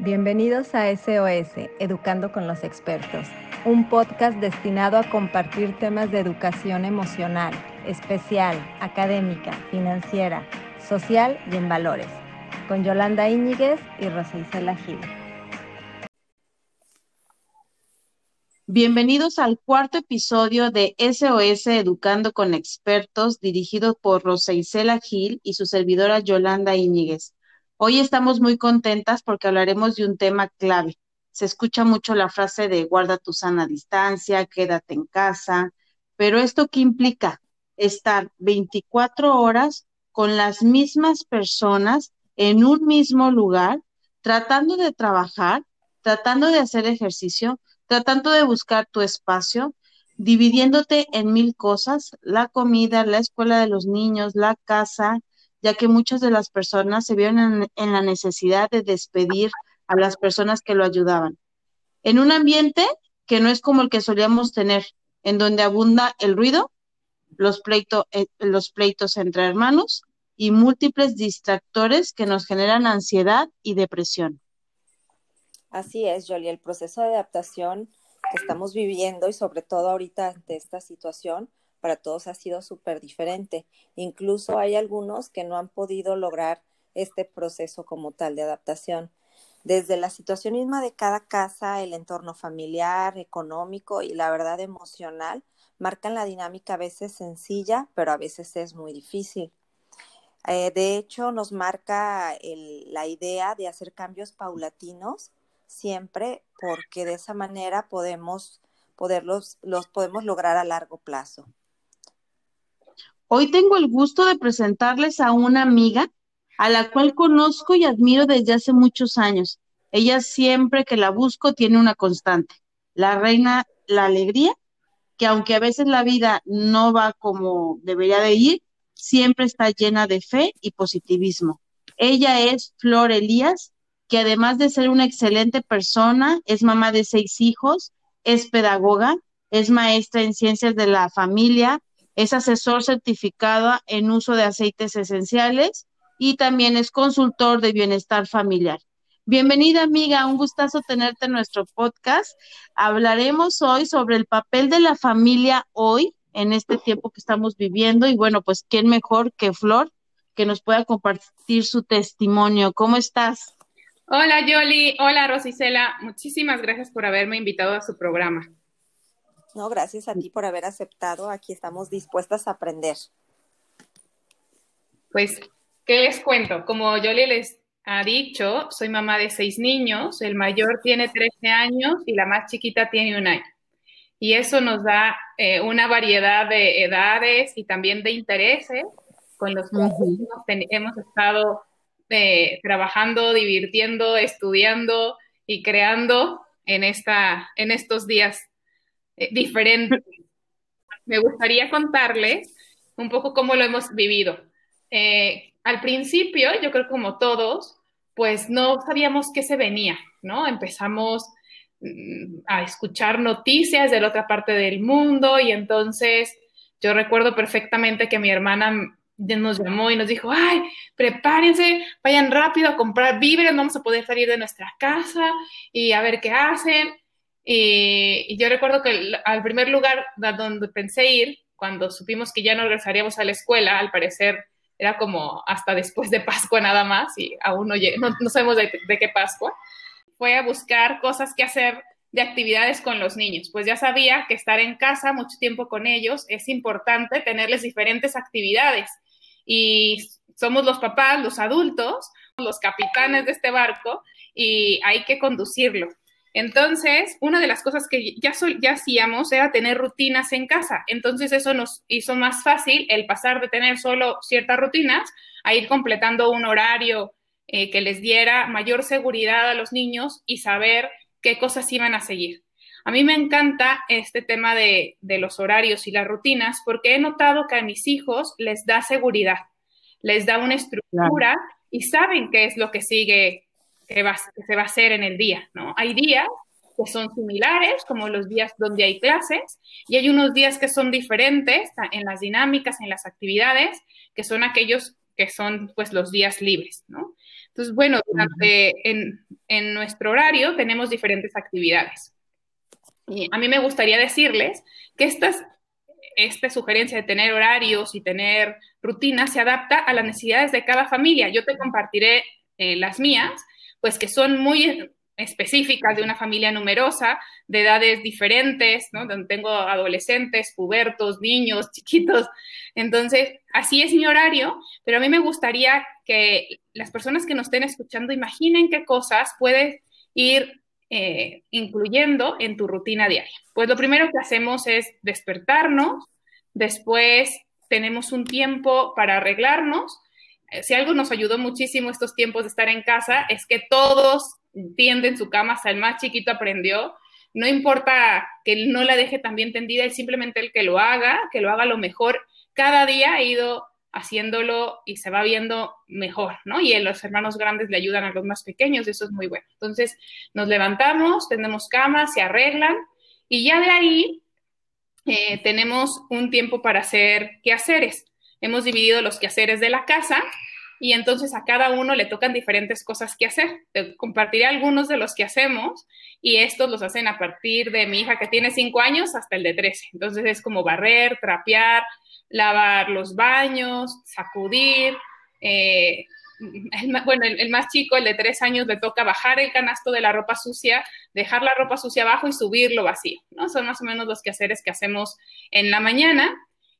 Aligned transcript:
Bienvenidos 0.00 0.76
a 0.76 0.92
SOS, 0.96 1.68
Educando 1.80 2.30
con 2.30 2.46
los 2.46 2.62
Expertos, 2.62 3.26
un 3.64 3.88
podcast 3.88 4.38
destinado 4.38 4.96
a 4.96 5.10
compartir 5.10 5.76
temas 5.80 6.12
de 6.12 6.20
educación 6.20 6.84
emocional, 6.84 7.52
especial, 7.84 8.56
académica, 8.80 9.54
financiera, 9.72 10.48
social 10.88 11.36
y 11.50 11.56
en 11.56 11.68
valores, 11.68 12.06
con 12.68 12.84
Yolanda 12.84 13.28
Íñiguez 13.28 13.80
y 13.98 14.08
Rosa 14.08 14.38
Isela 14.38 14.76
Gil. 14.76 15.00
Bienvenidos 18.68 19.40
al 19.40 19.58
cuarto 19.58 19.98
episodio 19.98 20.70
de 20.70 20.94
SOS 20.98 21.66
Educando 21.66 22.32
con 22.32 22.54
Expertos, 22.54 23.40
dirigido 23.40 23.98
por 24.00 24.22
Rosa 24.22 24.52
Isela 24.52 25.00
Gil 25.00 25.40
y 25.42 25.54
su 25.54 25.66
servidora 25.66 26.20
Yolanda 26.20 26.76
Íñiguez. 26.76 27.34
Hoy 27.80 28.00
estamos 28.00 28.40
muy 28.40 28.58
contentas 28.58 29.22
porque 29.22 29.46
hablaremos 29.46 29.94
de 29.94 30.04
un 30.04 30.16
tema 30.16 30.48
clave. 30.48 30.98
Se 31.30 31.44
escucha 31.44 31.84
mucho 31.84 32.16
la 32.16 32.28
frase 32.28 32.66
de 32.66 32.84
guarda 32.86 33.18
tu 33.18 33.32
sana 33.32 33.68
distancia, 33.68 34.46
quédate 34.46 34.94
en 34.94 35.06
casa, 35.06 35.70
pero 36.16 36.40
¿esto 36.40 36.66
qué 36.66 36.80
implica? 36.80 37.40
Estar 37.76 38.32
24 38.38 39.40
horas 39.40 39.86
con 40.10 40.36
las 40.36 40.64
mismas 40.64 41.22
personas 41.22 42.12
en 42.34 42.64
un 42.64 42.84
mismo 42.84 43.30
lugar, 43.30 43.80
tratando 44.22 44.76
de 44.76 44.90
trabajar, 44.90 45.62
tratando 46.02 46.48
de 46.48 46.58
hacer 46.58 46.84
ejercicio, 46.84 47.60
tratando 47.86 48.32
de 48.32 48.42
buscar 48.42 48.88
tu 48.90 49.02
espacio, 49.02 49.72
dividiéndote 50.16 51.06
en 51.12 51.32
mil 51.32 51.54
cosas, 51.54 52.10
la 52.22 52.48
comida, 52.48 53.06
la 53.06 53.18
escuela 53.18 53.60
de 53.60 53.68
los 53.68 53.86
niños, 53.86 54.34
la 54.34 54.56
casa, 54.64 55.20
ya 55.62 55.74
que 55.74 55.88
muchas 55.88 56.20
de 56.20 56.30
las 56.30 56.50
personas 56.50 57.06
se 57.06 57.14
vieron 57.14 57.68
en, 57.74 57.92
la 57.92 58.02
necesidad 58.02 58.70
de 58.70 58.82
despedir 58.82 59.50
a 59.86 59.96
las 59.96 60.16
personas 60.16 60.60
que 60.60 60.74
lo 60.74 60.84
ayudaban. 60.84 61.38
En 62.02 62.18
un 62.18 62.32
ambiente 62.32 62.86
que 63.26 63.40
no 63.40 63.48
es 63.48 63.60
como 63.60 63.82
el 63.82 63.90
que 63.90 64.00
solíamos 64.00 64.52
tener, 64.52 64.86
en 65.22 65.38
donde 65.38 65.62
abunda 65.62 66.14
el 66.18 66.36
ruido, 66.36 66.70
los, 67.36 67.62
eh, 68.12 68.26
los 68.38 68.70
pleitos 68.70 69.16
entre 69.16 69.46
hermanos 69.46 70.02
y 70.36 70.50
múltiples 70.50 71.16
distractores 71.16 72.12
que 72.12 72.26
nos 72.26 72.46
generan 72.46 72.86
ansiedad 72.86 73.48
y 73.62 73.74
depresión. 73.74 74.40
Así 75.70 76.06
es, 76.06 76.26
Jolie, 76.26 76.50
el 76.50 76.58
proceso 76.58 77.02
de 77.02 77.08
adaptación 77.08 77.90
que 78.30 78.38
estamos 78.40 78.72
viviendo 78.72 79.28
y 79.28 79.32
sobre 79.32 79.62
todo 79.62 79.90
ahorita 79.90 80.28
ante 80.28 80.56
esta 80.56 80.80
situación, 80.80 81.50
para 81.80 81.96
todos 81.96 82.26
ha 82.26 82.34
sido 82.34 82.62
súper 82.62 83.00
diferente. 83.00 83.66
Incluso 83.96 84.58
hay 84.58 84.76
algunos 84.76 85.30
que 85.30 85.44
no 85.44 85.56
han 85.56 85.68
podido 85.68 86.16
lograr 86.16 86.62
este 86.94 87.24
proceso 87.24 87.84
como 87.84 88.12
tal 88.12 88.36
de 88.36 88.42
adaptación. 88.42 89.10
Desde 89.64 89.96
la 89.96 90.10
situación 90.10 90.54
misma 90.54 90.80
de 90.80 90.94
cada 90.94 91.20
casa, 91.26 91.82
el 91.82 91.92
entorno 91.92 92.34
familiar, 92.34 93.18
económico 93.18 94.02
y 94.02 94.14
la 94.14 94.30
verdad 94.30 94.60
emocional, 94.60 95.44
marcan 95.78 96.14
la 96.14 96.24
dinámica 96.24 96.74
a 96.74 96.78
veces 96.78 97.12
sencilla, 97.12 97.88
pero 97.94 98.12
a 98.12 98.16
veces 98.16 98.56
es 98.56 98.74
muy 98.74 98.92
difícil. 98.92 99.52
Eh, 100.46 100.70
de 100.74 100.96
hecho, 100.96 101.32
nos 101.32 101.52
marca 101.52 102.36
la 102.42 103.06
idea 103.06 103.54
de 103.54 103.68
hacer 103.68 103.92
cambios 103.92 104.32
paulatinos 104.32 105.32
siempre 105.66 106.42
porque 106.60 107.04
de 107.04 107.14
esa 107.14 107.34
manera 107.34 107.88
podemos, 107.88 108.60
poderlos, 108.96 109.58
los 109.62 109.86
podemos 109.86 110.24
lograr 110.24 110.56
a 110.56 110.64
largo 110.64 110.98
plazo. 110.98 111.46
Hoy 113.30 113.50
tengo 113.50 113.76
el 113.76 113.88
gusto 113.88 114.24
de 114.24 114.38
presentarles 114.38 115.20
a 115.20 115.32
una 115.32 115.60
amiga 115.60 116.10
a 116.56 116.70
la 116.70 116.90
cual 116.90 117.14
conozco 117.14 117.74
y 117.74 117.84
admiro 117.84 118.24
desde 118.24 118.54
hace 118.54 118.72
muchos 118.72 119.18
años. 119.18 119.60
Ella 119.92 120.22
siempre 120.22 120.84
que 120.86 120.96
la 120.96 121.10
busco 121.10 121.52
tiene 121.52 121.78
una 121.78 121.94
constante, 121.94 122.54
la 122.94 123.18
reina, 123.18 123.66
la 123.86 124.06
alegría, 124.06 124.54
que 125.18 125.26
aunque 125.26 125.54
a 125.54 125.58
veces 125.58 125.86
la 125.86 126.04
vida 126.04 126.40
no 126.46 126.94
va 126.94 127.12
como 127.12 127.78
debería 127.82 128.20
de 128.20 128.32
ir, 128.32 128.62
siempre 128.94 129.44
está 129.44 129.70
llena 129.70 130.06
de 130.06 130.22
fe 130.22 130.54
y 130.62 130.70
positivismo. 130.70 131.60
Ella 131.98 132.40
es 132.40 132.72
Flor 132.78 133.12
Elías, 133.12 133.72
que 134.08 134.18
además 134.18 134.56
de 134.56 134.70
ser 134.70 134.88
una 134.88 135.04
excelente 135.04 135.60
persona, 135.60 136.40
es 136.46 136.62
mamá 136.62 136.92
de 136.92 137.04
seis 137.04 137.42
hijos, 137.42 137.92
es 138.24 138.48
pedagoga, 138.48 139.16
es 139.50 139.68
maestra 139.68 140.22
en 140.22 140.32
ciencias 140.32 140.74
de 140.74 140.86
la 140.86 141.10
familia, 141.10 141.80
es 142.18 142.32
asesor 142.32 142.82
certificado 142.82 143.78
en 143.86 144.10
uso 144.10 144.34
de 144.34 144.42
aceites 144.42 144.96
esenciales 144.96 145.86
y 146.18 146.34
también 146.34 146.76
es 146.76 146.90
consultor 146.90 147.60
de 147.60 147.70
bienestar 147.70 148.26
familiar. 148.26 148.80
Bienvenida 149.24 149.84
amiga, 149.84 150.26
un 150.26 150.36
gustazo 150.36 150.80
tenerte 150.80 151.26
en 151.26 151.32
nuestro 151.32 151.64
podcast. 151.64 152.36
Hablaremos 152.74 153.62
hoy 153.62 153.86
sobre 153.86 154.16
el 154.16 154.26
papel 154.26 154.68
de 154.68 154.80
la 154.80 154.96
familia 154.96 155.68
hoy 155.70 156.12
en 156.32 156.52
este 156.52 156.76
tiempo 156.78 157.10
que 157.10 157.20
estamos 157.20 157.56
viviendo 157.56 158.08
y 158.08 158.16
bueno, 158.16 158.42
pues 158.42 158.66
quién 158.68 158.88
mejor 158.88 159.32
que 159.34 159.52
Flor 159.52 159.92
que 160.34 160.44
nos 160.44 160.60
pueda 160.60 160.84
compartir 160.84 161.64
su 161.64 161.84
testimonio. 161.84 162.72
¿Cómo 162.72 162.96
estás? 162.96 163.54
Hola 164.08 164.44
Yoli, 164.44 164.96
hola 164.98 165.28
Rosicela, 165.28 165.94
muchísimas 166.00 166.62
gracias 166.62 166.90
por 166.90 167.06
haberme 167.06 167.36
invitado 167.36 167.74
a 167.74 167.80
su 167.80 167.96
programa. 167.96 168.50
No, 169.58 169.68
gracias 169.68 170.06
a 170.06 170.14
ti 170.14 170.30
por 170.30 170.44
haber 170.44 170.64
aceptado. 170.64 171.30
Aquí 171.30 171.52
estamos 171.52 171.90
dispuestas 171.90 172.46
a 172.46 172.52
aprender. 172.52 172.96
Pues, 175.10 175.40
¿qué 175.84 176.02
les 176.02 176.20
cuento? 176.20 176.64
Como 176.64 176.96
yo 176.98 177.12
les 177.12 177.58
ha 177.84 178.04
dicho, 178.04 178.68
soy 178.70 178.88
mamá 178.88 179.18
de 179.18 179.30
seis 179.30 179.58
niños. 179.58 180.22
El 180.22 180.36
mayor 180.36 180.78
tiene 180.80 181.08
13 181.08 181.48
años 181.48 181.94
y 182.06 182.14
la 182.14 182.24
más 182.24 182.48
chiquita 182.48 182.88
tiene 182.88 183.18
un 183.18 183.26
año. 183.26 183.42
Y 184.20 184.34
eso 184.34 184.60
nos 184.60 184.84
da 184.84 185.16
eh, 185.36 185.60
una 185.60 185.88
variedad 185.88 186.48
de 186.48 186.84
edades 186.84 187.52
y 187.56 187.64
también 187.64 188.04
de 188.04 188.12
intereses 188.12 188.84
con 189.38 189.56
los 189.56 189.68
que 189.70 190.66
hemos 190.70 190.96
estado 190.98 191.62
eh, 192.10 192.60
trabajando, 192.62 193.32
divirtiendo, 193.32 194.16
estudiando 194.16 195.16
y 195.48 195.64
creando 195.64 196.42
en, 196.64 196.84
esta, 196.84 197.50
en 197.56 197.72
estos 197.72 198.06
días 198.06 198.48
eh. 199.18 199.88
Me 201.06 201.18
gustaría 201.18 201.70
contarles 201.70 202.54
un 202.96 203.08
poco 203.08 203.32
cómo 203.32 203.54
lo 203.54 203.64
hemos 203.64 203.94
vivido. 203.94 204.40
Eh, 204.90 205.52
al 205.64 205.80
principio, 205.80 206.50
yo 206.62 206.70
creo 206.70 206.88
como 206.88 207.18
todos, 207.18 207.76
pues 208.14 208.50
no 208.50 208.80
sabíamos 208.82 209.32
qué 209.32 209.42
se 209.42 209.56
venía, 209.56 209.98
¿no? 210.22 210.46
Empezamos 210.46 211.24
mm, 211.80 212.40
a 212.46 212.62
escuchar 212.62 213.20
noticias 213.20 213.90
de 213.90 214.00
la 214.00 214.08
otra 214.08 214.26
parte 214.26 214.52
del 214.52 214.80
mundo 214.80 215.38
y 215.38 215.52
entonces 215.52 216.36
yo 216.80 216.94
recuerdo 216.94 217.34
perfectamente 217.34 218.08
que 218.08 218.18
mi 218.18 218.30
hermana 218.30 218.98
nos 219.18 219.58
llamó 219.58 219.90
y 219.90 219.96
nos 219.96 220.08
dijo, 220.08 220.30
ay, 220.30 220.62
prepárense, 220.94 221.84
vayan 222.02 222.30
rápido 222.30 222.68
a 222.68 222.76
comprar 222.76 223.18
víveres, 223.18 223.54
vamos 223.54 223.74
a 223.76 223.82
poder 223.82 224.06
salir 224.06 224.28
de 224.28 224.38
nuestra 224.38 224.72
casa 224.78 225.32
y 225.72 225.92
a 225.92 226.02
ver 226.02 226.20
qué 226.20 226.30
hacen. 226.30 226.88
Y, 227.50 228.36
yo 228.36 228.50
recuerdo 228.50 228.82
que 228.82 229.12
al 229.24 229.42
primer 229.42 229.70
lugar 229.70 230.04
donde 230.18 230.68
pensé 230.68 231.06
ir, 231.10 231.38
cuando 231.56 231.90
supimos 231.90 232.30
que 232.30 232.42
ya 232.42 232.54
no 232.54 232.64
regresaríamos 232.64 233.18
a 233.18 233.24
la 233.24 233.32
escuela, 233.32 233.78
al 233.78 233.90
parecer 233.90 234.44
era 234.76 234.98
como 234.98 235.42
hasta 235.46 235.74
después 235.74 236.10
de 236.10 236.20
Pascua 236.20 236.60
nada 236.60 236.84
más, 236.84 237.16
y 237.16 237.38
aún 237.40 237.68
no, 237.68 237.74
no, 238.20 238.28
sabemos 238.28 238.56
de, 238.56 238.70
qué 238.70 239.08
Pascua, 239.08 239.54
fue 240.18 240.36
a 240.36 240.42
buscar 240.42 241.00
cosas 241.00 241.32
que 241.34 241.42
hacer 241.42 241.82
de 242.12 242.20
actividades 242.20 242.82
con 242.82 243.00
los 243.00 243.16
niños. 243.16 243.48
Pues 243.50 243.64
ya 243.64 243.78
sabía 243.78 244.26
que 244.28 244.34
estar 244.34 244.60
en 244.60 244.76
casa 244.76 245.14
mucho 245.14 245.38
tiempo 245.40 245.68
con 245.68 245.86
ellos 245.86 246.26
es 246.28 246.50
importante 246.50 247.20
tenerles 247.20 247.62
diferentes 247.62 248.14
actividades. 248.14 248.90
Y 249.46 250.06
somos 250.36 250.66
los 250.66 250.80
papás, 250.80 251.22
los 251.22 251.38
adultos, 251.38 252.10
los 252.36 252.58
capitanes 252.58 253.24
de 253.24 253.32
este 253.32 253.50
barco, 253.50 254.02
y 254.34 254.82
hay 254.84 255.04
que 255.04 255.18
conducirlo. 255.18 255.88
Entonces, 256.34 257.16
una 257.20 257.40
de 257.40 257.46
las 257.46 257.62
cosas 257.62 257.86
que 257.88 258.14
ya, 258.20 258.32
ya 258.60 258.72
hacíamos 258.72 259.32
era 259.32 259.50
tener 259.50 259.78
rutinas 259.78 260.32
en 260.32 260.46
casa. 260.46 260.84
Entonces, 260.86 261.32
eso 261.32 261.54
nos 261.54 261.82
hizo 261.88 262.14
más 262.14 262.42
fácil 262.42 262.86
el 262.90 263.06
pasar 263.06 263.40
de 263.40 263.48
tener 263.48 263.78
solo 263.78 264.18
ciertas 264.22 264.58
rutinas 264.58 265.10
a 265.44 265.54
ir 265.54 265.68
completando 265.68 266.30
un 266.30 266.44
horario 266.44 267.12
eh, 267.46 267.70
que 267.70 267.80
les 267.80 268.02
diera 268.02 268.46
mayor 268.46 268.82
seguridad 268.82 269.48
a 269.48 269.54
los 269.54 269.72
niños 269.72 270.22
y 270.26 270.38
saber 270.38 270.90
qué 271.22 271.38
cosas 271.38 271.72
iban 271.72 271.94
a 271.94 272.00
seguir. 272.00 272.42
A 272.84 272.90
mí 272.90 273.04
me 273.04 273.14
encanta 273.14 273.84
este 273.88 274.22
tema 274.22 274.54
de, 274.54 274.96
los 275.00 275.40
horarios 275.40 275.86
y 275.86 275.90
las 275.90 276.06
rutinas 276.06 276.58
porque 276.64 276.94
he 276.94 276.98
notado 276.98 277.46
que 277.48 277.56
a 277.56 277.62
mis 277.62 277.86
hijos 277.86 278.34
les 278.38 278.66
da 278.66 278.82
seguridad, 278.82 279.38
les 280.02 280.26
da 280.26 280.38
una 280.38 280.54
estructura 280.54 281.36
y 281.70 281.82
saben 281.82 282.30
qué 282.30 282.44
es 282.44 282.56
lo 282.56 282.70
que 282.70 282.82
sigue 282.82 283.47
que, 283.88 284.04
se 284.46 284.56
va 284.56 284.62
a 284.62 284.66
hacer 284.66 284.92
en 284.92 285.02
el 285.02 285.16
día, 285.16 285.48
¿no? 285.54 285.74
Hay 285.76 285.94
días 285.94 286.28
que 286.76 286.90
son 286.90 287.12
similares, 287.14 287.84
como 287.86 288.08
los 288.08 288.28
días 288.28 288.52
donde 288.58 288.84
hay 288.84 289.00
clases, 289.00 289.58
y 289.88 289.96
hay 289.96 290.08
unos 290.08 290.32
días 290.32 290.58
que 290.58 290.68
son 290.68 290.92
diferentes 290.92 291.70
en 291.90 292.04
las 292.04 292.20
dinámicas, 292.20 292.80
en 292.80 292.88
las 292.88 293.04
actividades, 293.04 293.80
que 294.14 294.22
son 294.22 294.44
aquellos 294.44 294.94
que 295.16 295.28
son 295.28 295.72
pues 295.74 295.92
los 295.92 296.12
días 296.12 296.40
libres, 296.40 296.84
¿no? 296.86 297.16
Entonces, 297.48 297.74
bueno, 297.74 298.00
durante, 298.06 298.72
en 298.84 299.74
nuestro 299.74 300.12
horario 300.12 300.54
tenemos 300.54 300.90
diferentes 300.90 301.34
actividades. 301.34 302.14
Y 303.08 303.28
a 303.32 303.38
mí 303.38 303.48
me 303.48 303.58
gustaría 303.58 303.98
decirles 303.98 304.62
que 304.96 305.04
estas, 305.04 305.42
esta 306.16 306.50
sugerencia 306.50 306.98
de 306.98 307.04
tener 307.04 307.32
horarios 307.32 307.94
y 307.94 308.00
tener 308.00 308.56
rutinas 308.82 309.32
se 309.32 309.40
adapta 309.40 309.78
a 309.78 309.92
las 309.94 310.04
necesidades 310.04 310.52
de 310.52 310.64
cada 310.64 310.88
familia. 310.88 311.28
Yo 311.28 311.44
te 311.44 311.56
compartiré 311.56 312.24
eh, 312.58 312.76
las 312.76 313.00
mías, 313.00 313.40
pues 313.80 313.98
que 313.98 314.08
son 314.08 314.38
muy 314.38 314.90
específicas 315.16 315.96
de 315.96 316.02
una 316.02 316.14
familia 316.14 316.52
numerosa, 316.52 317.18
de 317.48 317.62
edades 317.62 318.02
diferentes, 318.02 318.88
¿no? 318.92 319.04
Donde 319.06 319.26
tengo 319.26 319.50
adolescentes, 319.50 320.52
pubertos, 320.56 321.20
niños, 321.20 321.70
chiquitos. 321.72 322.26
Entonces, 322.74 323.30
así 323.52 323.82
es 323.82 323.92
mi 323.92 324.06
horario, 324.06 324.58
pero 324.84 324.98
a 324.98 325.00
mí 325.00 325.08
me 325.08 325.18
gustaría 325.18 325.86
que 326.04 326.60
las 326.72 326.90
personas 326.90 327.26
que 327.26 327.34
nos 327.34 327.48
estén 327.48 327.64
escuchando 327.64 328.12
imaginen 328.12 328.70
qué 328.70 328.84
cosas 328.84 329.32
puedes 329.38 329.82
ir 330.14 330.62
eh, 330.90 331.42
incluyendo 331.50 332.36
en 332.38 332.56
tu 332.56 332.66
rutina 332.66 333.08
diaria. 333.08 333.30
Pues 333.54 333.68
lo 333.68 333.76
primero 333.76 334.06
que 334.06 334.18
hacemos 334.18 334.66
es 334.66 334.86
despertarnos, 335.02 336.04
después 336.54 337.42
tenemos 337.68 338.12
un 338.12 338.24
tiempo 338.24 338.94
para 338.94 339.18
arreglarnos. 339.18 339.98
Eh, 340.50 340.62
si 340.62 340.74
algo 340.74 340.94
nos 340.94 341.10
ayudó 341.10 341.38
muchísimo 341.38 341.90
estos 341.90 342.14
tiempos 342.14 342.42
de 342.42 342.48
estar 342.48 342.68
en 342.68 342.82
casa 342.82 343.22
es 343.28 343.46
que 343.46 343.62
todos 343.68 344.36
tienden 344.76 345.16
su 345.16 345.28
cama, 345.30 345.54
hasta 345.54 345.70
el 345.70 345.76
más 345.76 346.00
chiquito 346.00 346.30
aprendió. 346.30 346.94
No 347.34 347.46
importa 347.46 348.26
que 348.44 348.66
no 348.66 348.82
la 348.82 348.96
deje 348.96 349.18
tan 349.18 349.36
bien 349.36 349.52
tendida, 349.52 349.84
es 349.84 349.94
simplemente 349.94 350.40
el 350.40 350.50
que 350.52 350.62
lo 350.62 350.78
haga, 350.78 351.20
que 351.30 351.40
lo 351.40 351.50
haga 351.50 351.66
lo 351.66 351.78
mejor. 351.78 352.20
Cada 352.54 352.86
día 352.86 353.14
ha 353.14 353.22
ido 353.22 353.66
haciéndolo 353.92 354.80
y 354.84 354.96
se 354.96 355.10
va 355.10 355.22
viendo 355.22 355.74
mejor, 355.86 356.36
¿no? 356.44 356.60
Y 356.60 356.78
los 356.80 357.02
hermanos 357.04 357.36
grandes 357.36 357.70
le 357.70 357.76
ayudan 357.76 358.04
a 358.04 358.12
los 358.12 358.24
más 358.24 358.42
pequeños, 358.44 358.86
eso 358.88 359.04
es 359.04 359.10
muy 359.10 359.26
bueno. 359.26 359.46
Entonces, 359.52 359.96
nos 360.34 360.48
levantamos, 360.48 361.28
tenemos 361.28 361.68
cama, 361.68 362.06
se 362.06 362.20
arreglan 362.20 362.76
y 363.28 363.44
ya 363.44 363.60
de 363.60 363.70
ahí 363.70 364.22
eh, 365.06 365.40
tenemos 365.42 366.02
un 366.10 366.30
tiempo 366.30 366.60
para 366.62 366.80
hacer 366.80 367.40
quehaceres. 367.42 368.04
Hemos 368.40 368.64
dividido 368.64 369.02
los 369.02 369.18
quehaceres 369.18 369.60
de 369.60 369.70
la 369.70 369.84
casa 369.84 370.22
y 370.80 370.92
entonces 370.92 371.34
a 371.34 371.44
cada 371.44 371.70
uno 371.70 371.94
le 371.94 372.06
tocan 372.06 372.32
diferentes 372.32 372.84
cosas 372.84 373.16
que 373.16 373.26
hacer. 373.26 373.64
Compartiré 373.96 374.46
algunos 374.46 374.88
de 374.88 374.96
los 374.96 375.14
que 375.14 375.24
hacemos 375.24 375.86
y 376.22 376.36
estos 376.36 376.70
los 376.70 376.82
hacen 376.82 377.08
a 377.08 377.18
partir 377.18 377.70
de 377.72 377.86
mi 377.86 378.00
hija 378.00 378.18
que 378.18 378.28
tiene 378.28 378.50
cinco 378.50 378.80
años 378.80 379.14
hasta 379.14 379.36
el 379.36 379.42
de 379.42 379.54
13. 379.54 379.88
Entonces 379.92 380.24
es 380.26 380.42
como 380.42 380.62
barrer, 380.62 381.18
trapear, 381.20 381.82
lavar 382.28 382.90
los 382.90 383.16
baños, 383.16 384.02
sacudir. 384.04 384.96
Eh, 385.40 386.06
bueno, 387.04 387.24
el, 387.24 387.50
más 387.50 387.66
chico, 387.68 387.96
el 387.96 388.04
de 388.04 388.14
tres 388.14 388.42
años, 388.42 388.66
le 388.66 388.76
toca 388.76 389.02
bajar 389.04 389.40
el 389.40 389.52
canasto 389.52 389.90
de 389.90 390.00
la 390.00 390.12
ropa 390.12 390.36
sucia, 390.36 390.84
dejar 391.12 391.42
la 391.42 391.54
ropa 391.54 391.76
sucia 391.76 392.04
abajo 392.04 392.28
y 392.28 392.32
subirlo 392.32 392.84
vacío, 392.84 393.20
¿no? 393.30 393.48
Son 393.48 393.66
más 393.66 393.80
o 393.80 393.84
menos 393.84 394.06
los 394.06 394.22
quehaceres 394.22 394.62
que 394.62 394.70
hacemos 394.70 395.16
en 395.50 395.70
la 395.70 395.80
mañana. 395.80 396.36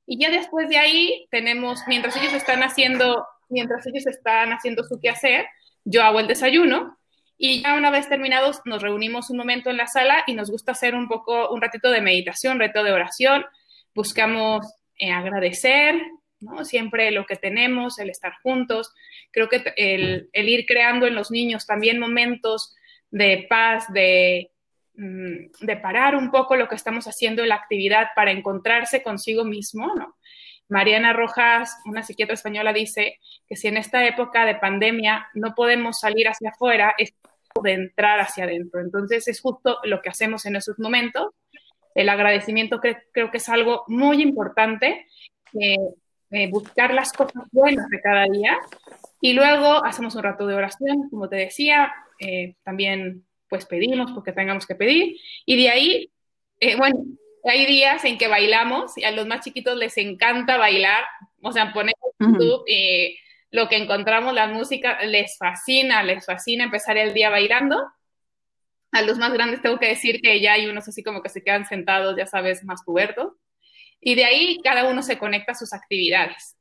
Y 0.08 0.19
ya 0.19 0.31
después 0.31 0.69
de 0.69 0.78
ahí 0.78 1.28
tenemos, 1.31 1.81
mientras 1.87 2.16
ellos 2.16 2.32
están 2.32 2.62
haciendo 2.62 3.25
mientras 3.49 3.87
ellos 3.87 4.06
están 4.06 4.52
haciendo 4.52 4.84
su 4.84 5.00
quehacer, 5.00 5.46
yo 5.84 6.02
hago 6.02 6.20
el 6.20 6.26
desayuno 6.26 6.99
y 7.37 7.62
ya 7.62 7.76
una 7.76 7.90
vez 7.90 8.08
terminados 8.08 8.60
nos 8.64 8.82
reunimos 8.82 9.31
un 9.31 9.38
momento 9.38 9.70
en 9.70 9.76
la 9.76 9.87
sala 9.87 10.25
y 10.26 10.34
nos 10.34 10.50
gusta 10.50 10.72
hacer 10.72 10.94
un 10.94 11.08
poco, 11.08 11.50
un 11.50 11.60
ratito 11.60 11.90
de 11.90 12.00
meditación, 12.00 12.58
reto 12.58 12.82
de 12.82 12.93
oración, 12.93 13.44
buscamos 13.94 14.66
eh, 14.99 15.12
agradecer. 15.12 16.00
Siempre 16.62 17.11
lo 17.11 17.26
que 17.26 17.34
tenemos, 17.34 17.99
el 17.99 18.11
estar 18.11 18.32
juntos. 18.44 18.93
Creo 19.32 19.49
que 19.49 19.75
el, 19.76 20.31
el, 20.32 20.49
ir 20.49 20.66
creando 20.66 21.08
en 21.08 21.16
los 21.16 21.32
niños 21.32 21.66
también 21.66 21.99
momentos 21.99 22.76
de 23.11 23.44
paz, 23.49 23.93
de, 23.93 24.52
de 24.98 25.76
parar 25.76 26.16
un 26.16 26.32
poco 26.32 26.56
lo 26.56 26.66
que 26.66 26.74
estamos 26.74 27.06
haciendo 27.06 27.42
en 27.42 27.50
la 27.50 27.54
actividad 27.54 28.08
para 28.16 28.32
encontrarse 28.32 29.02
consigo 29.02 29.44
mismo, 29.44 29.94
¿no? 29.94 30.16
Mariana 30.68 31.12
Rojas, 31.12 31.78
una 31.86 32.02
psiquiatra 32.02 32.34
española, 32.34 32.72
dice 32.72 33.20
que 33.48 33.56
si 33.56 33.68
en 33.68 33.76
esta 33.76 34.04
época 34.06 34.44
de 34.44 34.56
pandemia 34.56 35.28
no 35.34 35.54
podemos 35.54 36.00
salir 36.00 36.28
hacia 36.28 36.50
afuera, 36.50 36.94
es 36.98 37.14
de 37.62 37.72
entrar 37.72 38.20
hacia 38.20 38.44
adentro. 38.44 38.80
Entonces 38.80 39.28
es 39.28 39.40
justo 39.40 39.78
lo 39.84 40.02
que 40.02 40.10
hacemos 40.10 40.44
en 40.46 40.56
esos 40.56 40.78
momentos. 40.78 41.28
El 41.94 42.08
agradecimiento 42.08 42.80
creo 42.80 43.30
que 43.30 43.36
es 43.36 43.48
algo 43.48 43.84
muy 43.86 44.20
importante, 44.20 45.06
eh, 45.54 46.50
buscar 46.50 46.92
las 46.92 47.12
cosas 47.12 47.44
buenas 47.52 47.88
de 47.88 48.00
cada 48.00 48.24
día 48.24 48.58
y 49.20 49.32
luego 49.32 49.84
hacemos 49.84 50.14
un 50.14 50.22
rato 50.22 50.46
de 50.46 50.54
oración, 50.54 51.08
como 51.08 51.28
te 51.28 51.36
decía, 51.36 51.92
eh, 52.18 52.56
también 52.64 53.24
pues 53.48 53.66
pedimos 53.66 54.12
porque 54.12 54.32
tengamos 54.32 54.66
que 54.66 54.74
pedir 54.74 55.16
y 55.44 55.56
de 55.62 55.70
ahí, 55.70 56.10
eh, 56.60 56.76
bueno, 56.76 56.98
hay 57.44 57.66
días 57.66 58.04
en 58.04 58.18
que 58.18 58.28
bailamos 58.28 58.96
y 58.96 59.04
a 59.04 59.10
los 59.10 59.26
más 59.26 59.44
chiquitos 59.44 59.76
les 59.76 59.96
encanta 59.96 60.56
bailar, 60.56 61.04
o 61.42 61.52
sea, 61.52 61.72
ponemos 61.72 62.12
YouTube 62.18 62.64
y 62.66 63.16
lo 63.50 63.68
que 63.68 63.76
encontramos, 63.76 64.34
la 64.34 64.46
música, 64.46 65.02
les 65.04 65.36
fascina, 65.38 66.02
les 66.02 66.26
fascina 66.26 66.64
empezar 66.64 66.96
el 66.98 67.14
día 67.14 67.30
bailando. 67.30 67.82
A 68.92 69.02
los 69.02 69.18
más 69.18 69.32
grandes 69.32 69.62
tengo 69.62 69.78
que 69.78 69.88
decir 69.88 70.20
que 70.20 70.40
ya 70.40 70.54
hay 70.54 70.66
unos 70.66 70.88
así 70.88 71.02
como 71.02 71.22
que 71.22 71.28
se 71.28 71.42
quedan 71.42 71.66
sentados, 71.66 72.16
ya 72.16 72.26
sabes, 72.26 72.64
más 72.64 72.82
cubiertos. 72.82 73.32
Y 74.00 74.14
de 74.14 74.24
ahí 74.24 74.58
cada 74.62 74.88
uno 74.88 75.02
se 75.02 75.18
conecta 75.18 75.52
a 75.52 75.54
sus 75.54 75.72
actividades. 75.72 76.56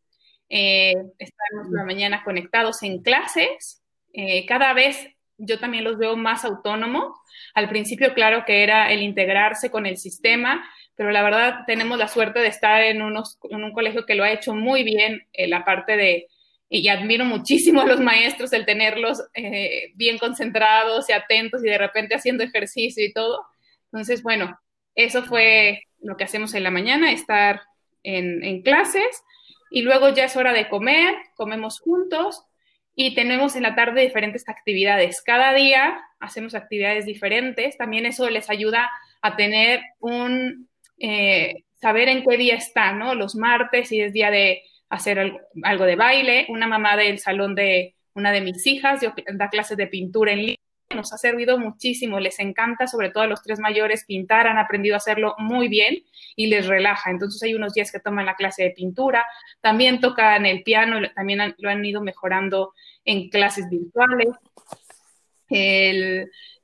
Eh, 0.50 0.94
estamos 1.20 1.68
la 1.72 1.84
mañana 1.84 2.24
conectados 2.24 2.84
en 2.84 3.02
clases. 3.02 3.84
Eh, 4.14 4.46
cada 4.46 4.74
vez 4.74 5.08
yo 5.38 5.60
también 5.60 5.84
los 5.84 5.98
veo 5.98 6.16
más 6.16 6.46
autónomos. 6.46 7.14
Al 7.54 7.70
principio, 7.70 8.14
claro 8.14 8.44
que 8.46 8.64
era 8.64 8.92
el 8.92 9.02
integrarse 9.02 9.72
con 9.72 9.86
el 9.86 9.98
sistema, 9.98 10.68
pero 10.96 11.12
la 11.12 11.24
verdad 11.24 11.60
tenemos 11.68 11.98
la 11.98 12.08
suerte 12.08 12.40
de 12.40 12.48
estar 12.48 12.82
en, 12.84 13.02
un 13.02 13.74
colegio 13.74 14.06
que 14.06 14.16
lo 14.16 14.24
ha 14.24 14.32
hecho 14.32 14.54
muy 14.54 14.84
bien, 14.84 15.28
eh, 15.34 15.48
la 15.48 15.64
parte 15.64 15.96
de, 15.96 16.28
y 16.70 16.88
admiro 16.88 17.26
muchísimo 17.26 17.82
a 17.82 17.86
los 17.86 18.00
maestros 18.00 18.52
el 18.54 18.66
tenerlos 18.66 19.24
eh, 19.34 19.92
bien 19.96 20.18
concentrados 20.18 21.10
y 21.10 21.14
atentos 21.14 21.64
y 21.64 21.70
de 21.70 21.78
repente 21.78 22.16
haciendo 22.16 22.44
ejercicio 22.44 23.04
y 23.06 23.14
todo. 23.14 23.46
Entonces, 23.92 24.24
bueno, 24.24 24.60
eso 24.96 25.24
fue 25.24 25.84
lo 26.00 26.18
que 26.18 26.24
hacemos 26.24 26.54
en 26.54 26.64
la 26.64 26.72
mañana, 26.72 27.12
estar 27.12 27.62
en 28.04 28.62
clases 28.62 29.24
y 29.70 29.82
luego 29.82 30.10
ya 30.10 30.26
es 30.26 30.36
hora 30.38 30.54
de 30.54 30.70
comer, 30.70 31.14
comemos 31.36 31.80
juntos 31.80 32.47
y 33.00 33.14
tenemos 33.14 33.56
en 33.56 33.62
la 33.62 33.76
tarde 33.76 34.02
diferentes 34.02 34.50
actividades. 34.50 35.22
Cada 35.22 35.54
día 35.54 36.00
hacemos 36.20 36.56
actividades 36.56 37.06
diferentes. 37.06 37.78
También 37.78 38.08
eso 38.08 38.28
les 38.28 38.50
ayuda 38.50 38.90
a 39.22 39.36
tener 39.36 39.82
un, 40.00 40.68
eh, 40.98 41.64
saber 41.76 42.10
en 42.10 42.24
qué 42.24 42.38
día 42.38 42.56
está, 42.56 42.94
¿no? 42.94 43.14
Los 43.14 43.36
martes, 43.36 43.90
si 43.90 44.02
es 44.02 44.14
día 44.14 44.32
de 44.32 44.64
hacer 44.90 45.32
algo, 45.62 45.86
de 45.86 45.96
baile. 45.96 46.48
Una 46.50 46.66
mamá 46.66 46.98
del 46.98 47.20
salón 47.20 47.54
de 47.54 47.94
una 48.16 48.32
de 48.32 48.42
mis 48.42 48.66
hijas 48.66 49.02
da 49.32 49.50
clases 49.50 49.78
de 49.78 49.86
pintura 49.86 50.32
en 50.32 50.40
línea. 50.40 50.58
Nos 50.96 51.14
ha 51.14 51.18
servido 51.18 51.60
muchísimo, 51.60 52.20
les 52.20 52.40
encanta, 52.40 52.88
sobre 52.88 53.12
todo 53.12 53.24
a 53.24 53.28
los 53.28 53.44
tres 53.44 53.60
mayores, 53.60 54.06
pintar, 54.06 54.48
han 54.48 54.58
aprendido 54.58 54.96
a 54.96 54.98
hacerlo 54.98 55.36
muy 55.38 55.68
bien 55.68 56.04
y 56.36 56.48
les 56.48 56.66
relaja. 56.66 57.12
Entonces 57.12 57.44
hay 57.44 57.54
unos 57.54 57.74
días 57.74 57.92
que 57.92 58.00
toman 58.00 58.26
la 58.26 58.36
clase 58.36 58.64
de 58.64 58.72
pintura, 58.72 59.26
también 59.60 60.00
tocan 60.00 60.46
el 60.46 60.64
piano, 60.64 61.02
también 61.14 61.56
lo 61.58 61.70
han 61.70 61.84
ido 61.84 62.02
mejorando 62.02 62.74
en 63.08 63.30
clases 63.30 63.68
virtuales. 63.70 64.28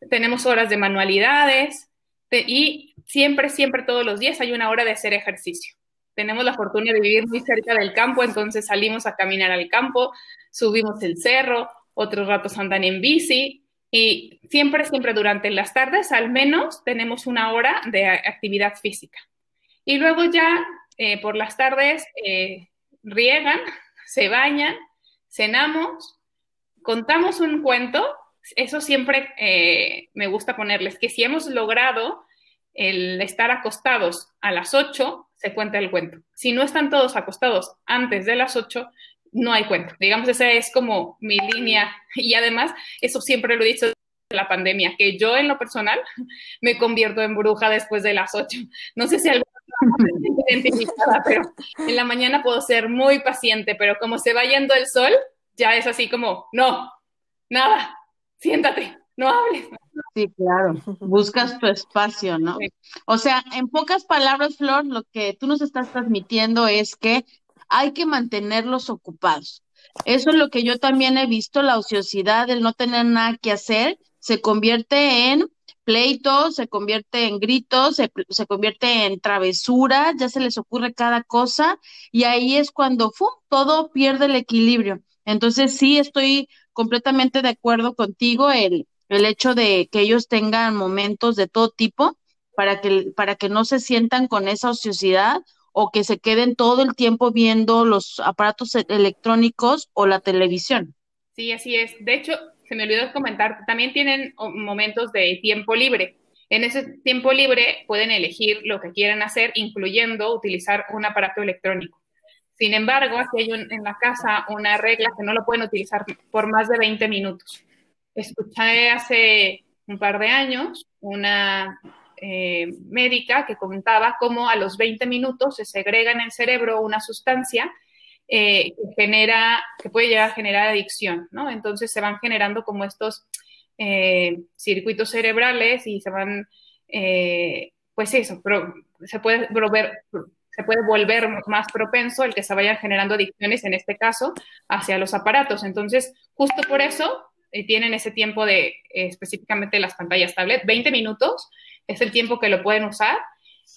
tenemos 0.09 0.45
horas 0.45 0.69
de 0.69 0.77
manualidades 0.77 1.89
y 2.29 2.93
siempre, 3.05 3.49
siempre 3.49 3.83
todos 3.83 4.05
los 4.05 4.19
días 4.19 4.41
hay 4.41 4.51
una 4.51 4.69
hora 4.69 4.83
de 4.83 4.91
hacer 4.91 5.13
ejercicio. 5.13 5.75
Tenemos 6.15 6.43
la 6.43 6.53
fortuna 6.53 6.91
de 6.93 6.99
vivir 6.99 7.27
muy 7.27 7.39
cerca 7.39 7.73
del 7.73 7.93
campo, 7.93 8.23
entonces 8.23 8.67
salimos 8.67 9.05
a 9.05 9.15
caminar 9.15 9.51
al 9.51 9.67
campo, 9.69 10.13
subimos 10.51 11.01
el 11.01 11.17
cerro, 11.17 11.69
otros 11.93 12.27
ratos 12.27 12.57
andan 12.57 12.83
en 12.83 13.01
bici 13.01 13.65
y 13.89 14.39
siempre, 14.49 14.85
siempre 14.85 15.13
durante 15.13 15.49
las 15.49 15.73
tardes 15.73 16.11
al 16.11 16.29
menos 16.29 16.83
tenemos 16.83 17.25
una 17.25 17.53
hora 17.53 17.81
de 17.89 18.05
actividad 18.05 18.75
física. 18.75 19.19
Y 19.85 19.97
luego 19.97 20.25
ya 20.25 20.65
eh, 20.97 21.21
por 21.21 21.35
las 21.35 21.55
tardes 21.55 22.05
eh, 22.23 22.69
riegan, 23.01 23.59
se 24.05 24.27
bañan, 24.27 24.75
cenamos 25.29 26.19
contamos 26.83 27.39
un 27.39 27.61
cuento, 27.61 28.05
eso 28.55 28.81
siempre 28.81 29.29
eh, 29.37 30.09
me 30.13 30.27
gusta 30.27 30.55
ponerles, 30.55 30.99
que 30.99 31.09
si 31.09 31.23
hemos 31.23 31.47
logrado 31.47 32.25
el 32.73 33.21
estar 33.21 33.51
acostados 33.51 34.29
a 34.41 34.51
las 34.51 34.73
8, 34.73 35.29
se 35.35 35.53
cuenta 35.53 35.77
el 35.77 35.91
cuento. 35.91 36.19
Si 36.33 36.51
no 36.51 36.63
están 36.63 36.89
todos 36.89 37.15
acostados 37.15 37.75
antes 37.85 38.25
de 38.25 38.35
las 38.35 38.55
8, 38.55 38.89
no 39.33 39.53
hay 39.53 39.65
cuento. 39.65 39.95
Digamos, 39.99 40.27
esa 40.29 40.51
es 40.51 40.71
como 40.71 41.17
mi 41.21 41.37
línea. 41.37 41.91
Y 42.15 42.33
además, 42.33 42.71
eso 43.01 43.21
siempre 43.21 43.55
lo 43.55 43.63
he 43.63 43.67
dicho 43.67 43.87
de 43.87 43.93
la 44.29 44.47
pandemia, 44.47 44.95
que 44.97 45.17
yo 45.17 45.37
en 45.37 45.47
lo 45.47 45.57
personal 45.57 45.99
me 46.61 46.77
convierto 46.77 47.21
en 47.21 47.35
bruja 47.35 47.69
después 47.69 48.03
de 48.03 48.13
las 48.13 48.33
8. 48.33 48.59
No 48.95 49.07
sé 49.07 49.19
si 49.19 49.29
alguna 49.29 49.45
identificada, 50.47 51.21
pero 51.25 51.41
en 51.77 51.95
la 51.95 52.03
mañana 52.03 52.43
puedo 52.43 52.61
ser 52.61 52.89
muy 52.89 53.19
paciente, 53.19 53.75
pero 53.75 53.97
como 53.99 54.17
se 54.17 54.33
va 54.33 54.43
yendo 54.43 54.73
el 54.73 54.87
sol, 54.87 55.11
ya 55.57 55.75
es 55.75 55.87
así 55.87 56.09
como, 56.09 56.47
no, 56.51 56.91
nada, 57.49 57.97
siéntate, 58.37 58.97
no 59.15 59.29
hables. 59.29 59.67
Sí, 60.15 60.29
claro, 60.35 60.75
buscas 60.99 61.59
tu 61.59 61.67
espacio, 61.67 62.39
¿no? 62.39 62.57
O 63.05 63.17
sea, 63.17 63.43
en 63.53 63.67
pocas 63.67 64.05
palabras, 64.05 64.57
Flor, 64.57 64.85
lo 64.85 65.03
que 65.03 65.35
tú 65.39 65.47
nos 65.47 65.61
estás 65.61 65.91
transmitiendo 65.91 66.67
es 66.67 66.95
que 66.95 67.25
hay 67.69 67.91
que 67.93 68.05
mantenerlos 68.05 68.89
ocupados. 68.89 69.63
Eso 70.05 70.29
es 70.31 70.35
lo 70.35 70.49
que 70.49 70.63
yo 70.63 70.79
también 70.79 71.17
he 71.17 71.27
visto, 71.27 71.61
la 71.61 71.77
ociosidad, 71.77 72.49
el 72.49 72.61
no 72.61 72.73
tener 72.73 73.05
nada 73.05 73.37
que 73.37 73.51
hacer, 73.51 73.99
se 74.19 74.41
convierte 74.41 75.31
en 75.31 75.49
pleitos, 75.83 76.55
se 76.55 76.67
convierte 76.67 77.27
en 77.27 77.39
gritos, 77.39 77.97
se, 77.97 78.11
se 78.29 78.47
convierte 78.47 79.05
en 79.05 79.19
travesuras, 79.19 80.15
ya 80.17 80.29
se 80.29 80.39
les 80.39 80.57
ocurre 80.57 80.93
cada 80.93 81.23
cosa 81.23 81.79
y 82.11 82.23
ahí 82.23 82.55
es 82.55 82.71
cuando 82.71 83.11
¡fum! 83.11 83.29
todo 83.49 83.91
pierde 83.91 84.25
el 84.25 84.35
equilibrio. 84.35 85.01
Entonces 85.25 85.77
sí 85.77 85.97
estoy 85.97 86.49
completamente 86.73 87.41
de 87.41 87.49
acuerdo 87.49 87.95
contigo 87.95 88.51
el, 88.51 88.87
el 89.09 89.25
hecho 89.25 89.55
de 89.55 89.87
que 89.91 90.01
ellos 90.01 90.27
tengan 90.27 90.75
momentos 90.75 91.35
de 91.35 91.47
todo 91.47 91.69
tipo 91.69 92.17
para 92.55 92.81
que, 92.81 93.11
para 93.15 93.35
que 93.35 93.49
no 93.49 93.65
se 93.65 93.79
sientan 93.79 94.27
con 94.27 94.47
esa 94.47 94.71
ociosidad 94.71 95.41
o 95.71 95.91
que 95.91 96.03
se 96.03 96.19
queden 96.19 96.55
todo 96.55 96.83
el 96.83 96.95
tiempo 96.95 97.31
viendo 97.31 97.85
los 97.85 98.19
aparatos 98.19 98.75
e-, 98.75 98.85
electrónicos 98.89 99.89
o 99.93 100.05
la 100.05 100.19
televisión. 100.19 100.95
Sí, 101.35 101.51
así 101.51 101.75
es. 101.75 101.93
De 101.99 102.13
hecho, 102.13 102.33
se 102.65 102.75
me 102.75 102.83
olvidó 102.83 103.11
comentar, 103.11 103.59
también 103.65 103.91
tienen 103.93 104.33
momentos 104.37 105.11
de 105.11 105.39
tiempo 105.41 105.75
libre. 105.75 106.17
En 106.49 106.63
ese 106.63 106.99
tiempo 107.03 107.33
libre 107.33 107.83
pueden 107.87 108.11
elegir 108.11 108.61
lo 108.65 108.79
que 108.79 108.91
quieran 108.91 109.23
hacer, 109.23 109.51
incluyendo 109.55 110.35
utilizar 110.35 110.85
un 110.93 111.05
aparato 111.05 111.41
electrónico. 111.41 112.02
Sin 112.55 112.73
embargo, 112.73 113.17
aquí 113.17 113.41
hay 113.41 113.51
en 113.51 113.83
la 113.83 113.97
casa 113.99 114.45
una 114.49 114.77
regla 114.77 115.11
que 115.17 115.23
no 115.23 115.33
lo 115.33 115.43
pueden 115.43 115.63
utilizar 115.63 116.05
por 116.31 116.47
más 116.47 116.69
de 116.69 116.77
20 116.77 117.07
minutos. 117.07 117.63
Escuché 118.15 118.91
hace 118.91 119.63
un 119.87 119.97
par 119.97 120.19
de 120.19 120.27
años 120.27 120.87
una 120.99 121.79
eh, 122.25 122.67
médica 122.89 123.45
que 123.45 123.57
contaba 123.57 124.15
cómo 124.19 124.47
a 124.47 124.55
los 124.55 124.77
20 124.77 125.05
minutos 125.07 125.57
se 125.57 125.65
segrega 125.65 126.11
en 126.11 126.21
el 126.21 126.31
cerebro 126.31 126.81
una 126.81 127.01
sustancia 127.01 127.69
eh, 128.27 128.73
que 128.75 129.01
genera, 129.03 129.61
que 129.81 129.89
puede 129.89 130.07
llegar 130.07 130.29
a 130.29 130.33
generar 130.33 130.67
adicción, 130.69 131.27
¿no? 131.31 131.49
Entonces 131.49 131.91
se 131.91 131.99
van 131.99 132.19
generando 132.19 132.63
como 132.63 132.85
estos 132.85 133.25
eh, 133.77 134.39
circuitos 134.55 135.09
cerebrales 135.09 135.85
y 135.85 135.99
se 135.99 136.09
van, 136.11 136.47
pues 137.93 138.13
eso, 138.13 138.39
pero 138.41 138.73
se 139.03 139.19
puede 139.19 139.47
volver, 139.49 140.03
se 140.55 140.63
puede 140.63 140.85
volver 140.85 141.27
más 141.47 141.67
propenso 141.71 142.23
el 142.23 142.33
que 142.33 142.43
se 142.43 142.53
vayan 142.53 142.77
generando 142.77 143.15
adicciones, 143.15 143.63
en 143.63 143.73
este 143.73 143.97
caso, 143.97 144.33
hacia 144.69 144.97
los 144.97 145.13
aparatos. 145.13 145.63
Entonces, 145.63 146.13
justo 146.33 146.61
por 146.67 146.81
eso 146.81 147.23
tienen 147.67 147.93
ese 147.93 148.11
tiempo 148.11 148.45
de 148.45 148.75
específicamente 148.89 149.79
las 149.79 149.95
pantallas 149.95 150.33
tablet, 150.33 150.65
20 150.65 150.91
minutos, 150.91 151.49
es 151.87 152.01
el 152.01 152.11
tiempo 152.11 152.39
que 152.39 152.49
lo 152.49 152.63
pueden 152.63 152.85
usar 152.85 153.17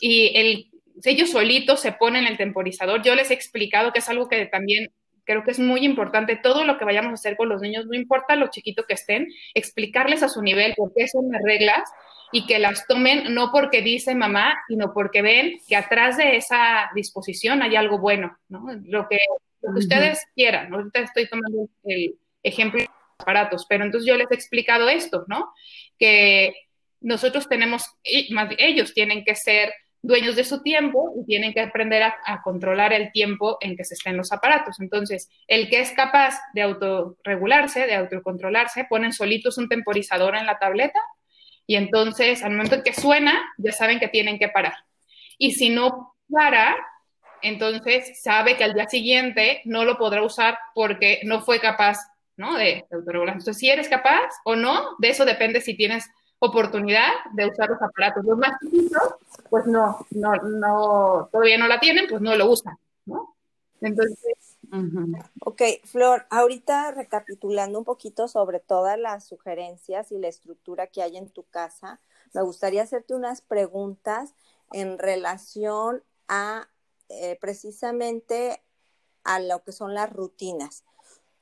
y 0.00 0.32
el, 0.34 0.70
ellos 1.04 1.30
solitos 1.30 1.80
se 1.80 1.92
ponen 1.92 2.26
el 2.26 2.36
temporizador. 2.36 3.02
Yo 3.02 3.14
les 3.14 3.30
he 3.30 3.34
explicado 3.34 3.92
que 3.92 3.98
es 3.98 4.08
algo 4.08 4.28
que 4.28 4.46
también 4.46 4.90
creo 5.24 5.42
que 5.42 5.50
es 5.50 5.58
muy 5.58 5.84
importante, 5.84 6.36
todo 6.36 6.64
lo 6.64 6.78
que 6.78 6.84
vayamos 6.84 7.10
a 7.10 7.14
hacer 7.14 7.36
con 7.36 7.48
los 7.48 7.60
niños, 7.60 7.84
no 7.86 7.94
importa 7.94 8.36
lo 8.36 8.46
chiquito 8.46 8.84
que 8.84 8.94
estén, 8.94 9.26
explicarles 9.54 10.22
a 10.22 10.28
su 10.28 10.40
nivel 10.40 10.74
por 10.76 10.92
qué 10.94 11.08
son 11.08 11.30
las 11.30 11.42
reglas 11.42 11.90
y 12.32 12.46
que 12.46 12.58
las 12.58 12.86
tomen 12.86 13.34
no 13.34 13.50
porque 13.52 13.82
dice 13.82 14.14
mamá, 14.14 14.54
sino 14.68 14.92
porque 14.92 15.22
ven 15.22 15.58
que 15.68 15.76
atrás 15.76 16.16
de 16.16 16.36
esa 16.36 16.90
disposición 16.94 17.62
hay 17.62 17.76
algo 17.76 17.98
bueno, 17.98 18.36
¿no? 18.48 18.66
Lo 18.84 19.08
que, 19.08 19.18
ustedes 19.74 20.20
quieran. 20.36 20.72
Ahorita 20.72 21.00
estoy 21.00 21.28
tomando 21.28 21.68
el 21.84 22.14
ejemplo 22.42 22.80
de 22.80 22.88
aparatos, 23.18 23.66
pero 23.68 23.84
entonces 23.84 24.06
yo 24.06 24.16
les 24.16 24.30
he 24.30 24.34
explicado 24.34 24.88
esto, 24.88 25.24
¿no? 25.26 25.52
Que 25.98 26.54
nosotros 27.00 27.48
tenemos, 27.48 27.84
ellos 28.04 28.94
tienen 28.94 29.24
que 29.24 29.34
ser 29.34 29.72
dueños 30.02 30.36
de 30.36 30.44
su 30.44 30.62
tiempo 30.62 31.12
y 31.20 31.26
tienen 31.26 31.52
que 31.52 31.60
aprender 31.60 32.02
a, 32.02 32.42
controlar 32.44 32.92
el 32.92 33.10
tiempo 33.10 33.58
en 33.60 33.76
que 33.76 33.84
se 33.84 33.94
estén 33.94 34.16
los 34.16 34.32
aparatos. 34.32 34.78
Entonces, 34.80 35.28
el 35.48 35.68
que 35.68 35.80
es 35.80 35.90
capaz 35.92 36.38
de 36.54 36.62
autorregularse, 36.62 37.86
de 37.86 37.94
autocontrolarse, 37.94 38.86
ponen 38.88 39.12
solitos 39.12 39.58
un 39.58 39.68
temporizador 39.68 40.36
en 40.36 40.46
la 40.46 40.58
tableta 40.58 41.00
y 41.66 41.76
entonces 41.76 42.42
al 42.42 42.52
momento 42.52 42.76
en 42.76 42.82
que 42.82 42.92
suena, 42.92 43.34
ya 43.58 43.72
saben 43.72 43.98
que 43.98 44.08
tienen 44.08 44.38
que 44.38 44.48
parar. 44.48 44.74
Y 45.38 45.52
si 45.52 45.70
no 45.70 46.14
para, 46.30 46.76
entonces 47.42 48.22
sabe 48.22 48.56
que 48.56 48.64
al 48.64 48.74
día 48.74 48.88
siguiente 48.88 49.62
no 49.64 49.84
lo 49.84 49.98
podrá 49.98 50.22
usar 50.22 50.58
porque 50.74 51.20
no 51.24 51.42
fue 51.42 51.60
capaz 51.60 51.98
¿no? 52.36 52.56
de, 52.56 52.84
de 52.88 52.96
autorregularse. 52.96 53.40
Entonces, 53.40 53.58
si 53.58 53.70
eres 53.70 53.88
capaz 53.88 54.28
o 54.44 54.56
no, 54.56 54.96
de 54.98 55.10
eso 55.10 55.24
depende 55.24 55.60
si 55.60 55.76
tienes 55.76 56.08
oportunidad 56.38 57.08
de 57.32 57.46
usar 57.46 57.70
los 57.70 57.82
aparatos. 57.82 58.24
Los 58.24 58.38
más 58.38 58.52
chiquitos, 58.60 59.14
pues 59.48 59.66
no, 59.66 60.06
no, 60.10 60.34
no, 60.34 61.28
todavía 61.32 61.58
no 61.58 61.68
la 61.68 61.80
tienen, 61.80 62.06
pues 62.08 62.20
no 62.20 62.34
lo 62.36 62.50
usan, 62.50 62.76
¿no? 63.06 63.36
Entonces. 63.80 64.35
Ok, 65.40 65.62
Flor, 65.84 66.26
ahorita 66.30 66.90
recapitulando 66.92 67.78
un 67.78 67.84
poquito 67.84 68.28
sobre 68.28 68.60
todas 68.60 68.98
las 68.98 69.24
sugerencias 69.24 70.12
y 70.12 70.18
la 70.18 70.28
estructura 70.28 70.86
que 70.86 71.02
hay 71.02 71.16
en 71.16 71.28
tu 71.28 71.44
casa, 71.44 72.00
me 72.34 72.42
gustaría 72.42 72.82
hacerte 72.82 73.14
unas 73.14 73.40
preguntas 73.40 74.34
en 74.72 74.98
relación 74.98 76.02
a 76.28 76.68
eh, 77.08 77.38
precisamente 77.40 78.62
a 79.24 79.40
lo 79.40 79.62
que 79.62 79.72
son 79.72 79.94
las 79.94 80.12
rutinas. 80.12 80.84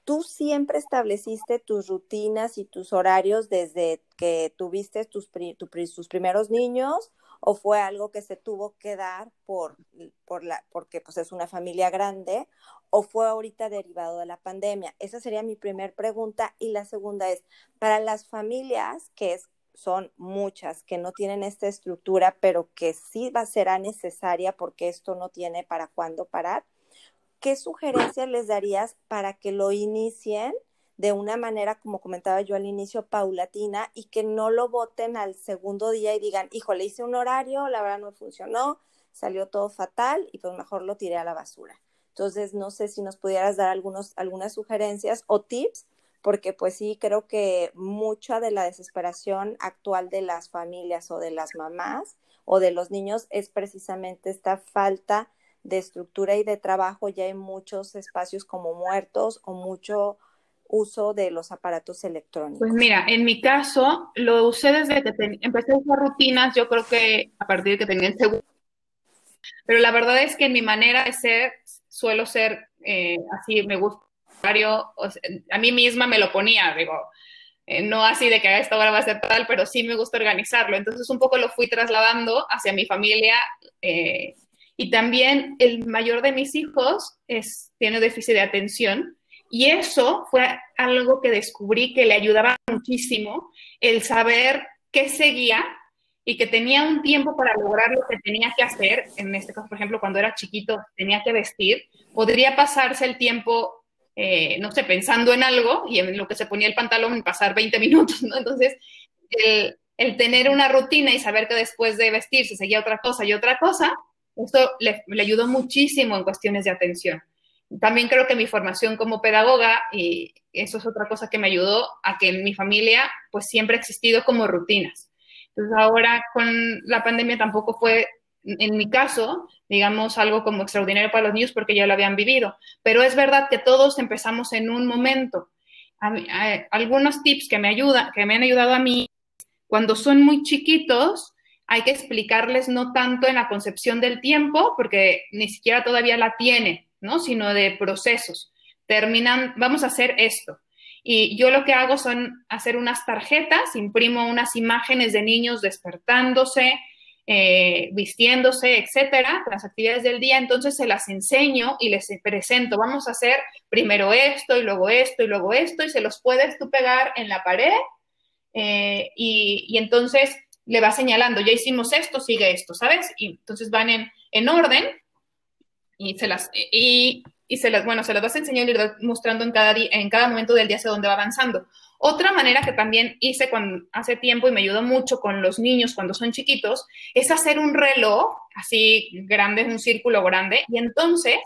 ¿Tú 0.05 0.23
siempre 0.23 0.79
estableciste 0.79 1.59
tus 1.59 1.89
rutinas 1.89 2.59
y 2.59 2.65
tus 2.65 2.93
horarios 2.93 3.49
desde 3.49 4.03
que 4.17 4.53
tuviste 4.57 5.07
tus, 5.07 5.31
tus 5.57 6.09
primeros 6.09 6.51
niños 6.51 7.11
o 7.47 7.55
fue 7.55 7.79
algo 7.79 8.11
que 8.11 8.23
se 8.23 8.37
tuvo 8.37 8.75
que 8.79 8.97
dar 8.97 9.31
por, 9.45 9.77
por 10.25 10.45
la, 10.45 10.65
porque 10.71 11.03
pues 11.03 11.19
es 11.19 11.31
una 11.31 11.47
familia 11.47 11.91
grande 11.91 12.49
o 12.89 13.03
fue 13.03 13.29
ahorita 13.29 13.69
derivado 13.69 14.19
de 14.21 14.25
la 14.25 14.39
pandemia? 14.39 14.95
Esa 14.99 15.21
sería 15.21 15.43
mi 15.43 15.55
primera 15.55 15.93
pregunta. 15.93 16.55
Y 16.59 16.73
la 16.73 16.87
segunda 16.87 17.29
es, 17.29 17.45
para 17.79 18.01
las 18.01 18.27
familias 18.27 19.11
que 19.15 19.35
es, 19.35 19.51
son 19.75 20.11
muchas, 20.17 20.85
que 20.85 20.97
no 20.97 21.13
tienen 21.13 21.43
esta 21.43 21.69
estructura, 21.69 22.35
pero 22.41 22.71
que 22.75 22.95
sí 22.95 23.29
va, 23.29 23.45
será 23.45 23.79
necesaria 23.79 24.57
porque 24.57 24.89
esto 24.89 25.15
no 25.15 25.29
tiene 25.29 25.65
para 25.65 25.89
cuándo 25.89 26.25
parar, 26.25 26.65
¿qué 27.41 27.57
sugerencias 27.57 28.27
les 28.27 28.47
darías 28.47 28.97
para 29.07 29.35
que 29.35 29.53
lo 29.53 29.71
inicien 29.71 30.55
de 30.97 31.13
una 31.13 31.37
manera, 31.37 31.81
como 31.81 32.01
comentaba 32.01 32.41
yo 32.43 32.55
al 32.55 32.67
inicio, 32.67 33.07
paulatina 33.07 33.91
y 33.95 34.05
que 34.05 34.23
no 34.23 34.51
lo 34.51 34.69
voten 34.69 35.17
al 35.17 35.35
segundo 35.35 35.91
día 35.91 36.15
y 36.15 36.21
digan, 36.21 36.49
híjole, 36.53 36.85
hice 36.85 37.03
un 37.03 37.15
horario, 37.15 37.69
la 37.69 37.83
verdad 37.83 37.99
no 37.99 38.13
funcionó, 38.13 38.79
salió 39.13 39.49
todo 39.49 39.69
fatal 39.71 40.29
y 40.33 40.39
pues 40.39 40.57
mejor 40.57 40.83
lo 40.83 40.97
tiré 40.97 41.17
a 41.17 41.25
la 41.25 41.35
basura? 41.35 41.81
Entonces, 42.11 42.55
no 42.55 42.71
sé 42.71 42.87
si 42.87 43.03
nos 43.03 43.17
pudieras 43.17 43.57
dar 43.57 43.71
algunos, 43.71 44.13
algunas 44.17 44.53
sugerencias 44.53 45.25
o 45.27 45.41
tips, 45.41 45.87
porque 46.23 46.53
pues 46.53 46.75
sí, 46.75 46.97
creo 47.01 47.27
que 47.27 47.73
mucha 47.75 48.39
de 48.39 48.53
la 48.53 48.65
desesperación 48.65 49.57
actual 49.59 50.11
de 50.11 50.23
las 50.23 50.49
familias 50.49 51.11
o 51.11 51.19
de 51.19 51.33
las 51.33 51.55
mamás 51.57 52.17
o 52.45 52.61
de 52.61 52.71
los 52.71 52.91
niños 52.91 53.27
es 53.31 53.49
precisamente 53.49 54.31
esta 54.31 54.59
falta 54.59 55.31
de 55.65 55.79
estructura 55.79 56.37
y 56.37 56.45
de 56.45 56.57
trabajo 56.57 57.09
ya 57.09 57.25
hay 57.25 57.35
muchos 57.35 57.95
espacios 57.95 58.45
como 58.45 58.75
muertos 58.75 59.41
o 59.45 59.55
mucho 59.55 60.19
uso 60.69 61.15
de 61.15 61.31
los 61.31 61.53
aparatos 61.53 62.05
electrónicos? 62.05 62.59
Pues 62.59 62.73
mira, 62.73 63.05
en 63.09 63.25
mi 63.25 63.41
caso 63.41 64.11
lo 64.15 64.49
usé 64.49 64.73
desde 64.73 65.03
que 65.03 65.13
empecé 65.41 65.73
a 65.73 65.77
usar 65.77 65.99
rutinas, 65.99 66.55
yo 66.55 66.69
creo 66.69 66.87
que 66.87 67.33
a 67.39 67.47
partir 67.47 67.73
de 67.73 67.79
que 67.79 67.87
tenía 67.87 68.09
el 68.09 68.19
segundo. 68.19 68.45
Pero 69.67 69.81
la 69.81 69.91
verdad 69.91 70.23
es 70.23 70.37
que 70.37 70.47
en 70.47 70.53
mi 70.53 70.63
manera 70.63 71.05
de 71.05 71.13
ser, 71.13 71.53
suelo 71.89 72.27
ser 72.27 72.69
eh, 72.85 73.17
así, 73.41 73.67
me 73.67 73.77
gusta. 73.77 74.05
a 75.51 75.59
mí 75.59 75.73
misma 75.73 76.07
me 76.07 76.19
lo 76.19 76.33
ponía, 76.33 76.75
digo, 76.77 76.95
eh, 77.67 77.83
no 77.83 78.05
así 78.05 78.29
de 78.29 78.41
que 78.41 78.49
a 78.49 78.59
esta 78.59 78.77
hora 78.77 78.91
va 78.91 78.99
a 78.99 79.03
ser 79.03 79.21
tal, 79.21 79.47
pero 79.47 79.65
sí 79.65 79.83
me 79.85 79.97
gusta 79.97 80.19
organizarlo. 80.19 80.77
Entonces 80.77 81.09
un 81.09 81.19
poco 81.19 81.39
lo 81.39 81.49
fui 81.49 81.69
trasladando 81.69 82.47
hacia 82.51 82.73
mi 82.73 82.87
familia 82.87 83.37
eh, 83.81 84.35
y 84.77 84.91
también 84.91 85.57
el 85.59 85.87
mayor 85.87 86.21
de 86.21 86.33
mis 86.33 86.55
hijos 86.55 87.19
es, 87.27 87.73
tiene 87.79 88.01
déficit 88.01 88.35
de 88.35 88.41
atención 88.41 89.17
y 89.55 89.67
eso 89.67 90.27
fue 90.33 90.59
algo 90.77 91.21
que 91.21 91.31
descubrí 91.31 91.95
que 91.95 92.07
le 92.07 92.15
ayudaba 92.15 92.57
muchísimo 92.69 93.53
el 93.79 94.03
saber 94.03 94.67
qué 94.91 95.09
seguía 95.09 95.65
y 96.25 96.37
que 96.37 96.49
tenía 96.49 96.83
un 96.83 97.03
tiempo 97.03 97.37
para 97.37 97.55
lograr 97.55 97.93
lo 97.93 98.01
que 98.11 98.19
tenía 98.19 98.53
que 98.57 98.65
hacer. 98.65 99.05
En 99.17 99.33
este 99.33 99.53
caso, 99.53 99.69
por 99.69 99.79
ejemplo, 99.79 100.01
cuando 100.01 100.19
era 100.19 100.35
chiquito 100.35 100.81
tenía 100.97 101.23
que 101.23 101.33
vestir, 101.33 101.85
podría 102.13 102.57
pasarse 102.57 103.05
el 103.05 103.17
tiempo, 103.17 103.85
eh, 104.17 104.59
no 104.59 104.73
sé, 104.73 104.83
pensando 104.83 105.33
en 105.33 105.45
algo 105.45 105.85
y 105.89 106.01
en 106.01 106.17
lo 106.17 106.27
que 106.27 106.35
se 106.35 106.47
ponía 106.47 106.67
el 106.67 106.75
pantalón 106.75 107.23
pasar 107.23 107.55
20 107.55 107.79
minutos, 107.79 108.25
¿no? 108.25 108.37
Entonces, 108.37 108.77
el, 109.31 110.17
tener 110.17 110.51
una 110.51 110.67
rutina 110.67 111.13
y 111.13 111.21
saber 111.21 111.47
que 111.47 111.55
después 111.55 111.97
de 111.97 112.11
vestir 112.11 112.45
se 112.49 112.57
seguía 112.57 112.81
otra 112.81 112.99
cosa 112.99 113.25
y 113.25 113.33
otra 113.33 113.57
cosa, 113.61 113.95
esto 114.35 114.73
le, 114.81 115.05
ayudó 115.23 115.47
muchísimo 115.47 116.17
en 116.17 116.25
cuestiones 116.25 116.65
de 116.65 116.73
atención. 116.73 117.23
También 117.81 118.09
creo 118.09 118.27
que 118.27 118.37
mi 118.37 118.47
formación 118.47 118.97
como 118.97 119.21
pedagoga, 119.21 119.83
y 119.93 120.35
eso 120.53 120.79
es 120.79 120.87
otra 120.87 121.09
cosa 121.09 121.29
que 121.29 121.39
me 121.39 121.49
ayudó 121.49 121.89
a 122.03 122.19
que 122.19 122.29
en 122.29 122.45
mi 122.45 122.55
familia 122.55 123.11
pues 123.31 123.47
siempre 123.47 123.77
ha 123.77 123.81
existido 123.81 124.25
como 124.25 124.47
rutinas. 124.47 125.11
Entonces 125.49 125.77
ahora 125.79 126.23
con 126.33 126.81
la 126.85 127.03
pandemia 127.03 127.39
tampoco 127.39 127.79
fue, 127.79 128.09
en 128.45 128.77
mi 128.77 128.91
caso, 128.91 129.49
digamos, 129.69 130.19
algo 130.19 130.45
como 130.45 130.63
extraordinario 130.63 131.11
para 131.11 131.25
los 131.25 131.35
niños 131.35 131.53
porque 131.53 131.75
ya 131.75 131.87
lo 131.87 131.93
habían 131.93 132.17
vivido. 132.17 132.57
Pero 132.83 133.03
es 133.03 133.17
verdad 133.17 133.49
que 133.49 133.59
todos 133.59 133.99
empezamos 133.99 134.53
en 134.53 134.71
un 134.71 134.87
momento. 134.87 135.49
algunos 136.71 137.23
tips 137.23 137.49
que 137.49 137.59
me 137.59 137.69
ayudan, 137.69 138.11
que 138.15 138.27
me 138.27 138.35
han 138.35 138.43
ayudado 138.43 138.75
a 138.75 138.79
mí, 138.79 139.09
cuando 139.67 139.97
son 139.97 140.23
muy 140.23 140.43
chiquitos, 140.43 141.33
hay 141.67 141.83
que 141.83 141.91
explicarles 141.91 142.69
no 142.69 142.93
tanto 142.93 143.27
en 143.27 143.37
la 143.37 143.49
concepción 143.49 144.01
del 144.01 144.21
tiempo, 144.21 144.75
porque 144.77 145.25
ni 145.33 145.49
siquiera 145.49 145.83
todavía 145.83 146.17
la 146.17 146.35
tiene, 146.39 146.84
¿no? 147.05 147.21
Sino 147.21 147.55
de 147.55 147.77
procesos. 147.79 148.53
Terminan, 148.87 149.55
vamos 149.57 149.85
a 149.85 149.87
hacer 149.87 150.15
esto. 150.19 150.59
Y 151.03 151.37
yo 151.37 151.51
lo 151.51 151.65
que 151.65 151.75
hago 151.75 151.99
son 151.99 152.45
hacer 152.49 152.77
unas 152.77 153.05
tarjetas, 153.05 153.77
imprimo 153.77 154.27
unas 154.27 154.57
imágenes 154.57 155.13
de 155.13 155.23
niños 155.23 155.61
despertándose, 155.61 156.73
eh, 157.27 157.91
vistiéndose, 157.93 158.79
etcétera, 158.79 159.45
las 159.51 159.65
actividades 159.65 160.03
del 160.03 160.21
día, 160.21 160.39
entonces 160.39 160.77
se 160.77 160.87
las 160.87 161.09
enseño 161.09 161.77
y 161.79 161.91
les 161.91 162.07
presento, 162.23 162.77
vamos 162.77 163.09
a 163.09 163.13
hacer 163.13 163.37
primero 163.71 164.13
esto 164.13 164.57
y 164.59 164.63
luego 164.63 164.89
esto 164.91 165.23
y 165.23 165.27
luego 165.27 165.53
esto 165.55 165.85
y 165.85 165.91
se 165.91 166.03
los 166.03 166.21
puedes 166.23 166.59
tú 166.59 166.71
pegar 166.71 167.13
en 167.17 167.29
la 167.31 167.43
pared 167.43 167.73
eh, 168.53 169.11
y, 169.17 169.77
entonces 169.79 170.37
le 170.67 170.81
va 170.81 170.91
señalando, 170.91 171.41
ya 171.41 171.53
hicimos 171.53 171.93
esto, 171.93 172.21
sigue 172.21 172.51
esto, 172.51 172.75
¿sabes? 172.75 173.11
Y 173.19 173.39
entonces 173.39 173.71
van 173.71 173.91
en, 173.91 174.11
en 174.31 174.49
orden 174.49 174.85
y 175.99 176.19
se 176.19 176.27
las, 176.27 176.51
y, 176.73 177.23
y 177.49 177.57
se 177.57 177.71
las, 177.71 177.85
bueno, 177.85 178.05
se 178.05 178.15
las 178.15 178.23
vas 178.23 178.37
enseñando 178.37 178.73
y 178.73 179.07
mostrando 179.07 179.45
en 179.45 179.53
cada, 179.53 179.75
día, 179.75 179.89
en 179.93 180.11
cada 180.11 180.29
momento 180.29 180.55
del 180.55 180.69
día 180.69 180.77
hacia 180.77 180.91
dónde 180.91 181.09
va 181.09 181.15
avanzando. 181.15 181.67
Otra 181.99 182.33
manera 182.33 182.61
que 182.63 182.73
también 182.73 183.17
hice 183.21 183.49
cuando, 183.49 183.87
hace 183.93 184.17
tiempo 184.17 184.49
y 184.49 184.53
me 184.53 184.61
ayudó 184.61 184.83
mucho 184.83 185.21
con 185.21 185.41
los 185.41 185.59
niños 185.59 185.95
cuando 185.95 186.13
son 186.13 186.33
chiquitos 186.33 186.87
es 187.15 187.31
hacer 187.31 187.59
un 187.59 187.73
reloj 187.73 188.37
así 188.55 189.11
grande, 189.25 189.65
un 189.65 189.79
círculo 189.79 190.23
grande, 190.23 190.65
y 190.69 190.79
entonces 190.79 191.39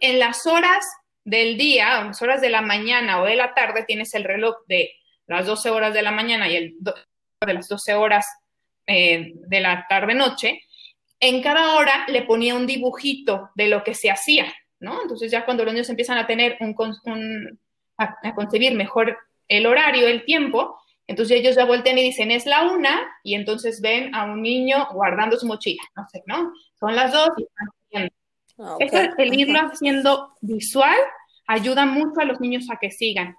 en 0.00 0.18
las 0.18 0.46
horas 0.46 0.84
del 1.24 1.56
día, 1.56 2.00
en 2.00 2.08
las 2.08 2.22
horas 2.22 2.40
de 2.40 2.50
la 2.50 2.60
mañana 2.60 3.20
o 3.22 3.24
de 3.24 3.36
la 3.36 3.54
tarde, 3.54 3.84
tienes 3.86 4.14
el 4.14 4.24
reloj 4.24 4.56
de 4.68 4.92
las 5.26 5.46
12 5.46 5.70
horas 5.70 5.94
de 5.94 6.02
la 6.02 6.10
mañana 6.10 6.48
y 6.48 6.56
el 6.56 6.74
de 6.78 7.54
las 7.54 7.68
12 7.68 7.94
horas 7.94 8.26
eh, 8.86 9.32
de 9.34 9.60
la 9.60 9.86
tarde-noche. 9.88 10.60
En 11.26 11.40
cada 11.40 11.76
hora 11.76 12.04
le 12.08 12.22
ponía 12.22 12.54
un 12.54 12.66
dibujito 12.66 13.50
de 13.54 13.68
lo 13.68 13.82
que 13.82 13.94
se 13.94 14.10
hacía, 14.10 14.52
¿no? 14.78 15.00
Entonces 15.00 15.32
ya 15.32 15.46
cuando 15.46 15.64
los 15.64 15.72
niños 15.72 15.88
empiezan 15.88 16.18
a 16.18 16.26
tener 16.26 16.58
un, 16.60 16.74
un 17.04 17.58
a 17.96 18.34
concebir 18.34 18.74
mejor 18.74 19.16
el 19.48 19.64
horario, 19.64 20.06
el 20.06 20.26
tiempo, 20.26 20.78
entonces 21.06 21.38
ellos 21.38 21.56
ya 21.56 21.64
vuelten 21.64 21.98
y 21.98 22.02
dicen, 22.02 22.30
es 22.30 22.44
la 22.44 22.70
una, 22.70 23.10
y 23.22 23.34
entonces 23.34 23.80
ven 23.80 24.14
a 24.14 24.24
un 24.24 24.42
niño 24.42 24.86
guardando 24.92 25.38
su 25.38 25.46
mochila, 25.46 25.82
no 25.96 26.06
sé, 26.10 26.22
¿no? 26.26 26.52
Son 26.78 26.94
las 26.94 27.12
dos 27.12 27.30
y 27.38 27.44
están 27.44 27.68
haciendo. 27.80 28.14
Ah, 28.58 29.14
el 29.18 29.34
irlo 29.34 29.58
haciendo 29.60 30.34
visual 30.42 30.96
ayuda 31.46 31.86
mucho 31.86 32.20
a 32.20 32.24
los 32.24 32.40
niños 32.40 32.70
a 32.70 32.76
que 32.78 32.90
sigan. 32.90 33.34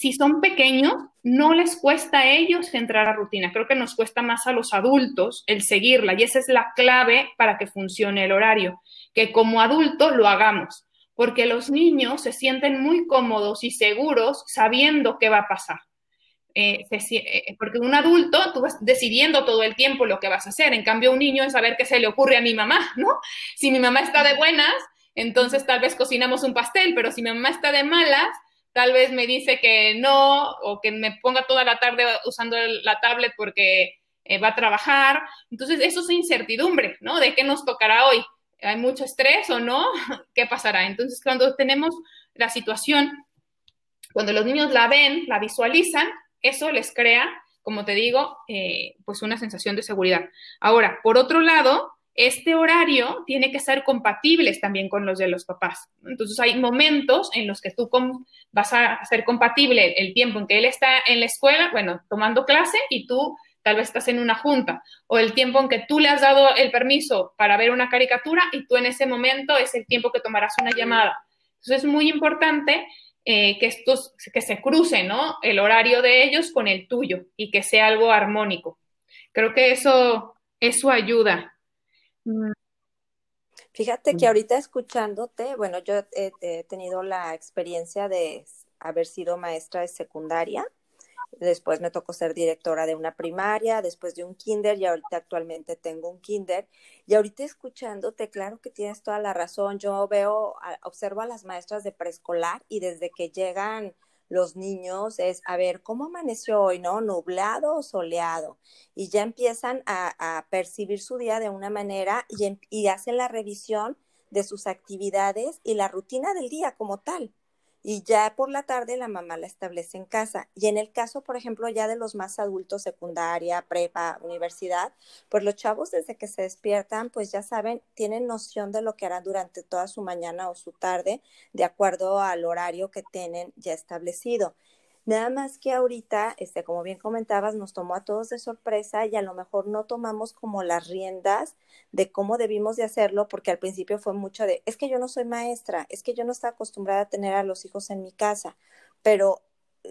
Si 0.00 0.14
son 0.14 0.40
pequeños, 0.40 0.94
no 1.22 1.52
les 1.52 1.76
cuesta 1.76 2.20
a 2.20 2.30
ellos 2.30 2.72
entrar 2.72 3.06
a 3.06 3.12
rutina. 3.12 3.52
Creo 3.52 3.68
que 3.68 3.74
nos 3.74 3.94
cuesta 3.94 4.22
más 4.22 4.46
a 4.46 4.52
los 4.52 4.72
adultos 4.72 5.44
el 5.46 5.60
seguirla 5.60 6.14
y 6.14 6.22
esa 6.22 6.38
es 6.38 6.48
la 6.48 6.72
clave 6.74 7.28
para 7.36 7.58
que 7.58 7.66
funcione 7.66 8.24
el 8.24 8.32
horario, 8.32 8.80
que 9.12 9.30
como 9.30 9.60
adultos 9.60 10.16
lo 10.16 10.26
hagamos 10.26 10.86
porque 11.14 11.44
los 11.44 11.68
niños 11.68 12.22
se 12.22 12.32
sienten 12.32 12.80
muy 12.80 13.06
cómodos 13.06 13.62
y 13.62 13.72
seguros 13.72 14.42
sabiendo 14.46 15.18
qué 15.18 15.28
va 15.28 15.40
a 15.40 15.48
pasar. 15.48 15.80
Eh, 16.54 16.86
eh, 16.90 17.56
porque 17.58 17.78
un 17.78 17.94
adulto, 17.94 18.54
tú 18.54 18.62
vas 18.62 18.82
decidiendo 18.82 19.44
todo 19.44 19.62
el 19.62 19.76
tiempo 19.76 20.06
lo 20.06 20.18
que 20.18 20.30
vas 20.30 20.46
a 20.46 20.48
hacer, 20.48 20.72
en 20.72 20.82
cambio 20.82 21.12
un 21.12 21.18
niño 21.18 21.44
es 21.44 21.52
saber 21.52 21.76
qué 21.76 21.84
se 21.84 22.00
le 22.00 22.06
ocurre 22.06 22.38
a 22.38 22.40
mi 22.40 22.54
mamá, 22.54 22.92
¿no? 22.96 23.08
Si 23.54 23.70
mi 23.70 23.78
mamá 23.78 24.00
está 24.00 24.24
de 24.24 24.34
buenas, 24.34 24.72
entonces 25.14 25.66
tal 25.66 25.80
vez 25.80 25.94
cocinamos 25.94 26.42
un 26.42 26.54
pastel, 26.54 26.94
pero 26.94 27.12
si 27.12 27.20
mi 27.20 27.28
mamá 27.28 27.50
está 27.50 27.70
de 27.70 27.84
malas, 27.84 28.30
tal 28.72 28.92
vez 28.92 29.12
me 29.12 29.26
dice 29.26 29.58
que 29.60 29.94
no, 29.96 30.50
o 30.62 30.80
que 30.80 30.92
me 30.92 31.18
ponga 31.22 31.46
toda 31.46 31.64
la 31.64 31.78
tarde 31.78 32.04
usando 32.24 32.56
la 32.82 33.00
tablet 33.00 33.32
porque 33.36 34.00
eh, 34.24 34.38
va 34.38 34.48
a 34.48 34.54
trabajar. 34.54 35.22
Entonces, 35.50 35.80
eso 35.80 36.00
es 36.00 36.10
incertidumbre, 36.10 36.96
¿no? 37.00 37.18
¿De 37.18 37.34
qué 37.34 37.44
nos 37.44 37.64
tocará 37.64 38.06
hoy? 38.06 38.24
hay 38.62 38.76
mucho 38.76 39.04
estrés 39.04 39.48
o 39.50 39.58
no, 39.60 39.86
¿qué 40.34 40.46
pasará? 40.46 40.86
Entonces, 40.86 41.20
cuando 41.22 41.54
tenemos 41.56 41.94
la 42.34 42.48
situación, 42.48 43.24
cuando 44.12 44.32
los 44.32 44.44
niños 44.44 44.72
la 44.72 44.88
ven, 44.88 45.24
la 45.26 45.38
visualizan, 45.38 46.08
eso 46.42 46.70
les 46.70 46.92
crea, 46.92 47.26
como 47.62 47.84
te 47.84 47.94
digo, 47.94 48.38
eh, 48.48 48.96
pues 49.04 49.22
una 49.22 49.36
sensación 49.36 49.76
de 49.76 49.82
seguridad. 49.82 50.28
Ahora, 50.60 50.98
por 51.02 51.18
otro 51.18 51.40
lado, 51.40 51.92
este 52.26 52.54
horario 52.54 53.24
tiene 53.26 53.50
que 53.50 53.60
ser 53.60 53.84
compatible 53.84 54.54
también 54.60 54.88
con 54.88 55.06
los 55.06 55.18
de 55.18 55.28
los 55.28 55.44
papás. 55.44 55.88
Entonces, 56.04 56.38
hay 56.40 56.58
momentos 56.58 57.30
en 57.34 57.46
los 57.46 57.60
que 57.60 57.70
tú 57.70 57.88
vas 58.52 58.72
a 58.72 58.94
hacer 58.94 59.24
compatible 59.24 59.94
el 59.98 60.12
tiempo 60.12 60.38
en 60.38 60.46
que 60.46 60.58
él 60.58 60.64
está 60.64 61.00
en 61.06 61.20
la 61.20 61.26
escuela, 61.26 61.70
bueno, 61.72 62.00
tomando 62.08 62.44
clase, 62.44 62.78
y 62.90 63.06
tú 63.06 63.36
tal 63.62 63.76
vez 63.76 63.88
estás 63.88 64.08
en 64.08 64.18
una 64.18 64.34
junta, 64.34 64.82
o 65.06 65.18
el 65.18 65.34
tiempo 65.34 65.60
en 65.60 65.68
que 65.68 65.84
tú 65.86 66.00
le 66.00 66.08
has 66.08 66.22
dado 66.22 66.54
el 66.56 66.70
permiso 66.70 67.34
para 67.36 67.56
ver 67.56 67.70
una 67.70 67.88
caricatura 67.88 68.42
y 68.52 68.66
tú 68.66 68.76
en 68.76 68.86
ese 68.86 69.06
momento 69.06 69.56
es 69.58 69.74
el 69.74 69.86
tiempo 69.86 70.10
que 70.10 70.20
tomarás 70.20 70.54
una 70.60 70.70
llamada. 70.70 71.18
Entonces 71.56 71.84
es 71.84 71.84
muy 71.84 72.08
importante 72.08 72.86
eh, 73.24 73.58
que 73.58 73.66
estos, 73.66 74.14
que 74.32 74.40
se 74.40 74.62
cruce, 74.62 75.04
¿no? 75.04 75.36
El 75.42 75.58
horario 75.58 76.00
de 76.00 76.24
ellos 76.24 76.52
con 76.52 76.68
el 76.68 76.88
tuyo 76.88 77.26
y 77.36 77.50
que 77.50 77.62
sea 77.62 77.86
algo 77.86 78.10
armónico. 78.10 78.78
Creo 79.32 79.52
que 79.52 79.72
eso, 79.72 80.34
eso 80.58 80.90
ayuda. 80.90 81.54
Mm. 82.24 82.52
Fíjate 83.72 84.16
que 84.16 84.26
ahorita 84.26 84.56
escuchándote, 84.56 85.54
bueno, 85.56 85.78
yo 85.78 85.94
he 86.12 86.64
tenido 86.64 87.02
la 87.02 87.34
experiencia 87.34 88.08
de 88.08 88.44
haber 88.78 89.06
sido 89.06 89.36
maestra 89.36 89.82
de 89.82 89.88
secundaria 89.88 90.66
después 91.40 91.80
me 91.80 91.90
tocó 91.90 92.12
ser 92.12 92.34
directora 92.34 92.86
de 92.86 92.94
una 92.94 93.14
primaria, 93.14 93.82
después 93.82 94.14
de 94.14 94.24
un 94.24 94.34
kinder 94.34 94.78
y 94.78 94.86
ahorita 94.86 95.16
actualmente 95.16 95.76
tengo 95.76 96.08
un 96.10 96.20
kinder. 96.20 96.68
Y 97.06 97.14
ahorita 97.14 97.44
escuchándote, 97.44 98.30
claro 98.30 98.60
que 98.60 98.70
tienes 98.70 99.02
toda 99.02 99.18
la 99.18 99.32
razón. 99.32 99.78
Yo 99.78 100.06
veo, 100.08 100.54
observo 100.82 101.22
a 101.22 101.26
las 101.26 101.44
maestras 101.44 101.84
de 101.84 101.92
preescolar 101.92 102.64
y 102.68 102.80
desde 102.80 103.10
que 103.10 103.30
llegan 103.30 103.94
los 104.30 104.56
niños 104.56 105.18
es, 105.18 105.42
a 105.44 105.58
ver, 105.58 105.82
¿cómo 105.82 106.06
amaneció 106.06 106.62
hoy, 106.62 106.78
no? 106.78 107.02
Nublado 107.02 107.76
o 107.76 107.82
soleado. 107.82 108.58
Y 108.94 109.10
ya 109.10 109.22
empiezan 109.22 109.82
a, 109.86 110.46
percibir 110.50 111.00
su 111.00 111.18
día 111.18 111.40
de 111.40 111.50
una 111.50 111.68
manera 111.68 112.24
y, 112.28 112.44
em, 112.44 112.58
y 112.70 112.86
hacen 112.86 113.18
la 113.18 113.28
revisión 113.28 113.98
de 114.30 114.44
sus 114.44 114.66
actividades 114.66 115.60
y 115.64 115.74
la 115.74 115.88
rutina 115.88 116.32
del 116.32 116.48
día 116.48 116.76
como 116.76 117.00
tal 117.00 117.34
y 117.82 118.02
ya 118.02 118.34
por 118.36 118.50
la 118.50 118.62
tarde 118.64 118.96
la 118.96 119.08
mamá 119.08 119.36
la 119.36 119.46
establece 119.46 119.96
en 119.98 120.04
casa. 120.04 120.48
Y 120.54 120.66
en 120.66 120.76
el 120.78 120.92
caso, 120.92 121.22
por 121.22 121.36
ejemplo, 121.36 121.68
ya 121.68 121.88
de 121.88 121.96
los 121.96 122.14
más 122.14 122.38
adultos, 122.38 122.82
secundaria, 122.82 123.62
prepa, 123.68 124.18
universidad, 124.22 124.92
pues 125.28 125.44
los 125.44 125.56
chavos 125.56 125.90
desde 125.90 126.16
que 126.16 126.26
se 126.26 126.42
despiertan, 126.42 127.10
pues 127.10 127.32
ya 127.32 127.42
saben, 127.42 127.82
tienen 127.94 128.26
noción 128.26 128.72
de 128.72 128.82
lo 128.82 128.96
que 128.96 129.06
harán 129.06 129.24
durante 129.24 129.62
toda 129.62 129.88
su 129.88 130.02
mañana 130.02 130.50
o 130.50 130.54
su 130.54 130.72
tarde, 130.72 131.22
de 131.52 131.64
acuerdo 131.64 132.20
al 132.20 132.44
horario 132.44 132.90
que 132.90 133.02
tienen 133.02 133.52
ya 133.56 133.72
establecido. 133.72 134.54
Nada 135.06 135.30
más 135.30 135.58
que 135.58 135.72
ahorita, 135.72 136.34
este, 136.38 136.62
como 136.62 136.82
bien 136.82 136.98
comentabas, 136.98 137.54
nos 137.54 137.72
tomó 137.72 137.94
a 137.94 138.04
todos 138.04 138.28
de 138.28 138.38
sorpresa 138.38 139.06
y 139.06 139.16
a 139.16 139.22
lo 139.22 139.34
mejor 139.34 139.66
no 139.66 139.84
tomamos 139.84 140.32
como 140.32 140.62
las 140.62 140.88
riendas 140.88 141.56
de 141.92 142.12
cómo 142.12 142.38
debimos 142.38 142.76
de 142.76 142.84
hacerlo, 142.84 143.26
porque 143.28 143.50
al 143.50 143.58
principio 143.58 143.98
fue 143.98 144.12
mucho 144.12 144.44
de, 144.44 144.62
es 144.66 144.76
que 144.76 144.88
yo 144.88 144.98
no 144.98 145.08
soy 145.08 145.24
maestra, 145.24 145.86
es 145.88 146.02
que 146.02 146.14
yo 146.14 146.24
no 146.24 146.32
estaba 146.32 146.52
acostumbrada 146.52 147.02
a 147.02 147.08
tener 147.08 147.34
a 147.34 147.42
los 147.42 147.64
hijos 147.64 147.90
en 147.90 148.02
mi 148.02 148.12
casa, 148.12 148.56
pero 149.02 149.42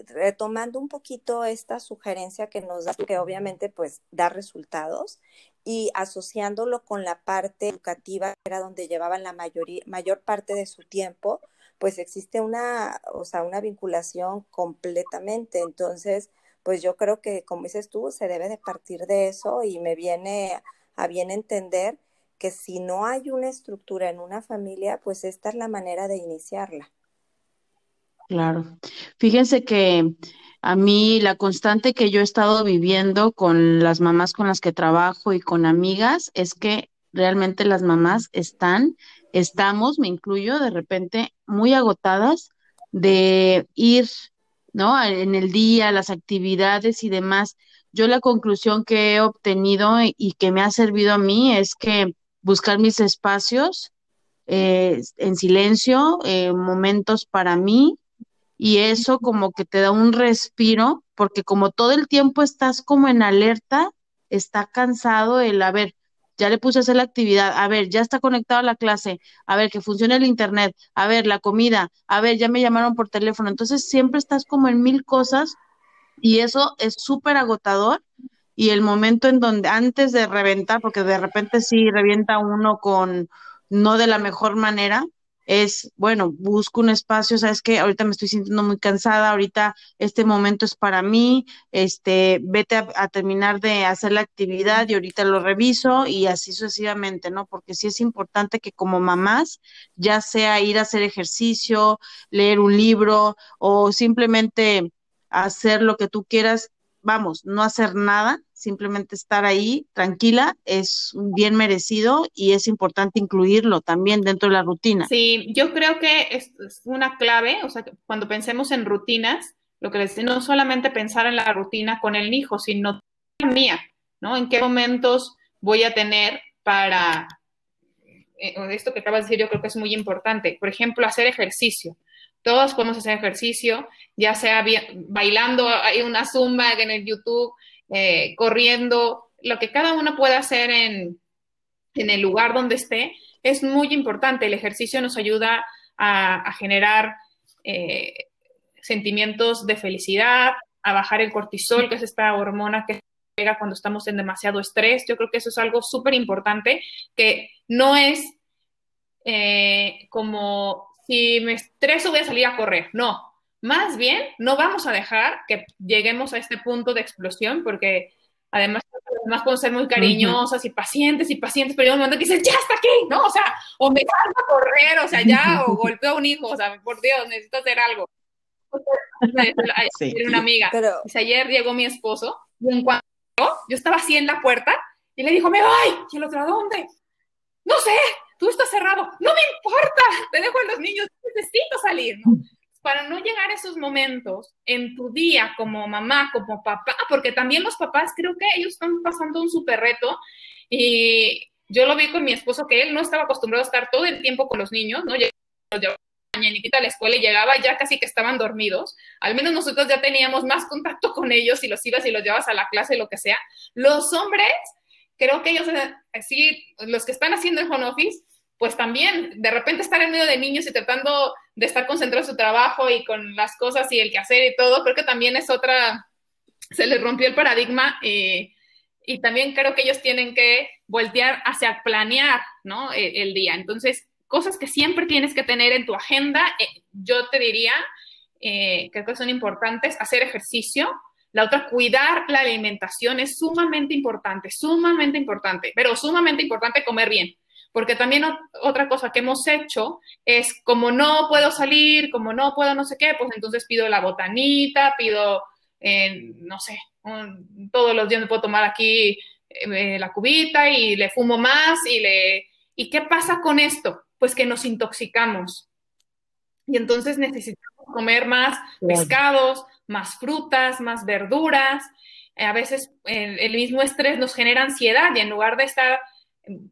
retomando 0.06 0.78
un 0.78 0.88
poquito 0.88 1.44
esta 1.44 1.80
sugerencia 1.80 2.48
que 2.48 2.60
nos 2.60 2.84
da, 2.84 2.94
que 2.94 3.18
obviamente 3.18 3.68
pues 3.68 4.02
da 4.12 4.28
resultados 4.28 5.20
y 5.64 5.90
asociándolo 5.94 6.84
con 6.84 7.04
la 7.04 7.20
parte 7.22 7.68
educativa, 7.68 8.30
que 8.34 8.50
era 8.50 8.60
donde 8.60 8.88
llevaban 8.88 9.22
la 9.24 9.32
mayoría, 9.32 9.82
mayor 9.86 10.20
parte 10.20 10.54
de 10.54 10.66
su 10.66 10.84
tiempo, 10.84 11.40
pues 11.80 11.98
existe 11.98 12.42
una, 12.42 13.00
o 13.14 13.24
sea, 13.24 13.42
una 13.42 13.60
vinculación 13.60 14.44
completamente. 14.50 15.60
Entonces, 15.60 16.30
pues 16.62 16.82
yo 16.82 16.94
creo 16.94 17.22
que, 17.22 17.42
como 17.42 17.62
dices 17.62 17.88
tú, 17.88 18.12
se 18.12 18.28
debe 18.28 18.50
de 18.50 18.58
partir 18.58 19.06
de 19.06 19.28
eso 19.28 19.64
y 19.64 19.80
me 19.80 19.94
viene 19.96 20.62
a 20.94 21.06
bien 21.06 21.30
entender 21.30 21.98
que 22.36 22.50
si 22.50 22.80
no 22.80 23.06
hay 23.06 23.30
una 23.30 23.48
estructura 23.48 24.10
en 24.10 24.20
una 24.20 24.42
familia, 24.42 25.00
pues 25.02 25.24
esta 25.24 25.48
es 25.48 25.54
la 25.54 25.68
manera 25.68 26.06
de 26.06 26.18
iniciarla. 26.18 26.92
Claro. 28.28 28.78
Fíjense 29.18 29.64
que 29.64 30.14
a 30.60 30.76
mí 30.76 31.18
la 31.22 31.36
constante 31.36 31.94
que 31.94 32.10
yo 32.10 32.20
he 32.20 32.24
estado 32.24 32.62
viviendo 32.62 33.32
con 33.32 33.82
las 33.82 34.00
mamás 34.00 34.34
con 34.34 34.46
las 34.48 34.60
que 34.60 34.74
trabajo 34.74 35.32
y 35.32 35.40
con 35.40 35.64
amigas 35.64 36.30
es 36.34 36.52
que 36.52 36.90
realmente 37.14 37.64
las 37.64 37.82
mamás 37.82 38.28
están 38.32 38.96
estamos, 39.32 39.98
me 39.98 40.08
incluyo, 40.08 40.58
de 40.58 40.70
repente 40.70 41.34
muy 41.46 41.74
agotadas 41.74 42.50
de 42.92 43.66
ir, 43.74 44.08
¿no? 44.72 45.02
En 45.02 45.34
el 45.34 45.52
día, 45.52 45.92
las 45.92 46.10
actividades 46.10 47.02
y 47.04 47.08
demás. 47.08 47.56
Yo 47.92 48.06
la 48.08 48.20
conclusión 48.20 48.84
que 48.84 49.14
he 49.14 49.20
obtenido 49.20 49.96
y 50.00 50.32
que 50.38 50.52
me 50.52 50.62
ha 50.62 50.70
servido 50.70 51.14
a 51.14 51.18
mí 51.18 51.56
es 51.56 51.74
que 51.74 52.14
buscar 52.42 52.78
mis 52.78 53.00
espacios 53.00 53.92
eh, 54.46 55.02
en 55.16 55.36
silencio, 55.36 56.18
eh, 56.24 56.52
momentos 56.52 57.24
para 57.24 57.56
mí, 57.56 57.96
y 58.58 58.78
eso 58.78 59.18
como 59.18 59.52
que 59.52 59.64
te 59.64 59.80
da 59.80 59.90
un 59.90 60.12
respiro, 60.12 61.04
porque 61.14 61.44
como 61.44 61.70
todo 61.70 61.92
el 61.92 62.08
tiempo 62.08 62.42
estás 62.42 62.82
como 62.82 63.08
en 63.08 63.22
alerta, 63.22 63.90
está 64.28 64.66
cansado 64.66 65.40
el, 65.40 65.62
a 65.62 65.72
ver, 65.72 65.94
ya 66.40 66.50
le 66.50 66.58
puse 66.58 66.78
a 66.78 66.82
hacer 66.82 66.96
la 66.96 67.04
actividad, 67.04 67.52
a 67.56 67.68
ver, 67.68 67.88
ya 67.90 68.00
está 68.00 68.18
conectado 68.18 68.60
a 68.60 68.62
la 68.64 68.74
clase, 68.76 69.20
a 69.46 69.56
ver, 69.56 69.70
que 69.70 69.80
funcione 69.80 70.16
el 70.16 70.24
internet, 70.24 70.74
a 70.94 71.06
ver, 71.06 71.26
la 71.26 71.38
comida, 71.38 71.90
a 72.08 72.20
ver, 72.20 72.38
ya 72.38 72.48
me 72.48 72.60
llamaron 72.60 72.94
por 72.94 73.08
teléfono. 73.10 73.50
Entonces 73.50 73.88
siempre 73.88 74.18
estás 74.18 74.44
como 74.44 74.68
en 74.68 74.82
mil 74.82 75.04
cosas 75.04 75.54
y 76.20 76.40
eso 76.40 76.74
es 76.78 76.94
súper 76.98 77.36
agotador. 77.36 78.02
Y 78.56 78.70
el 78.70 78.82
momento 78.82 79.28
en 79.28 79.40
donde 79.40 79.68
antes 79.68 80.12
de 80.12 80.26
reventar, 80.26 80.80
porque 80.80 81.02
de 81.02 81.18
repente 81.18 81.60
sí 81.60 81.90
revienta 81.90 82.38
uno 82.38 82.78
con 82.78 83.28
no 83.70 83.96
de 83.96 84.06
la 84.06 84.18
mejor 84.18 84.56
manera, 84.56 85.04
es, 85.50 85.90
bueno, 85.96 86.30
busco 86.30 86.80
un 86.80 86.90
espacio, 86.90 87.36
sabes 87.36 87.60
que 87.60 87.80
ahorita 87.80 88.04
me 88.04 88.12
estoy 88.12 88.28
sintiendo 88.28 88.62
muy 88.62 88.78
cansada, 88.78 89.30
ahorita 89.30 89.74
este 89.98 90.24
momento 90.24 90.64
es 90.64 90.76
para 90.76 91.02
mí, 91.02 91.44
este, 91.72 92.38
vete 92.40 92.76
a, 92.76 93.08
terminar 93.08 93.58
de 93.58 93.84
hacer 93.84 94.12
la 94.12 94.20
actividad 94.20 94.88
y 94.88 94.94
ahorita 94.94 95.24
lo 95.24 95.40
reviso 95.40 96.06
y 96.06 96.28
así 96.28 96.52
sucesivamente, 96.52 97.32
¿no? 97.32 97.46
Porque 97.46 97.74
sí 97.74 97.88
es 97.88 98.00
importante 98.00 98.60
que 98.60 98.70
como 98.70 99.00
mamás, 99.00 99.60
ya 99.96 100.20
sea 100.20 100.60
ir 100.60 100.78
a 100.78 100.82
hacer 100.82 101.02
ejercicio, 101.02 101.98
leer 102.30 102.60
un 102.60 102.76
libro 102.76 103.36
o 103.58 103.90
simplemente 103.90 104.92
hacer 105.30 105.82
lo 105.82 105.96
que 105.96 106.06
tú 106.06 106.22
quieras, 106.24 106.70
vamos, 107.02 107.44
no 107.44 107.64
hacer 107.64 107.96
nada, 107.96 108.40
simplemente 108.60 109.14
estar 109.14 109.44
ahí 109.46 109.86
tranquila 109.94 110.54
es 110.66 111.12
bien 111.34 111.56
merecido 111.56 112.26
y 112.34 112.52
es 112.52 112.68
importante 112.68 113.18
incluirlo 113.18 113.80
también 113.80 114.20
dentro 114.20 114.48
de 114.48 114.54
la 114.54 114.62
rutina. 114.62 115.06
Sí, 115.08 115.50
yo 115.54 115.72
creo 115.72 115.98
que 115.98 116.28
es, 116.30 116.52
una 116.84 117.16
clave, 117.16 117.58
o 117.64 117.70
sea, 117.70 117.84
cuando 118.06 118.28
pensemos 118.28 118.70
en 118.70 118.84
rutinas, 118.84 119.54
lo 119.80 119.90
que 119.90 119.98
les 119.98 120.18
no 120.18 120.42
solamente 120.42 120.90
pensar 120.90 121.26
en 121.26 121.36
la 121.36 121.52
rutina 121.54 122.00
con 122.00 122.14
el 122.14 122.34
hijo, 122.34 122.58
sino 122.58 123.00
mía, 123.42 123.80
¿no? 124.20 124.36
¿En 124.36 124.50
qué 124.50 124.60
momentos 124.60 125.36
voy 125.60 125.84
a 125.84 125.94
tener 125.94 126.42
para, 126.62 127.26
eh, 128.38 128.54
esto 128.70 128.92
que 128.92 129.00
acabas 129.00 129.20
de 129.20 129.24
decir 129.24 129.38
yo 129.38 129.48
creo 129.48 129.62
que 129.62 129.68
es 129.68 129.76
muy 129.76 129.94
importante, 129.94 130.58
por 130.60 130.68
ejemplo, 130.68 131.06
hacer 131.06 131.26
ejercicio. 131.26 131.96
Todos 132.42 132.74
podemos 132.74 132.98
hacer 132.98 133.16
ejercicio, 133.16 133.88
ya 134.16 134.34
sea 134.34 134.64
bailando, 135.08 135.66
hay 135.68 136.02
una 136.02 136.26
zumba 136.26 136.72
en 136.72 136.90
el 136.90 137.06
YouTube, 137.06 137.52
eh, 137.92 138.34
corriendo, 138.36 139.30
lo 139.42 139.58
que 139.58 139.70
cada 139.70 139.94
uno 139.94 140.16
pueda 140.16 140.38
hacer 140.38 140.70
en, 140.70 141.20
el 141.94 142.20
lugar 142.20 142.54
donde 142.54 142.76
esté, 142.76 143.16
es 143.42 143.62
muy 143.62 143.92
importante. 143.92 144.46
El 144.46 144.54
ejercicio 144.54 145.00
nos 145.00 145.16
ayuda 145.16 145.64
a, 145.96 146.52
generar 146.52 147.16
eh, 147.64 148.14
sentimientos 148.80 149.66
de 149.66 149.76
felicidad, 149.76 150.52
a 150.82 150.92
bajar 150.92 151.20
el 151.20 151.32
cortisol, 151.32 151.88
que 151.88 151.96
es 151.96 152.02
esta 152.02 152.34
hormona 152.34 152.84
que 152.86 153.00
pega 153.34 153.58
cuando 153.58 153.74
estamos 153.74 154.06
en 154.06 154.16
demasiado 154.16 154.60
estrés. 154.60 155.04
Yo 155.08 155.16
creo 155.16 155.30
que 155.30 155.38
eso 155.38 155.48
es 155.48 155.58
algo 155.58 155.82
súper 155.82 156.14
importante, 156.14 156.82
que 157.16 157.50
no 157.68 157.96
es 157.96 158.24
eh, 159.24 160.06
como 160.10 160.86
si 161.06 161.40
me 161.40 161.54
estreso 161.54 162.10
voy 162.10 162.20
a 162.20 162.24
salir 162.24 162.46
a 162.46 162.56
correr, 162.56 162.88
no, 162.92 163.29
más 163.62 163.96
bien, 163.96 164.22
no 164.38 164.56
vamos 164.56 164.86
a 164.86 164.92
dejar 164.92 165.40
que 165.46 165.66
lleguemos 165.78 166.32
a 166.32 166.38
este 166.38 166.58
punto 166.58 166.94
de 166.94 167.00
explosión 167.00 167.62
porque 167.62 168.14
además, 168.50 168.82
además 169.20 169.42
podemos 169.42 169.60
ser 169.60 169.72
muy 169.72 169.86
cariñosas 169.86 170.64
y 170.64 170.70
pacientes 170.70 171.30
y 171.30 171.36
pacientes, 171.36 171.76
pero 171.76 171.90
hay 171.90 171.92
un 171.94 171.98
momento 172.00 172.18
que 172.18 172.24
dices, 172.24 172.42
ya 172.42 172.54
está 172.54 172.74
aquí, 172.74 172.88
¿no? 173.08 173.24
O 173.24 173.30
sea, 173.30 173.54
o 173.78 173.90
me 173.90 174.00
salgo 174.00 174.40
a 174.40 174.46
correr, 174.46 174.98
o 175.04 175.08
sea, 175.08 175.22
ya, 175.22 175.64
o 175.66 175.76
golpeo 175.76 176.12
a 176.12 176.14
un 176.14 176.26
hijo, 176.26 176.48
o 176.48 176.56
sea, 176.56 176.80
por 176.82 177.00
Dios, 177.00 177.28
necesito 177.28 177.58
hacer 177.58 177.78
algo. 177.78 178.08
Sí. 179.98 180.14
una 180.26 180.38
amiga. 180.38 180.70
Pero... 180.72 180.94
ayer 181.14 181.46
llegó 181.48 181.74
mi 181.74 181.84
esposo 181.84 182.38
y 182.58 182.72
en 182.72 182.82
cuanto 182.82 183.04
yo 183.68 183.76
estaba 183.76 183.96
así 183.96 184.16
en 184.16 184.26
la 184.26 184.40
puerta 184.40 184.74
y 185.14 185.22
le 185.22 185.30
dijo, 185.30 185.50
me 185.50 185.60
voy. 185.60 186.06
¿Y 186.10 186.16
el 186.16 186.24
otro 186.24 186.40
a 186.40 186.46
dónde? 186.46 186.86
No 187.64 187.74
sé, 187.80 187.94
tú 188.38 188.48
estás 188.48 188.70
cerrado. 188.70 189.02
No 189.20 189.34
me 189.34 189.40
importa, 189.56 190.02
te 190.32 190.40
dejo 190.40 190.58
a 190.58 190.72
los 190.72 190.80
niños, 190.80 191.06
necesito 191.34 191.78
salir, 191.82 192.16
¿no? 192.24 192.38
Para 192.82 193.08
no 193.08 193.18
llegar 193.18 193.50
a 193.50 193.54
esos 193.54 193.76
momentos 193.76 194.54
en 194.64 194.94
tu 194.94 195.12
día 195.12 195.52
como 195.56 195.86
mamá, 195.86 196.30
como 196.32 196.62
papá, 196.62 196.96
porque 197.08 197.32
también 197.32 197.62
los 197.62 197.76
papás 197.76 198.12
creo 198.16 198.34
que 198.38 198.46
ellos 198.56 198.72
están 198.72 199.02
pasando 199.02 199.42
un 199.42 199.50
súper 199.50 199.80
reto 199.80 200.18
y 200.68 201.50
yo 201.68 201.86
lo 201.86 201.96
vi 201.96 202.10
con 202.10 202.24
mi 202.24 202.32
esposo 202.32 202.66
que 202.66 202.82
él 202.82 202.94
no 202.94 203.00
estaba 203.00 203.24
acostumbrado 203.24 203.62
a 203.62 203.66
estar 203.66 203.88
todo 203.90 204.04
el 204.04 204.22
tiempo 204.22 204.48
con 204.48 204.58
los 204.58 204.72
niños, 204.72 205.04
¿no? 205.04 205.14
Llevaba 205.14 205.96
mañanita 206.34 206.78
a 206.78 206.80
la 206.80 206.88
escuela 206.88 207.16
y 207.16 207.20
llegaba 207.20 207.56
ya 207.58 207.76
casi 207.76 207.98
que 207.98 208.06
estaban 208.06 208.38
dormidos. 208.38 208.96
Al 209.20 209.34
menos 209.34 209.52
nosotros 209.52 209.88
ya 209.88 210.00
teníamos 210.00 210.44
más 210.44 210.66
contacto 210.66 211.12
con 211.12 211.32
ellos 211.32 211.60
si 211.60 211.68
los 211.68 211.84
ibas 211.86 212.04
y 212.06 212.10
los 212.10 212.22
llevas 212.22 212.48
a 212.48 212.54
la 212.54 212.68
clase, 212.70 212.96
lo 212.96 213.08
que 213.08 213.18
sea. 213.18 213.38
Los 213.74 214.12
hombres, 214.12 214.46
creo 215.16 215.42
que 215.42 215.50
ellos, 215.50 215.68
así, 216.12 216.66
los 216.80 217.04
que 217.04 217.12
están 217.12 217.34
haciendo 217.34 217.60
el 217.60 217.70
home 217.70 217.86
office, 217.86 218.20
pues 218.58 218.76
también 218.76 219.40
de 219.40 219.50
repente 219.50 219.82
estar 219.82 220.02
en 220.02 220.10
medio 220.10 220.26
de 220.26 220.36
niños 220.36 220.66
y 220.66 220.72
tratando 220.72 221.34
de 221.60 221.66
estar 221.66 221.86
concentrado 221.86 222.24
en 222.24 222.30
su 222.30 222.36
trabajo 222.38 222.88
y 222.88 223.04
con 223.04 223.36
las 223.36 223.54
cosas 223.58 223.92
y 223.92 224.00
el 224.00 224.10
quehacer 224.10 224.50
y 224.50 224.56
todo, 224.56 224.82
creo 224.82 224.94
que 224.94 225.02
también 225.02 225.36
es 225.36 225.50
otra, 225.50 226.06
se 226.58 226.86
les 226.86 227.02
rompió 227.02 227.28
el 227.28 227.34
paradigma 227.34 227.98
y, 228.00 228.54
y 229.04 229.20
también 229.20 229.52
creo 229.52 229.74
que 229.74 229.82
ellos 229.82 230.00
tienen 230.00 230.34
que 230.34 230.70
voltear 230.86 231.42
hacia 231.44 231.82
planear, 231.84 232.40
¿no? 232.64 232.94
E, 232.94 233.20
el, 233.20 233.34
día. 233.34 233.56
Entonces, 233.56 234.08
cosas 234.26 234.56
que 234.56 234.66
siempre 234.66 235.04
tienes 235.04 235.34
que 235.34 235.42
tener 235.42 235.72
en 235.72 235.84
tu 235.84 235.94
agenda, 235.94 236.40
eh, 236.58 236.82
yo 236.92 237.28
te 237.28 237.38
diría, 237.38 237.74
eh, 238.40 238.88
creo 238.90 239.04
que 239.04 239.14
son 239.14 239.28
importantes, 239.28 240.00
hacer 240.00 240.22
ejercicio, 240.22 240.90
la 241.32 241.44
otra, 241.44 241.68
cuidar 241.68 242.24
la 242.28 242.40
alimentación 242.40 243.20
es 243.20 243.36
sumamente 243.36 243.92
importante, 243.92 244.50
sumamente 244.50 245.18
importante, 245.18 245.72
pero 245.76 245.94
sumamente 245.94 246.42
importante 246.42 246.84
comer 246.86 247.10
bien 247.10 247.34
porque 247.72 247.94
también 247.94 248.24
otra 248.62 248.88
cosa 248.88 249.10
que 249.10 249.20
hemos 249.20 249.46
hecho 249.46 250.00
es 250.24 250.60
como 250.64 250.90
no 250.90 251.26
puedo 251.28 251.50
salir, 251.50 252.10
como 252.10 252.32
no 252.32 252.54
puedo 252.54 252.74
no 252.74 252.84
sé 252.84 252.96
qué, 252.98 253.14
pues 253.16 253.30
entonces 253.34 253.64
pido 253.66 253.88
la 253.88 254.00
botanita, 254.00 254.94
pido, 254.98 255.42
eh, 255.78 256.32
no 256.36 256.58
sé, 256.58 256.78
todos 257.70 257.94
los 257.94 258.08
días 258.08 258.20
me 258.20 258.26
puedo 258.26 258.42
tomar 258.42 258.64
aquí 258.64 259.18
eh, 259.48 259.98
la 259.98 260.12
cubita 260.12 260.68
y 260.68 260.96
le 260.96 261.10
fumo 261.10 261.38
más 261.38 261.78
y 261.86 262.00
le... 262.00 262.46
¿Y 262.76 262.88
qué 262.88 263.02
pasa 263.02 263.40
con 263.42 263.58
esto? 263.58 264.02
Pues 264.18 264.34
que 264.34 264.46
nos 264.46 264.64
intoxicamos. 264.64 265.68
Y 266.66 266.76
entonces 266.76 267.18
necesitamos 267.18 267.86
comer 267.92 268.26
más 268.26 268.58
pescados, 268.80 269.64
más 269.86 270.18
frutas, 270.18 270.80
más 270.80 271.04
verduras. 271.04 271.84
A 272.36 272.52
veces 272.52 272.90
el 273.04 273.52
mismo 273.52 273.82
estrés 273.82 274.18
nos 274.18 274.34
genera 274.34 274.62
ansiedad 274.62 275.10
y 275.14 275.20
en 275.20 275.28
lugar 275.28 275.56
de 275.56 275.64
estar 275.64 276.00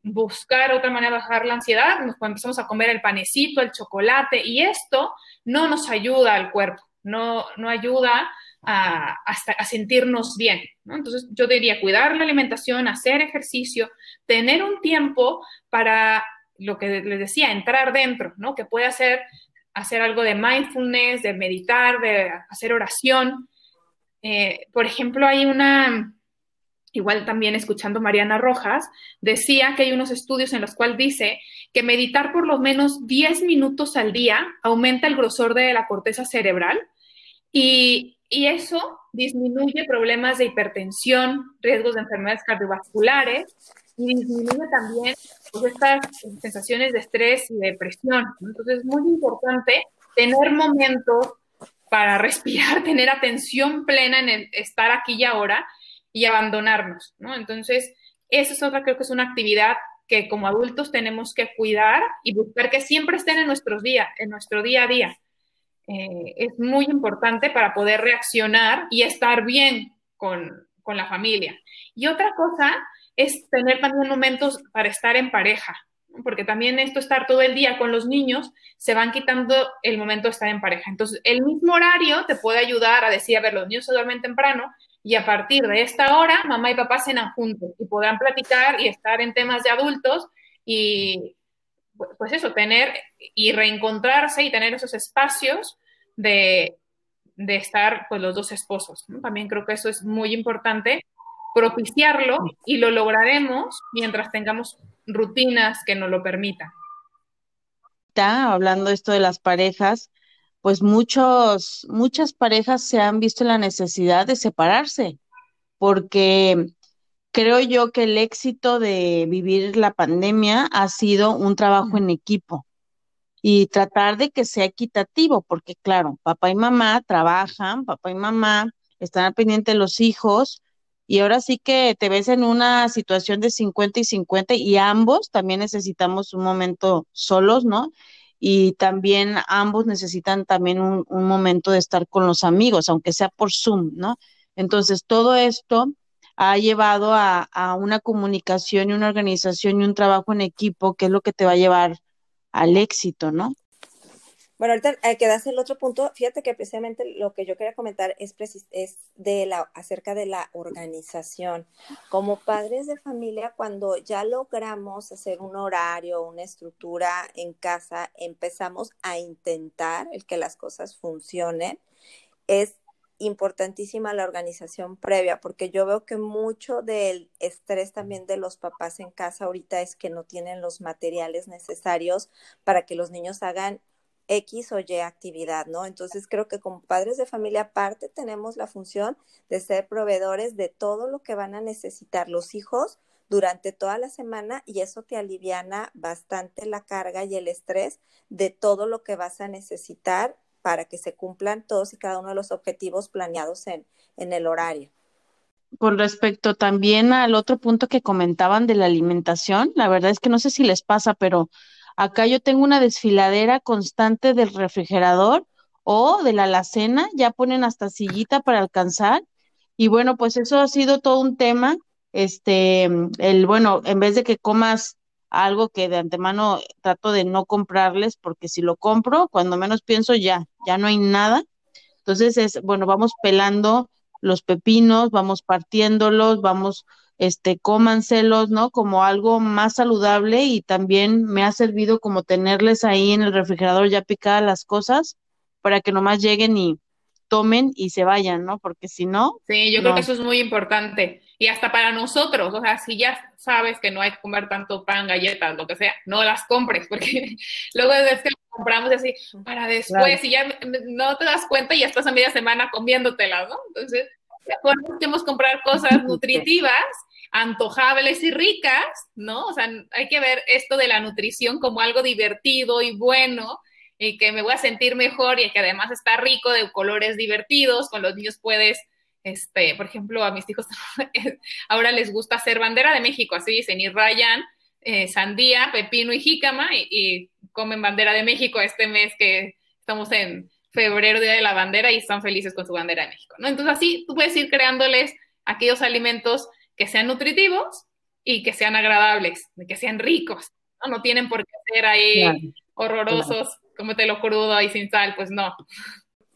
buscar 0.02 0.72
otra 0.72 0.90
manera 0.90 1.12
de 1.12 1.18
bajar 1.18 1.44
la 1.46 1.54
ansiedad, 1.54 2.00
nos 2.00 2.16
empezamos 2.20 2.58
a 2.58 2.66
comer 2.66 2.90
el 2.90 3.00
panecito, 3.00 3.60
el 3.60 3.72
chocolate, 3.72 4.44
y 4.44 4.62
esto 4.62 5.12
no 5.44 5.68
nos 5.68 5.88
ayuda 5.90 6.34
al 6.34 6.50
cuerpo, 6.50 6.82
no, 7.02 7.44
no 7.56 7.68
ayuda 7.68 8.30
a, 8.62 9.16
a 9.24 9.64
sentirnos 9.64 10.36
bien. 10.36 10.60
Entonces, 10.86 11.28
yo 11.32 11.46
diría 11.46 11.80
cuidar 11.80 12.16
la 12.16 12.24
alimentación, 12.24 12.88
hacer 12.88 13.20
ejercicio, 13.20 13.90
tener 14.26 14.64
un 14.64 14.80
tiempo 14.80 15.44
para 15.70 16.24
lo 16.58 16.76
que 16.76 17.00
les 17.00 17.18
decía, 17.18 17.52
entrar 17.52 17.92
dentro, 17.92 18.34
¿no? 18.36 18.54
Que 18.54 18.64
puede 18.64 18.86
hacer, 18.86 19.20
hacer 19.74 20.02
algo 20.02 20.22
de 20.22 20.34
mindfulness, 20.34 21.22
de 21.22 21.32
meditar, 21.32 22.00
de 22.00 22.32
hacer 22.50 22.72
oración. 22.72 23.48
Eh, 24.22 24.66
por 24.72 24.84
ejemplo, 24.84 25.26
hay 25.26 25.46
una, 25.46 26.12
igual 26.92 27.24
también 27.24 27.54
escuchando 27.54 28.00
Mariana 28.00 28.38
Rojas, 28.38 28.88
decía 29.20 29.74
que 29.76 29.84
hay 29.84 29.92
unos 29.92 30.10
estudios 30.10 30.52
en 30.52 30.60
los 30.60 30.74
cuales 30.74 30.96
dice 30.96 31.40
que 31.72 31.82
meditar 31.82 32.32
por 32.32 32.46
lo 32.46 32.58
menos 32.58 33.06
10 33.06 33.42
minutos 33.42 33.96
al 33.96 34.12
día 34.12 34.46
aumenta 34.62 35.06
el 35.06 35.16
grosor 35.16 35.54
de 35.54 35.72
la 35.72 35.86
corteza 35.86 36.24
cerebral 36.24 36.78
y, 37.52 38.14
eso 38.30 38.98
disminuye 39.14 39.86
problemas 39.86 40.36
de 40.36 40.44
hipertensión, 40.44 41.56
riesgos 41.62 41.94
de 41.94 42.02
enfermedades 42.02 42.42
cardiovasculares 42.46 43.46
y 43.96 44.14
disminuye 44.14 44.68
también 44.70 45.14
pues, 45.50 45.72
estas 45.72 46.06
sensaciones 46.38 46.92
de 46.92 46.98
estrés 46.98 47.50
y 47.50 47.54
depresión. 47.54 48.26
Entonces 48.42 48.80
es 48.80 48.84
muy 48.84 49.10
importante 49.10 49.82
tener 50.14 50.50
momentos 50.50 51.26
para 51.90 52.18
respirar, 52.18 52.82
tener 52.84 53.08
atención 53.08 53.86
plena 53.86 54.20
en 54.20 54.48
estar 54.52 54.90
aquí 54.90 55.14
y 55.14 55.24
ahora 55.24 55.66
y 56.18 56.24
abandonarnos, 56.24 57.14
¿no? 57.18 57.36
Entonces, 57.36 57.94
esa 58.28 58.52
es 58.52 58.62
otra, 58.64 58.82
creo 58.82 58.96
que 58.96 59.04
es 59.04 59.10
una 59.10 59.22
actividad 59.22 59.76
que 60.08 60.28
como 60.28 60.48
adultos 60.48 60.90
tenemos 60.90 61.32
que 61.32 61.50
cuidar 61.56 62.02
y 62.24 62.34
buscar 62.34 62.70
que 62.70 62.80
siempre 62.80 63.18
estén 63.18 63.38
en 63.38 63.46
nuestros 63.46 63.84
días, 63.84 64.08
en 64.18 64.30
nuestro 64.30 64.64
día 64.64 64.82
a 64.82 64.86
día. 64.88 65.16
Eh, 65.86 66.34
es 66.36 66.58
muy 66.58 66.86
importante 66.86 67.50
para 67.50 67.72
poder 67.72 68.00
reaccionar 68.00 68.88
y 68.90 69.02
estar 69.02 69.44
bien 69.44 69.92
con, 70.16 70.66
con 70.82 70.96
la 70.96 71.06
familia. 71.06 71.56
Y 71.94 72.08
otra 72.08 72.34
cosa 72.34 72.76
es 73.14 73.48
tener 73.48 73.80
también 73.80 74.08
momentos 74.08 74.58
para 74.72 74.88
estar 74.88 75.14
en 75.14 75.30
pareja, 75.30 75.76
porque 76.24 76.42
también 76.42 76.80
esto 76.80 76.98
estar 76.98 77.28
todo 77.28 77.42
el 77.42 77.54
día 77.54 77.78
con 77.78 77.92
los 77.92 78.06
niños, 78.06 78.50
se 78.76 78.94
van 78.94 79.12
quitando 79.12 79.54
el 79.84 79.98
momento 79.98 80.24
de 80.24 80.32
estar 80.32 80.48
en 80.48 80.60
pareja. 80.60 80.90
Entonces, 80.90 81.20
el 81.22 81.42
mismo 81.42 81.74
horario 81.74 82.24
te 82.26 82.34
puede 82.34 82.58
ayudar 82.58 83.04
a 83.04 83.10
decir, 83.10 83.38
a 83.38 83.40
ver, 83.40 83.54
los 83.54 83.68
niños 83.68 83.84
se 83.84 83.92
duermen 83.92 84.20
temprano 84.20 84.74
y 85.02 85.14
a 85.14 85.24
partir 85.24 85.66
de 85.66 85.82
esta 85.82 86.18
hora, 86.18 86.42
mamá 86.44 86.70
y 86.70 86.74
papá 86.74 86.98
cenan 86.98 87.32
juntos 87.32 87.70
y 87.78 87.86
podrán 87.86 88.18
platicar 88.18 88.80
y 88.80 88.88
estar 88.88 89.20
en 89.20 89.32
temas 89.32 89.62
de 89.62 89.70
adultos 89.70 90.28
y, 90.64 91.36
pues 92.18 92.32
eso, 92.32 92.52
tener 92.52 92.94
y 93.34 93.52
reencontrarse 93.52 94.42
y 94.42 94.50
tener 94.50 94.74
esos 94.74 94.94
espacios 94.94 95.78
de, 96.16 96.76
de 97.36 97.56
estar, 97.56 98.06
pues, 98.08 98.20
los 98.20 98.34
dos 98.34 98.52
esposos. 98.52 99.06
También 99.22 99.48
creo 99.48 99.64
que 99.64 99.74
eso 99.74 99.88
es 99.88 100.02
muy 100.02 100.34
importante 100.34 101.04
propiciarlo 101.54 102.38
y 102.66 102.76
lo 102.76 102.90
lograremos 102.90 103.80
mientras 103.92 104.30
tengamos 104.30 104.76
rutinas 105.06 105.78
que 105.86 105.94
nos 105.94 106.10
lo 106.10 106.22
permitan. 106.22 106.70
Hablando 108.20 108.90
esto 108.90 109.12
de 109.12 109.20
las 109.20 109.38
parejas, 109.38 110.10
pues 110.68 110.82
muchos, 110.82 111.86
muchas 111.88 112.34
parejas 112.34 112.82
se 112.82 113.00
han 113.00 113.20
visto 113.20 113.42
la 113.42 113.56
necesidad 113.56 114.26
de 114.26 114.36
separarse, 114.36 115.18
porque 115.78 116.66
creo 117.32 117.58
yo 117.60 117.90
que 117.90 118.02
el 118.02 118.18
éxito 118.18 118.78
de 118.78 119.24
vivir 119.30 119.78
la 119.78 119.94
pandemia 119.94 120.68
ha 120.70 120.88
sido 120.90 121.34
un 121.34 121.56
trabajo 121.56 121.96
en 121.96 122.10
equipo 122.10 122.66
y 123.40 123.68
tratar 123.68 124.18
de 124.18 124.28
que 124.30 124.44
sea 124.44 124.66
equitativo, 124.66 125.40
porque 125.40 125.74
claro, 125.80 126.18
papá 126.22 126.50
y 126.50 126.54
mamá 126.54 127.00
trabajan, 127.00 127.86
papá 127.86 128.10
y 128.10 128.14
mamá 128.14 128.70
están 129.00 129.24
al 129.24 129.32
pendiente 129.32 129.72
de 129.72 129.78
los 129.78 130.00
hijos, 130.00 130.60
y 131.06 131.20
ahora 131.20 131.40
sí 131.40 131.56
que 131.56 131.96
te 131.98 132.10
ves 132.10 132.28
en 132.28 132.44
una 132.44 132.90
situación 132.90 133.40
de 133.40 133.50
50 133.50 134.00
y 134.00 134.04
50 134.04 134.52
y 134.52 134.76
ambos 134.76 135.30
también 135.30 135.60
necesitamos 135.60 136.34
un 136.34 136.44
momento 136.44 137.06
solos, 137.12 137.64
¿no? 137.64 137.90
Y 138.40 138.72
también 138.74 139.36
ambos 139.48 139.86
necesitan 139.86 140.44
también 140.44 140.80
un, 140.80 141.04
momento 141.08 141.70
de 141.72 141.78
estar 141.78 142.06
con 142.08 142.26
los 142.26 142.44
amigos, 142.44 142.88
aunque 142.88 143.12
sea 143.12 143.28
por 143.30 143.50
Zoom, 143.52 143.92
¿no? 143.94 144.16
Entonces, 144.56 145.04
todo 145.06 145.34
esto 145.34 145.92
ha 146.36 146.56
llevado 146.58 147.14
a, 147.14 147.48
a 147.52 147.74
una 147.74 148.00
comunicación 148.00 148.90
y 148.90 148.92
una 148.94 149.08
organización 149.08 149.80
y 149.82 149.84
un 149.84 149.94
trabajo 149.94 150.32
en 150.32 150.40
equipo 150.42 150.94
que 150.94 151.06
es 151.06 151.10
lo 151.10 151.20
que 151.20 151.32
te 151.32 151.44
va 151.46 151.52
a 151.52 151.56
llevar 151.56 151.98
al 152.52 152.76
éxito, 152.76 153.32
¿no? 153.32 153.52
Bueno, 154.58 154.72
ahorita 154.72 154.96
hay 155.02 155.16
que 155.16 155.28
darse 155.28 155.50
el 155.50 155.58
otro 155.58 155.78
punto. 155.78 156.10
Fíjate 156.16 156.42
que 156.42 156.52
precisamente 156.52 157.04
lo 157.16 157.32
que 157.32 157.46
yo 157.46 157.56
quería 157.56 157.74
comentar 157.74 158.16
es, 158.18 158.34
es 158.72 158.98
de 159.14 159.46
la, 159.46 159.70
acerca 159.72 160.16
de 160.16 160.26
la 160.26 160.50
organización. 160.52 161.66
Como 162.10 162.40
padres 162.40 162.88
de 162.88 162.98
familia, 162.98 163.54
cuando 163.56 163.96
ya 163.96 164.24
logramos 164.24 165.12
hacer 165.12 165.40
un 165.40 165.54
horario, 165.54 166.22
una 166.22 166.42
estructura 166.42 167.28
en 167.34 167.52
casa, 167.52 168.10
empezamos 168.16 168.90
a 169.02 169.18
intentar 169.18 170.08
el 170.12 170.26
que 170.26 170.36
las 170.36 170.56
cosas 170.56 170.96
funcionen. 170.96 171.78
Es 172.48 172.74
importantísima 173.18 174.12
la 174.12 174.24
organización 174.24 174.96
previa, 174.96 175.40
porque 175.40 175.70
yo 175.70 175.86
veo 175.86 176.04
que 176.04 176.16
mucho 176.16 176.82
del 176.82 177.30
estrés 177.38 177.92
también 177.92 178.26
de 178.26 178.36
los 178.36 178.56
papás 178.56 178.98
en 178.98 179.10
casa 179.10 179.44
ahorita 179.44 179.80
es 179.82 179.94
que 179.96 180.10
no 180.10 180.24
tienen 180.24 180.60
los 180.60 180.80
materiales 180.80 181.48
necesarios 181.48 182.30
para 182.64 182.86
que 182.86 182.94
los 182.94 183.10
niños 183.10 183.42
hagan 183.42 183.80
X 184.28 184.72
o 184.72 184.78
Y 184.78 185.00
actividad, 185.00 185.66
¿no? 185.66 185.84
Entonces 185.86 186.26
creo 186.28 186.46
que 186.48 186.60
como 186.60 186.80
padres 186.80 187.16
de 187.16 187.26
familia 187.26 187.62
aparte 187.62 188.08
tenemos 188.08 188.56
la 188.56 188.66
función 188.66 189.16
de 189.48 189.60
ser 189.60 189.88
proveedores 189.88 190.56
de 190.56 190.68
todo 190.68 191.08
lo 191.08 191.20
que 191.20 191.34
van 191.34 191.54
a 191.54 191.60
necesitar 191.60 192.28
los 192.28 192.54
hijos 192.54 192.98
durante 193.28 193.72
toda 193.72 193.98
la 193.98 194.08
semana 194.08 194.62
y 194.66 194.80
eso 194.80 195.02
te 195.02 195.16
aliviana 195.16 195.90
bastante 195.94 196.66
la 196.66 196.84
carga 196.84 197.24
y 197.24 197.36
el 197.36 197.48
estrés 197.48 198.00
de 198.28 198.50
todo 198.50 198.86
lo 198.86 199.02
que 199.02 199.16
vas 199.16 199.40
a 199.40 199.48
necesitar 199.48 200.36
para 200.62 200.84
que 200.84 200.98
se 200.98 201.14
cumplan 201.14 201.66
todos 201.66 201.92
y 201.92 201.96
cada 201.96 202.18
uno 202.18 202.30
de 202.30 202.34
los 202.34 202.52
objetivos 202.52 203.08
planeados 203.08 203.66
en, 203.66 203.86
en 204.16 204.32
el 204.32 204.46
horario. 204.46 204.90
Con 205.78 205.98
respecto 205.98 206.54
también 206.54 207.12
al 207.12 207.34
otro 207.34 207.58
punto 207.58 207.88
que 207.88 208.00
comentaban 208.00 208.66
de 208.66 208.74
la 208.74 208.86
alimentación, 208.86 209.72
la 209.74 209.88
verdad 209.88 210.10
es 210.10 210.18
que 210.18 210.30
no 210.30 210.38
sé 210.38 210.50
si 210.50 210.64
les 210.64 210.82
pasa, 210.82 211.12
pero 211.12 211.50
Acá 211.98 212.26
yo 212.26 212.38
tengo 212.38 212.62
una 212.62 212.78
desfiladera 212.78 213.58
constante 213.58 214.32
del 214.32 214.54
refrigerador 214.54 215.48
o 215.82 216.22
de 216.22 216.32
la 216.32 216.44
alacena, 216.44 217.08
ya 217.12 217.32
ponen 217.32 217.64
hasta 217.64 217.90
sillita 217.90 218.38
para 218.38 218.60
alcanzar. 218.60 219.24
Y 219.76 219.88
bueno, 219.88 220.16
pues 220.16 220.36
eso 220.36 220.60
ha 220.60 220.68
sido 220.68 221.00
todo 221.00 221.18
un 221.18 221.36
tema. 221.36 221.76
Este, 222.12 222.84
el 222.84 223.46
bueno, 223.46 223.80
en 223.84 223.98
vez 223.98 224.14
de 224.14 224.22
que 224.22 224.38
comas 224.38 224.96
algo 225.28 225.70
que 225.70 225.88
de 225.88 225.96
antemano 225.96 226.60
trato 226.82 227.10
de 227.10 227.24
no 227.24 227.46
comprarles, 227.46 228.16
porque 228.16 228.48
si 228.48 228.62
lo 228.62 228.76
compro, 228.76 229.26
cuando 229.26 229.56
menos 229.56 229.82
pienso 229.82 230.14
ya, 230.14 230.44
ya 230.68 230.78
no 230.78 230.86
hay 230.86 230.98
nada. 230.98 231.42
Entonces 231.98 232.36
es, 232.36 232.62
bueno, 232.62 232.86
vamos 232.86 233.10
pelando 233.24 233.90
los 234.20 234.42
pepinos, 234.42 235.10
vamos 235.10 235.42
partiéndolos, 235.42 236.42
vamos 236.42 236.86
este, 237.18 237.58
cómanselos, 237.58 238.48
¿no? 238.48 238.70
Como 238.70 239.04
algo 239.04 239.40
más 239.40 239.74
saludable 239.74 240.44
y 240.44 240.62
también 240.62 241.24
me 241.24 241.42
ha 241.42 241.52
servido 241.52 241.98
como 241.98 242.22
tenerles 242.22 242.84
ahí 242.84 243.12
en 243.12 243.22
el 243.22 243.32
refrigerador 243.32 243.88
ya 243.88 244.02
picadas 244.02 244.42
las 244.42 244.64
cosas 244.64 245.16
para 245.60 245.80
que 245.80 245.92
nomás 245.92 246.20
lleguen 246.20 246.56
y 246.56 246.78
tomen 247.28 247.72
y 247.74 247.90
se 247.90 248.04
vayan, 248.04 248.44
¿no? 248.44 248.58
Porque 248.58 248.88
si 248.88 249.04
no... 249.04 249.40
Sí, 249.46 249.72
yo 249.72 249.82
creo 249.82 249.94
que 249.94 250.00
eso 250.00 250.14
es 250.14 250.20
muy 250.20 250.40
importante. 250.40 251.22
Y 251.38 251.48
hasta 251.48 251.70
para 251.70 251.92
nosotros, 251.92 252.54
o 252.54 252.60
sea, 252.60 252.78
si 252.78 252.96
ya 252.96 253.32
sabes 253.36 253.78
que 253.80 253.90
no 253.90 254.00
hay 254.00 254.12
que 254.12 254.20
comer 254.20 254.48
tanto 254.48 254.84
pan, 254.84 255.06
galletas, 255.06 255.56
lo 255.56 255.66
que 255.66 255.76
sea, 255.76 255.94
no 256.06 256.24
las 256.24 256.44
compres, 256.46 256.86
porque 256.88 257.36
luego 257.74 257.92
es 257.92 258.22
que 258.22 258.30
compramos 258.48 258.90
así 258.90 259.14
para 259.44 259.68
después 259.68 260.24
y 260.24 260.30
ya 260.30 260.46
no 260.86 261.16
te 261.16 261.24
das 261.24 261.46
cuenta 261.48 261.74
y 261.74 261.80
ya 261.80 261.86
estás 261.86 262.06
a 262.06 262.12
media 262.12 262.30
semana 262.30 262.70
comiéndotelas, 262.72 263.48
¿no? 263.48 263.56
Entonces, 263.68 264.08
podemos 264.62 265.24
comprar 265.24 265.62
cosas 265.62 266.02
nutritivas 266.04 266.84
antojables 267.30 268.22
y 268.22 268.30
ricas, 268.30 268.86
¿no? 269.14 269.46
O 269.46 269.52
sea, 269.52 269.70
hay 269.92 270.08
que 270.08 270.20
ver 270.20 270.42
esto 270.46 270.76
de 270.76 270.88
la 270.88 271.00
nutrición 271.00 271.58
como 271.58 271.80
algo 271.80 272.02
divertido 272.02 272.80
y 272.80 272.96
bueno 272.96 273.58
y 273.98 274.16
que 274.16 274.32
me 274.32 274.42
voy 274.42 274.52
a 274.52 274.58
sentir 274.58 274.94
mejor 274.94 275.40
y 275.40 275.50
que 275.50 275.58
además 275.58 275.90
está 275.90 276.16
rico 276.16 276.50
de 276.50 276.70
colores 276.70 277.16
divertidos, 277.16 277.88
con 277.88 278.00
los 278.00 278.14
niños 278.14 278.38
puedes, 278.40 278.80
este, 279.24 279.74
por 279.74 279.86
ejemplo, 279.86 280.24
a 280.24 280.30
mis 280.30 280.48
hijos 280.48 280.66
ahora 281.68 281.90
les 281.92 282.12
gusta 282.12 282.36
hacer 282.36 282.58
bandera 282.58 282.94
de 282.94 283.00
México, 283.00 283.34
así 283.34 283.50
dicen, 283.50 283.80
y 283.80 283.88
rayan 283.88 284.42
eh, 284.80 285.08
sandía, 285.08 285.70
pepino 285.72 286.12
y 286.12 286.20
jícama 286.20 286.68
y, 286.74 286.86
y 286.90 287.30
comen 287.52 287.82
bandera 287.82 288.12
de 288.12 288.22
México 288.22 288.60
este 288.60 288.86
mes 288.86 289.12
que 289.18 289.56
estamos 289.80 290.12
en 290.12 290.48
febrero, 290.70 291.20
Día 291.20 291.32
de 291.32 291.40
la 291.40 291.54
Bandera, 291.54 291.90
y 291.90 291.96
están 291.96 292.22
felices 292.22 292.54
con 292.54 292.66
su 292.66 292.72
bandera 292.72 293.04
de 293.04 293.10
México, 293.10 293.34
¿no? 293.38 293.48
Entonces 293.48 293.76
así 293.76 294.04
tú 294.06 294.14
puedes 294.14 294.36
ir 294.36 294.50
creándoles 294.50 295.14
aquellos 295.44 295.82
alimentos 295.82 296.48
que 296.76 296.86
sean 296.86 297.06
nutritivos 297.06 297.86
y 298.24 298.42
que 298.42 298.52
sean 298.52 298.76
agradables, 298.76 299.48
que 299.66 299.76
sean 299.76 299.98
ricos. 299.98 300.52
No, 300.84 300.90
no 300.90 301.02
tienen 301.02 301.28
por 301.28 301.44
qué 301.44 301.52
ser 301.74 301.86
ahí 301.86 302.54
horrorosos, 302.74 303.58
como 303.76 303.96
te 303.96 304.06
lo 304.06 304.20
crudo 304.20 304.60
y 304.60 304.68
sin 304.68 304.90
sal, 304.90 305.14
pues 305.16 305.30
no 305.30 305.54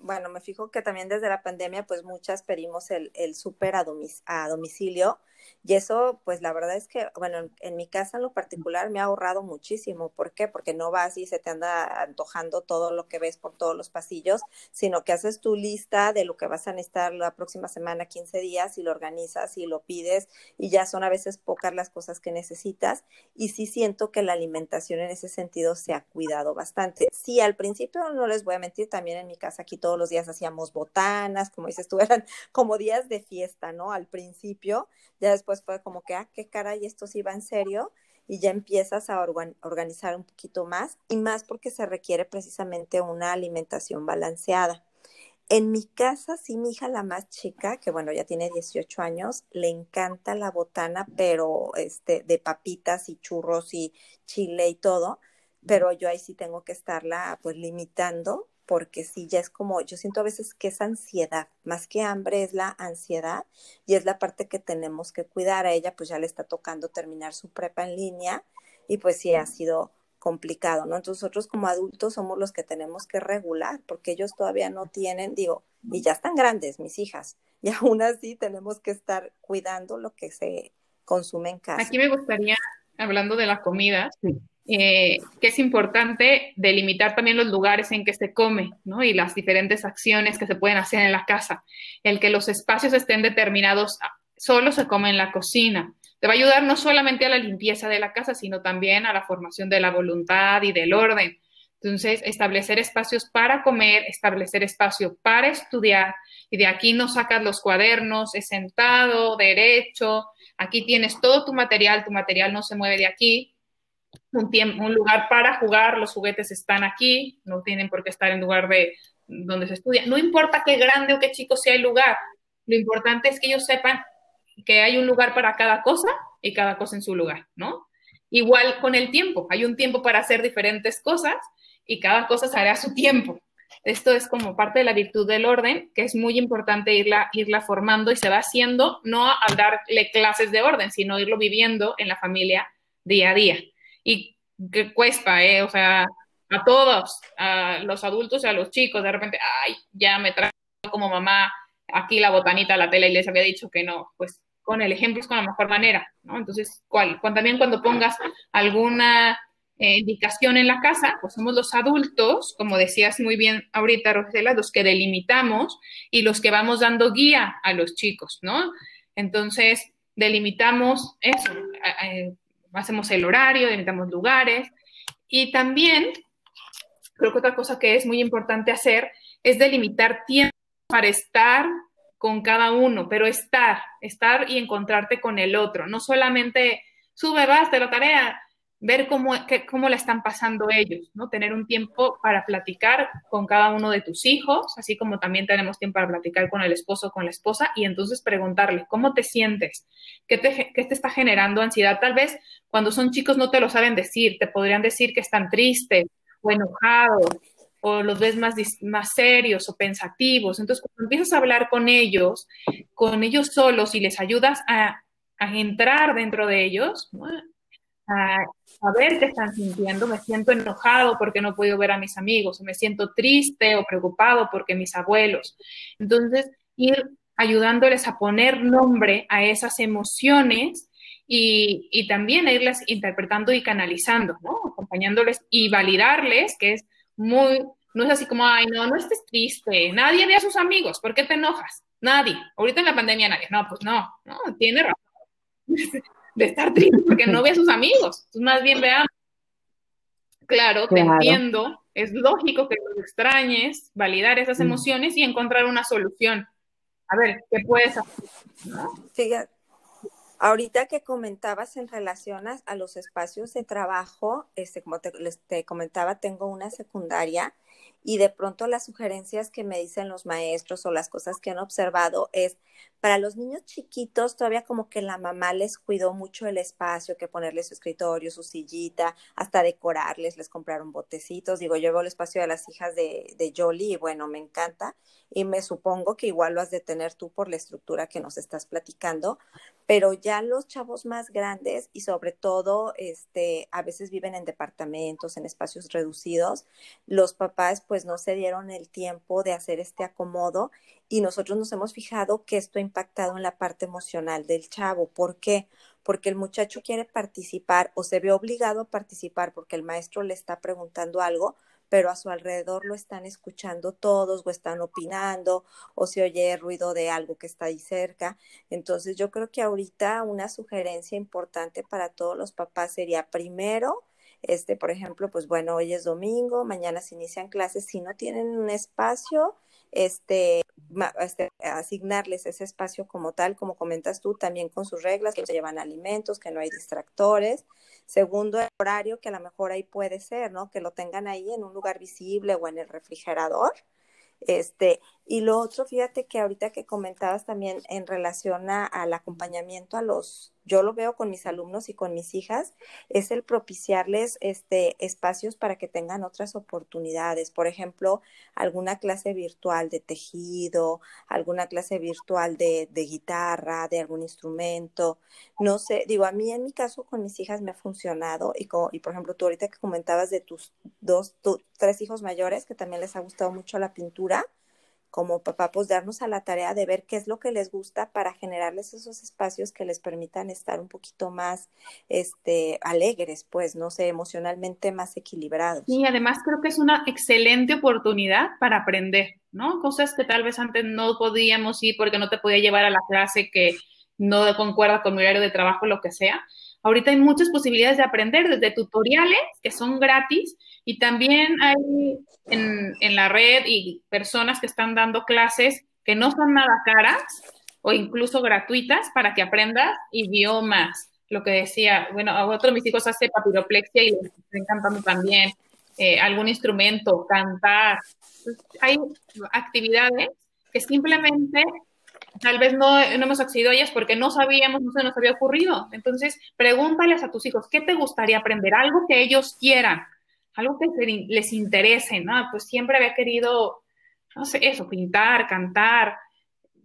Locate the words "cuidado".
26.04-26.54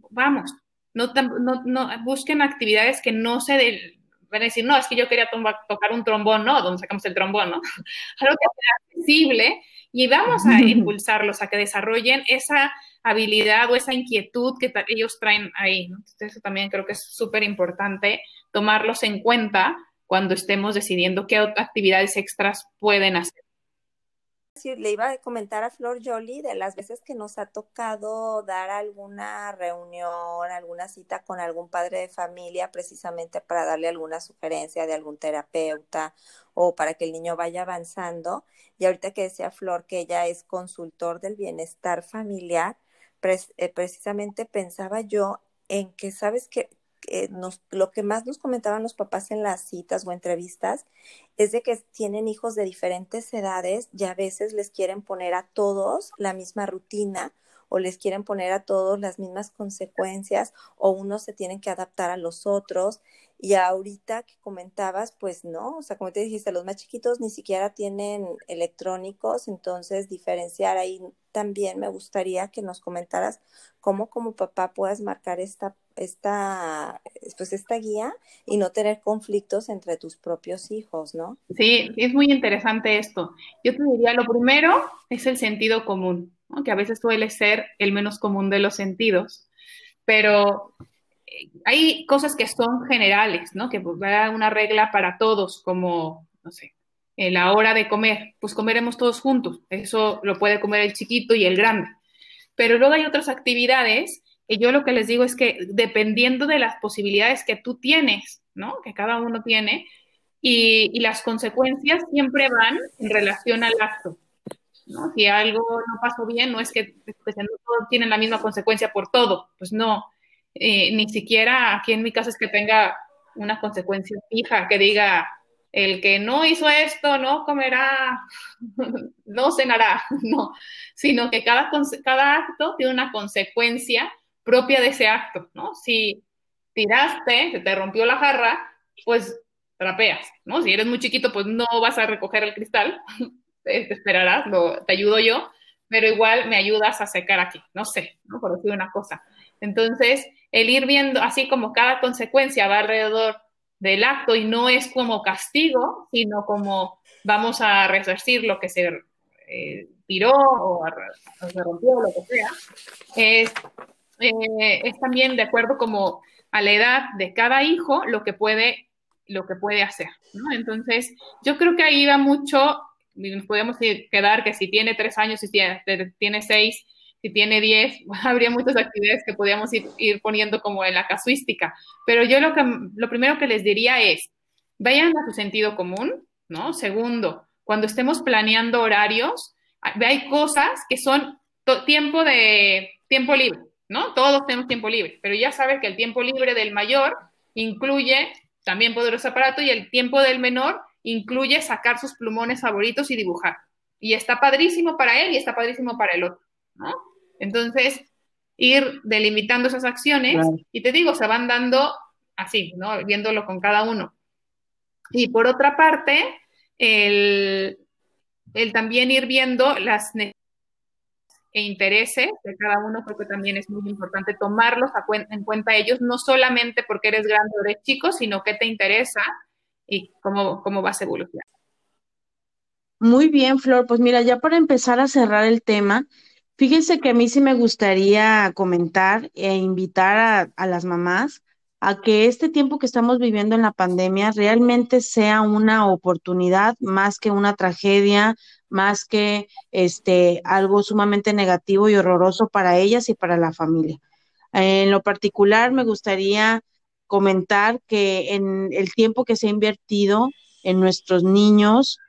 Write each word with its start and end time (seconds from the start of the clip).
Vamos, 0.09 0.53
no, 0.93 1.11
no, 1.13 1.63
no 1.65 2.03
busquen 2.03 2.41
actividades 2.41 3.01
que 3.01 3.11
no 3.11 3.41
se 3.41 3.53
de, 3.53 3.97
van 4.29 4.41
a 4.41 4.45
decir, 4.45 4.63
no, 4.63 4.77
es 4.77 4.87
que 4.87 4.95
yo 4.95 5.07
quería 5.07 5.29
tocar 5.67 5.91
un 5.91 6.03
trombón, 6.03 6.45
no, 6.45 6.61
donde 6.61 6.79
sacamos 6.79 7.03
el 7.05 7.13
trombón, 7.13 7.49
¿no? 7.49 7.61
Algo 8.19 8.35
que 8.35 8.47
sea 8.61 8.73
accesible 8.87 9.61
y 9.91 10.07
vamos 10.07 10.45
a 10.45 10.61
impulsarlos 10.61 11.41
a 11.41 11.47
que 11.47 11.57
desarrollen 11.57 12.23
esa 12.27 12.71
habilidad 13.03 13.71
o 13.71 13.75
esa 13.75 13.93
inquietud 13.93 14.55
que 14.59 14.73
ellos 14.87 15.17
traen 15.19 15.51
ahí. 15.55 15.87
¿no? 15.87 15.97
Entonces, 15.97 16.31
eso 16.31 16.39
también 16.41 16.69
creo 16.69 16.85
que 16.85 16.93
es 16.93 17.03
súper 17.03 17.43
importante 17.43 18.21
tomarlos 18.51 19.03
en 19.03 19.21
cuenta 19.21 19.77
cuando 20.07 20.33
estemos 20.33 20.73
decidiendo 20.73 21.27
qué 21.27 21.37
actividades 21.37 22.17
extras 22.17 22.65
pueden 22.79 23.17
hacer. 23.17 23.43
le 24.63 24.91
iba 24.91 25.11
a 25.11 25.17
comentar 25.19 25.63
a 25.63 25.69
Flor 25.69 25.99
Jolie 26.03 26.41
de 26.41 26.55
las 26.55 26.75
veces 26.75 27.01
que 27.01 27.13
nos 27.13 27.37
ha 27.37 27.45
tocado 27.45 28.41
dar 28.41 28.69
alguna 28.69 29.51
reunión, 29.51 30.49
alguna 30.49 30.87
cita 30.87 31.23
con 31.23 31.39
algún 31.39 31.69
padre 31.69 31.99
de 31.99 32.09
familia, 32.09 32.71
precisamente 32.71 33.41
para 33.41 33.65
darle 33.65 33.89
alguna 33.89 34.19
sugerencia 34.19 34.87
de 34.87 34.93
algún 34.93 35.17
terapeuta 35.17 36.15
o 36.53 36.73
para 36.73 36.95
que 36.95 37.05
el 37.05 37.11
niño 37.11 37.35
vaya 37.35 37.61
avanzando. 37.61 38.45
Y 38.79 38.85
ahorita 38.85 39.11
que 39.11 39.23
decía 39.23 39.51
Flor 39.51 39.85
que 39.85 39.99
ella 39.99 40.25
es 40.25 40.43
consultor 40.43 41.19
del 41.19 41.35
bienestar 41.35 42.01
familiar, 42.01 42.77
eh, 43.21 43.69
precisamente 43.73 44.45
pensaba 44.45 45.01
yo 45.01 45.39
en 45.69 45.91
que, 45.93 46.11
¿sabes 46.11 46.47
que 46.47 46.69
nos, 47.29 47.61
lo 47.69 47.91
que 47.91 48.03
más 48.03 48.25
nos 48.25 48.37
comentaban 48.37 48.83
los 48.83 48.93
papás 48.93 49.31
en 49.31 49.43
las 49.43 49.61
citas 49.61 50.05
o 50.05 50.11
entrevistas 50.11 50.85
es 51.37 51.51
de 51.51 51.61
que 51.61 51.77
tienen 51.91 52.27
hijos 52.27 52.55
de 52.55 52.63
diferentes 52.63 53.33
edades 53.33 53.89
y 53.93 54.03
a 54.03 54.13
veces 54.13 54.53
les 54.53 54.71
quieren 54.71 55.01
poner 55.01 55.33
a 55.33 55.47
todos 55.53 56.11
la 56.17 56.33
misma 56.33 56.65
rutina 56.65 57.33
o 57.69 57.79
les 57.79 57.97
quieren 57.97 58.23
poner 58.23 58.51
a 58.53 58.63
todos 58.63 58.99
las 58.99 59.19
mismas 59.19 59.51
consecuencias 59.51 60.53
o 60.77 60.89
unos 60.89 61.23
se 61.23 61.33
tienen 61.33 61.59
que 61.59 61.69
adaptar 61.69 62.09
a 62.09 62.17
los 62.17 62.45
otros. 62.47 63.01
Y 63.39 63.53
ahorita 63.53 64.23
que 64.23 64.35
comentabas, 64.41 65.15
pues 65.19 65.45
no, 65.45 65.77
o 65.77 65.81
sea, 65.81 65.97
como 65.97 66.11
te 66.11 66.21
dijiste, 66.21 66.51
los 66.51 66.65
más 66.65 66.77
chiquitos 66.77 67.19
ni 67.19 67.29
siquiera 67.29 67.73
tienen 67.73 68.27
electrónicos, 68.47 69.47
entonces 69.47 70.09
diferenciar 70.09 70.77
ahí 70.77 71.01
también 71.31 71.79
me 71.79 71.87
gustaría 71.87 72.47
que 72.47 72.63
nos 72.63 72.81
comentaras 72.81 73.39
cómo 73.79 74.09
como 74.09 74.35
papá 74.35 74.73
puedas 74.73 75.01
marcar 75.01 75.39
esta, 75.39 75.75
esta, 75.95 77.01
pues 77.37 77.53
esta 77.53 77.75
guía 77.75 78.11
y 78.45 78.57
no 78.57 78.71
tener 78.71 79.01
conflictos 79.01 79.69
entre 79.69 79.97
tus 79.97 80.15
propios 80.15 80.71
hijos, 80.71 81.13
¿no? 81.13 81.37
Sí, 81.55 81.91
es 81.95 82.13
muy 82.13 82.31
interesante 82.31 82.97
esto. 82.97 83.35
Yo 83.63 83.75
te 83.75 83.83
diría, 83.83 84.13
lo 84.13 84.25
primero 84.25 84.83
es 85.09 85.27
el 85.27 85.37
sentido 85.37 85.85
común 85.85 86.37
que 86.63 86.71
a 86.71 86.75
veces 86.75 86.99
suele 86.99 87.29
ser 87.29 87.65
el 87.77 87.91
menos 87.91 88.19
común 88.19 88.49
de 88.49 88.59
los 88.59 88.75
sentidos, 88.75 89.47
pero 90.05 90.73
hay 91.65 92.05
cosas 92.05 92.35
que 92.35 92.47
son 92.47 92.85
generales, 92.87 93.51
¿no? 93.53 93.69
Que 93.69 93.79
pues, 93.79 93.97
va 94.01 94.29
una 94.29 94.49
regla 94.49 94.91
para 94.91 95.17
todos, 95.17 95.61
como, 95.63 96.27
no 96.43 96.51
sé, 96.51 96.73
la 97.17 97.53
hora 97.53 97.73
de 97.73 97.87
comer, 97.87 98.35
pues 98.39 98.53
comeremos 98.53 98.97
todos 98.97 99.21
juntos, 99.21 99.61
eso 99.69 100.19
lo 100.23 100.37
puede 100.37 100.59
comer 100.59 100.81
el 100.81 100.93
chiquito 100.93 101.33
y 101.33 101.45
el 101.45 101.55
grande. 101.55 101.89
Pero 102.55 102.77
luego 102.77 102.93
hay 102.93 103.05
otras 103.05 103.27
actividades 103.27 104.23
y 104.47 104.59
yo 104.59 104.71
lo 104.71 104.83
que 104.83 104.91
les 104.91 105.07
digo 105.07 105.23
es 105.23 105.35
que 105.35 105.57
dependiendo 105.67 106.45
de 106.45 106.59
las 106.59 106.75
posibilidades 106.79 107.43
que 107.43 107.55
tú 107.55 107.75
tienes, 107.75 108.41
¿no? 108.53 108.81
Que 108.83 108.93
cada 108.93 109.19
uno 109.19 109.41
tiene, 109.41 109.87
y, 110.41 110.99
las 110.99 111.21
consecuencias 111.23 112.03
siempre 112.11 112.47
van 112.49 112.77
en 112.99 113.09
relación 113.09 113.63
al 113.63 113.73
acto. 113.79 114.17
¿no? 114.85 115.11
Si 115.13 115.25
algo 115.25 115.59
no 115.59 115.99
pasó 116.01 116.25
bien, 116.25 116.51
no 116.51 116.59
es 116.59 116.71
que 116.71 116.95
pues, 117.03 117.35
todos 117.35 117.89
tienen 117.89 118.09
la 118.09 118.17
misma 118.17 118.41
consecuencia 118.41 118.91
por 118.93 119.09
todo, 119.09 119.49
pues 119.57 119.73
no, 119.73 120.05
eh, 120.59 120.95
ni 120.95 121.07
siquiera 121.09 121.75
aquí 121.75 121.93
en 121.93 122.03
mi 122.03 122.11
caso 122.11 122.29
es 122.29 122.37
que 122.37 122.47
tenga 122.47 122.97
una 123.35 123.59
consecuencia 123.59 124.19
fija, 124.29 124.67
que 124.67 124.77
diga, 124.77 125.29
el 125.71 126.01
que 126.01 126.19
no 126.19 126.45
hizo 126.45 126.67
esto 126.67 127.17
no 127.17 127.45
comerá, 127.45 128.21
no 129.25 129.51
cenará, 129.51 130.03
no, 130.23 130.53
sino 130.95 131.29
que 131.29 131.43
cada, 131.43 131.69
cada 132.03 132.35
acto 132.35 132.75
tiene 132.77 132.93
una 132.93 133.11
consecuencia 133.11 134.11
propia 134.43 134.81
de 134.81 134.87
ese 134.87 135.07
acto, 135.07 135.49
¿no? 135.53 135.75
Si 135.75 136.23
tiraste, 136.73 137.51
se 137.51 137.59
te 137.59 137.75
rompió 137.75 138.05
la 138.05 138.17
jarra, 138.17 138.59
pues 139.03 139.39
trapeas, 139.77 140.27
¿no? 140.45 140.61
Si 140.61 140.73
eres 140.73 140.85
muy 140.85 140.99
chiquito, 140.99 141.31
pues 141.31 141.45
no 141.45 141.65
vas 141.81 141.97
a 141.97 142.05
recoger 142.05 142.43
el 142.43 142.53
cristal, 142.53 142.99
te 143.63 143.93
esperarás, 143.93 144.45
te 144.85 144.93
ayudo 144.93 145.19
yo, 145.19 145.51
pero 145.87 146.07
igual 146.07 146.49
me 146.49 146.57
ayudas 146.57 147.01
a 147.01 147.07
secar 147.07 147.39
aquí, 147.39 147.61
no 147.73 147.85
sé, 147.85 148.19
¿no? 148.25 148.39
por 148.39 148.55
decir 148.55 148.71
una 148.71 148.91
cosa. 148.91 149.23
Entonces, 149.61 150.25
el 150.61 150.69
ir 150.71 150.87
viendo 150.87 151.21
así 151.21 151.47
como 151.47 151.71
cada 151.71 151.99
consecuencia 151.99 152.67
va 152.67 152.79
alrededor 152.79 153.37
del 153.79 154.03
acto 154.03 154.35
y 154.35 154.43
no 154.43 154.69
es 154.69 154.91
como 154.91 155.21
castigo, 155.21 156.07
sino 156.11 156.45
como 156.45 156.99
vamos 157.23 157.61
a 157.61 157.87
resarcir 157.87 158.43
lo 158.43 158.59
que 158.59 158.67
se 158.67 158.89
eh, 159.47 159.87
tiró 160.07 160.33
o, 160.33 160.83
se 161.47 161.61
rompió, 161.61 162.01
lo 162.01 162.09
que 162.11 162.21
sea, 162.25 162.49
es, 163.15 163.53
eh, 164.19 164.91
también 164.99 165.35
de 165.35 165.43
acuerdo 165.43 165.77
como 165.77 166.23
a 166.51 166.61
la 166.63 166.71
edad 166.71 167.01
de 167.19 167.33
cada 167.33 167.61
hijo 167.61 168.03
lo 168.05 168.23
que 168.23 168.33
puede, 168.33 168.89
lo 169.27 169.45
que 169.45 169.55
puede 169.55 169.83
hacer. 169.83 170.07
Entonces, 170.53 171.13
yo 171.43 171.57
creo 171.57 171.75
que 171.75 171.83
ahí 171.83 172.07
va 172.07 172.17
mucho 172.17 172.81
podemos 173.47 173.77
quedar 173.77 174.43
que 174.43 174.53
si 174.53 174.69
tiene 174.69 174.95
tres 174.95 175.17
años, 175.17 175.39
si 175.39 175.49
tiene, 175.49 175.81
tiene 176.19 176.41
seis, 176.41 176.85
si 177.21 177.31
tiene 177.31 177.61
diez, 177.61 177.99
habría 178.23 178.49
muchas 178.49 178.75
actividades 178.75 179.23
que 179.25 179.33
podríamos 179.33 179.73
ir, 179.73 179.87
ir, 179.97 180.21
poniendo 180.21 180.61
como 180.61 180.83
en 180.85 180.93
la 180.93 181.07
casuística. 181.07 181.73
Pero 182.05 182.23
yo 182.23 182.39
lo, 182.39 182.53
que, 182.53 182.63
lo 182.95 183.09
primero 183.09 183.37
que 183.37 183.47
les 183.47 183.63
diría 183.63 184.01
es, 184.01 184.29
vayan 184.77 185.13
a 185.17 185.25
su 185.25 185.33
sentido 185.33 185.75
común, 185.75 186.27
¿no? 186.49 186.73
Segundo, 186.73 187.47
cuando 187.63 187.85
estemos 187.85 188.21
planeando 188.21 188.81
horarios, 188.81 189.55
hay 189.81 190.29
cosas 190.29 190.79
que 190.89 190.97
son 190.97 191.37
tiempo 191.85 192.23
de 192.23 192.89
tiempo 193.07 193.35
libre, 193.35 193.59
¿no? 193.89 194.13
Todos 194.13 194.45
tenemos 194.45 194.67
tiempo 194.67 194.89
libre, 194.89 195.19
pero 195.21 195.35
ya 195.35 195.51
sabes 195.51 195.79
que 195.81 195.87
el 195.87 195.95
tiempo 195.95 196.21
libre 196.21 196.53
del 196.53 196.71
mayor 196.71 197.17
incluye 197.53 198.31
también 198.63 198.93
poderoso 198.93 199.29
aparato 199.29 199.61
y 199.61 199.69
el 199.69 199.89
tiempo 199.89 200.21
del 200.21 200.39
menor 200.39 200.81
incluye 201.03 201.61
sacar 201.61 201.99
sus 201.99 202.15
plumones 202.15 202.61
favoritos 202.61 203.09
y 203.11 203.15
dibujar. 203.15 203.57
Y 203.99 204.13
está 204.13 204.39
padrísimo 204.39 204.97
para 204.97 205.21
él 205.21 205.33
y 205.33 205.37
está 205.37 205.55
padrísimo 205.55 205.97
para 205.97 206.13
el 206.13 206.23
otro, 206.25 206.39
¿no? 206.77 206.93
Entonces, 207.39 208.01
ir 208.57 209.01
delimitando 209.03 209.67
esas 209.67 209.85
acciones 209.85 210.45
y 210.71 210.81
te 210.81 210.91
digo, 210.91 211.13
se 211.13 211.27
van 211.27 211.47
dando 211.47 211.93
así, 212.35 212.73
¿no? 212.77 213.03
Viéndolo 213.05 213.45
con 213.45 213.59
cada 213.59 213.83
uno. 213.83 214.15
Y 215.11 215.29
por 215.29 215.47
otra 215.47 215.77
parte, 215.77 216.23
el, 216.77 217.77
el 218.53 218.73
también 218.73 219.11
ir 219.11 219.27
viendo 219.27 219.77
las 219.79 220.13
e 221.53 221.61
intereses 221.61 222.29
de 222.43 222.55
cada 222.57 222.85
uno, 222.85 223.03
creo 223.03 223.17
que 223.17 223.25
también 223.25 223.57
es 223.57 223.69
muy 223.69 223.89
importante 223.89 224.35
tomarlos 224.39 224.91
en 225.29 225.43
cuenta 225.43 225.75
ellos, 225.75 226.01
no 226.01 226.17
solamente 226.17 226.83
porque 226.87 227.07
eres 227.07 227.25
grande 227.25 227.51
o 227.57 227.65
eres 227.65 227.81
chico, 227.83 228.11
sino 228.11 228.43
qué 228.43 228.53
te 228.53 228.65
interesa 228.65 229.21
y 229.87 230.11
cómo, 230.21 230.61
cómo 230.61 230.81
vas 230.81 231.01
a 231.01 231.05
evolucionar. 231.05 231.47
Muy 232.99 233.29
bien, 233.29 233.59
Flor. 233.59 233.87
Pues 233.87 233.99
mira, 233.99 234.21
ya 234.21 234.37
para 234.39 234.57
empezar 234.57 234.99
a 234.99 235.07
cerrar 235.07 235.45
el 235.45 235.63
tema, 235.63 236.05
fíjense 236.57 236.99
que 236.99 237.09
a 237.09 237.13
mí 237.13 237.29
sí 237.29 237.41
me 237.41 237.53
gustaría 237.53 238.51
comentar 238.53 239.31
e 239.33 239.55
invitar 239.55 240.17
a, 240.17 240.51
a 240.55 240.67
las 240.67 240.85
mamás 240.85 241.41
a 241.79 242.01
que 242.01 242.25
este 242.25 242.49
tiempo 242.49 242.79
que 242.79 242.87
estamos 242.87 243.19
viviendo 243.19 243.55
en 243.55 243.61
la 243.61 243.71
pandemia 243.71 244.31
realmente 244.31 245.01
sea 245.01 245.41
una 245.41 245.87
oportunidad 245.91 246.75
más 246.79 247.19
que 247.19 247.29
una 247.31 247.55
tragedia, 247.55 248.35
más 248.69 249.05
que 249.05 249.47
este 249.71 250.41
algo 250.43 250.81
sumamente 250.83 251.33
negativo 251.33 251.87
y 251.89 251.95
horroroso 251.95 252.47
para 252.49 252.77
ellas 252.77 253.09
y 253.09 253.13
para 253.13 253.37
la 253.37 253.53
familia. 253.53 253.99
En 254.53 254.91
lo 254.91 255.03
particular, 255.03 255.71
me 255.71 255.83
gustaría 255.83 256.61
comentar 257.05 257.79
que 257.87 258.33
en 258.35 258.69
el 258.71 258.93
tiempo 258.93 259.23
que 259.25 259.35
se 259.35 259.47
ha 259.47 259.51
invertido 259.51 260.29
en 260.63 260.79
nuestros 260.79 261.23
niños, 261.23 261.99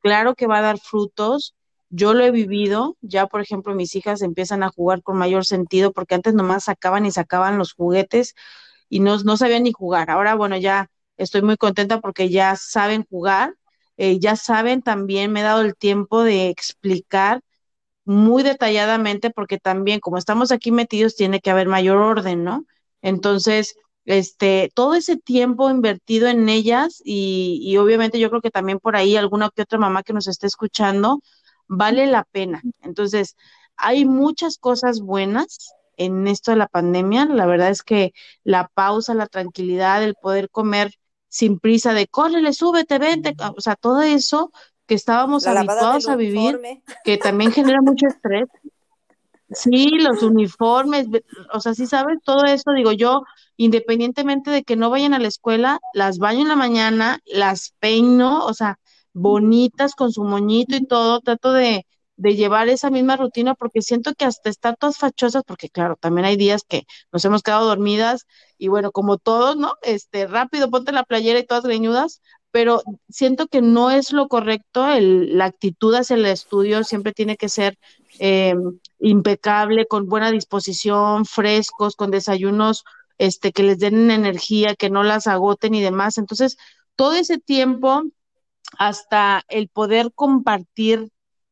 claro 0.00 0.34
que 0.34 0.46
va 0.46 0.58
a 0.58 0.62
dar 0.62 0.78
frutos. 0.78 1.54
Yo 1.90 2.14
lo 2.14 2.24
he 2.24 2.30
vivido, 2.30 2.96
ya 3.00 3.26
por 3.26 3.40
ejemplo 3.40 3.74
mis 3.74 3.94
hijas 3.96 4.22
empiezan 4.22 4.62
a 4.62 4.68
jugar 4.70 5.02
con 5.02 5.16
mayor 5.18 5.44
sentido 5.44 5.92
porque 5.92 6.14
antes 6.14 6.34
nomás 6.34 6.64
sacaban 6.64 7.04
y 7.06 7.10
sacaban 7.12 7.58
los 7.58 7.72
juguetes 7.74 8.34
y 8.88 9.00
no, 9.00 9.18
no 9.20 9.36
sabían 9.36 9.64
ni 9.64 9.72
jugar. 9.72 10.10
Ahora, 10.10 10.34
bueno, 10.36 10.56
ya 10.58 10.90
estoy 11.18 11.42
muy 11.42 11.56
contenta 11.56 12.00
porque 12.00 12.30
ya 12.30 12.56
saben 12.56 13.06
jugar, 13.10 13.56
eh, 13.96 14.18
ya 14.20 14.36
saben 14.36 14.82
también, 14.82 15.32
me 15.32 15.40
he 15.40 15.42
dado 15.44 15.62
el 15.62 15.76
tiempo 15.76 16.22
de 16.24 16.48
explicar 16.50 17.40
muy 18.04 18.42
detalladamente 18.42 19.30
porque 19.30 19.58
también 19.58 20.00
como 20.00 20.18
estamos 20.18 20.52
aquí 20.52 20.72
metidos 20.72 21.16
tiene 21.16 21.40
que 21.40 21.50
haber 21.50 21.68
mayor 21.68 21.98
orden, 21.98 22.44
¿no? 22.44 22.64
Entonces, 23.02 23.76
este, 24.04 24.70
todo 24.74 24.94
ese 24.94 25.16
tiempo 25.16 25.70
invertido 25.70 26.28
en 26.28 26.48
ellas 26.48 27.00
y, 27.04 27.60
y 27.62 27.76
obviamente 27.76 28.18
yo 28.18 28.30
creo 28.30 28.42
que 28.42 28.50
también 28.50 28.78
por 28.80 28.96
ahí 28.96 29.16
alguna 29.16 29.50
que 29.54 29.62
otra 29.62 29.78
mamá 29.78 30.02
que 30.02 30.12
nos 30.12 30.26
esté 30.28 30.46
escuchando, 30.46 31.20
vale 31.70 32.06
la 32.06 32.24
pena. 32.24 32.60
Entonces, 32.82 33.36
hay 33.76 34.04
muchas 34.04 34.58
cosas 34.58 35.00
buenas 35.00 35.72
en 35.96 36.26
esto 36.26 36.50
de 36.50 36.56
la 36.56 36.66
pandemia. 36.66 37.26
La 37.26 37.46
verdad 37.46 37.70
es 37.70 37.82
que 37.82 38.12
la 38.42 38.68
pausa, 38.68 39.14
la 39.14 39.28
tranquilidad, 39.28 40.02
el 40.02 40.16
poder 40.16 40.50
comer 40.50 40.92
sin 41.28 41.60
prisa 41.60 41.94
de 41.94 42.08
córrele, 42.08 42.52
súbete, 42.52 42.98
vente, 42.98 43.36
o 43.56 43.60
sea, 43.60 43.76
todo 43.76 44.02
eso 44.02 44.50
que 44.86 44.96
estábamos 44.96 45.46
habituados 45.46 46.08
a 46.08 46.16
vivir, 46.16 46.58
que 47.04 47.16
también 47.18 47.52
genera 47.52 47.80
mucho 47.80 48.08
estrés. 48.08 48.48
Sí, 49.52 49.90
los 50.00 50.22
uniformes, 50.24 51.06
o 51.52 51.60
sea, 51.60 51.74
sí 51.74 51.86
sabes, 51.86 52.18
todo 52.24 52.44
eso, 52.44 52.72
digo 52.72 52.90
yo, 52.92 53.22
independientemente 53.56 54.50
de 54.50 54.64
que 54.64 54.74
no 54.74 54.90
vayan 54.90 55.14
a 55.14 55.20
la 55.20 55.28
escuela, 55.28 55.78
las 55.94 56.18
baño 56.18 56.40
en 56.40 56.48
la 56.48 56.56
mañana, 56.56 57.20
las 57.26 57.74
peino, 57.78 58.44
o 58.44 58.54
sea, 58.54 58.78
bonitas 59.12 59.94
con 59.94 60.12
su 60.12 60.24
moñito 60.24 60.76
y 60.76 60.86
todo, 60.86 61.20
trato 61.20 61.52
de, 61.52 61.86
de 62.16 62.36
llevar 62.36 62.68
esa 62.68 62.90
misma 62.90 63.16
rutina 63.16 63.54
porque 63.54 63.82
siento 63.82 64.14
que 64.14 64.24
hasta 64.26 64.50
están 64.50 64.76
todas 64.78 64.98
fachosas, 64.98 65.42
porque 65.46 65.70
claro, 65.70 65.96
también 65.98 66.26
hay 66.26 66.36
días 66.36 66.64
que 66.68 66.84
nos 67.12 67.24
hemos 67.24 67.42
quedado 67.42 67.66
dormidas 67.66 68.26
y 68.58 68.68
bueno, 68.68 68.92
como 68.92 69.16
todos, 69.18 69.56
¿no? 69.56 69.74
Este, 69.82 70.26
rápido, 70.26 70.70
ponte 70.70 70.92
la 70.92 71.04
playera 71.04 71.38
y 71.38 71.46
todas 71.46 71.64
greñudas, 71.64 72.20
pero 72.50 72.82
siento 73.08 73.46
que 73.46 73.62
no 73.62 73.90
es 73.90 74.12
lo 74.12 74.28
correcto, 74.28 74.86
el, 74.90 75.38
la 75.38 75.46
actitud 75.46 75.94
hacia 75.94 76.16
el 76.16 76.26
estudio 76.26 76.84
siempre 76.84 77.12
tiene 77.12 77.36
que 77.36 77.48
ser 77.48 77.78
eh, 78.18 78.54
impecable, 78.98 79.86
con 79.86 80.06
buena 80.06 80.30
disposición, 80.30 81.24
frescos, 81.24 81.96
con 81.96 82.10
desayunos 82.10 82.84
este, 83.18 83.52
que 83.52 83.62
les 83.62 83.78
den 83.78 84.10
energía, 84.10 84.74
que 84.74 84.90
no 84.90 85.02
las 85.04 85.26
agoten 85.26 85.74
y 85.74 85.80
demás. 85.80 86.18
Entonces, 86.18 86.56
todo 86.96 87.14
ese 87.14 87.38
tiempo 87.38 88.02
hasta 88.78 89.42
el 89.48 89.68
poder 89.68 90.12
compartir 90.14 91.08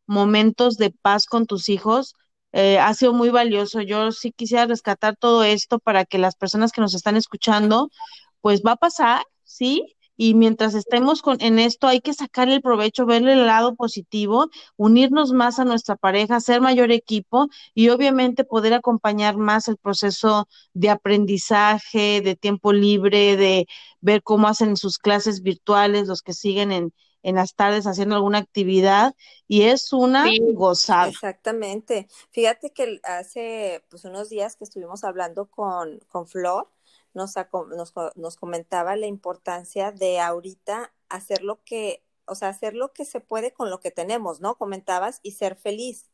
momentos 0.07 0.77
de 0.79 0.91
paz 0.91 1.27
con 1.27 1.47
tus 1.47 1.69
hijos, 1.69 2.15
eh, 2.53 2.79
ha 2.79 2.95
sido 2.95 3.13
muy 3.13 3.31
valioso. 3.31 3.81
Yo 3.83 4.13
sí 4.13 4.33
quisiera 4.33 4.67
rescatar 4.67 5.17
todo 5.17 5.45
esto 5.45 5.79
para 5.79 6.05
que 6.05 6.19
las 6.19 6.37
personas 6.37 6.73
que 6.73 6.81
nos 6.81 6.95
están 6.95 7.17
escuchando, 7.17 7.91
pues 8.41 8.63
va 8.67 8.73
a 8.73 8.77
pasar, 8.77 9.23
¿sí? 9.45 9.97
Y 10.19 10.35
mientras 10.35 10.75
estemos 10.75 11.23
con, 11.23 11.41
en 11.41 11.61
esto, 11.61 11.87
hay 11.87 12.01
que 12.01 12.13
sacar 12.13 12.49
el 12.49 12.61
provecho, 12.61 13.07
verle 13.07 13.35
el 13.35 13.47
lado 13.47 13.77
positivo, 13.77 14.49
unirnos 14.77 15.33
más 15.33 15.61
a 15.61 15.65
nuestra 15.65 15.95
pareja, 15.95 16.41
ser 16.41 16.61
mayor 16.61 16.91
equipo 16.91 17.47
y 17.73 17.89
obviamente 17.91 18.45
poder 18.45 18.75
acompañar 18.75 19.37
más 19.37 19.69
el 19.69 19.77
proceso 19.77 20.49
de 20.75 20.91
aprendizaje, 20.91 22.21
de 22.21 22.35
tiempo 22.35 22.73
libre, 22.73 23.37
de 23.37 23.67
ver 24.01 24.23
cómo 24.25 24.49
hacen 24.49 24.77
sus 24.77 24.99
clases 24.99 25.41
virtuales, 25.41 26.09
los 26.09 26.23
que 26.23 26.33
siguen 26.33 26.73
en, 26.73 26.93
en 27.23 27.37
las 27.37 27.55
tardes 27.55 27.87
haciendo 27.87 28.17
alguna 28.17 28.39
actividad 28.39 29.15
y 29.47 29.63
es 29.63 29.93
una 29.93 30.27
gozada. 30.53 31.09
Exactamente. 31.09 32.09
Fíjate 32.31 32.73
que 32.73 33.01
hace 33.05 33.85
pues 33.89 34.05
unos 34.05 34.29
días 34.31 34.57
que 34.57 34.65
estuvimos 34.65 35.05
hablando 35.05 35.47
con, 35.47 36.01
con 36.09 36.27
Flor, 36.27 36.69
nos, 37.19 37.35
nos, 37.77 37.93
nos 38.17 38.37
comentaba 38.37 38.97
la 38.97 39.07
importancia 39.07 39.93
de 39.93 40.21
ahorita 40.21 40.95
hacer 41.09 41.43
lo 41.43 41.63
que, 41.65 42.03
o 42.25 42.35
sea, 42.35 42.49
hacer 42.49 42.75
lo 42.75 42.93
que 42.93 43.05
se 43.05 43.21
puede 43.21 43.53
con 43.53 43.69
lo 43.69 43.81
que 43.81 43.91
tenemos, 43.91 44.41
¿no? 44.41 44.57
Comentabas 44.57 45.21
y 45.23 45.33
ser 45.33 45.57
feliz. 45.57 46.11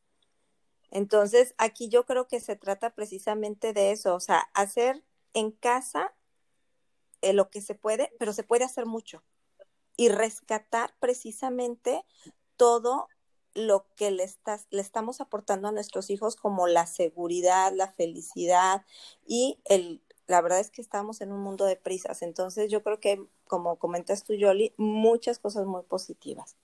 Entonces, 0.90 1.54
aquí 1.58 1.88
yo 1.88 2.06
creo 2.06 2.28
que 2.28 2.40
se 2.40 2.56
trata 2.56 2.94
precisamente 2.94 3.72
de 3.72 3.92
eso, 3.92 4.14
o 4.14 4.20
sea, 4.20 4.48
hacer 4.54 5.04
en 5.32 5.50
casa 5.50 6.14
eh, 7.20 7.32
lo 7.32 7.50
que 7.50 7.60
se 7.60 7.74
puede, 7.74 8.12
pero 8.18 8.32
se 8.32 8.44
puede 8.44 8.64
hacer 8.64 8.86
mucho 8.86 9.22
y 9.96 10.08
rescatar 10.08 10.94
precisamente 11.00 12.04
todo 12.56 13.08
lo 13.54 13.86
que 13.96 14.10
le, 14.10 14.24
estás, 14.24 14.66
le 14.70 14.82
estamos 14.82 15.20
aportando 15.20 15.68
a 15.68 15.72
nuestros 15.72 16.10
hijos 16.10 16.36
como 16.36 16.66
la 16.66 16.86
seguridad, 16.86 17.72
la 17.72 17.90
felicidad 17.92 18.84
y 19.26 19.58
el, 19.64 20.03
la 20.26 20.40
verdad 20.40 20.60
es 20.60 20.70
que 20.70 20.80
estamos 20.80 21.20
en 21.20 21.32
un 21.32 21.40
mundo 21.40 21.64
de 21.64 21.76
prisas. 21.76 22.22
Entonces 22.22 22.70
yo 22.70 22.82
creo 22.82 23.00
que, 23.00 23.24
como 23.46 23.76
comentas 23.76 24.24
tú, 24.24 24.34
Yoli, 24.34 24.72
muchas 24.76 25.38
cosas 25.38 25.66
muy 25.66 25.82
positivas. 25.82 26.56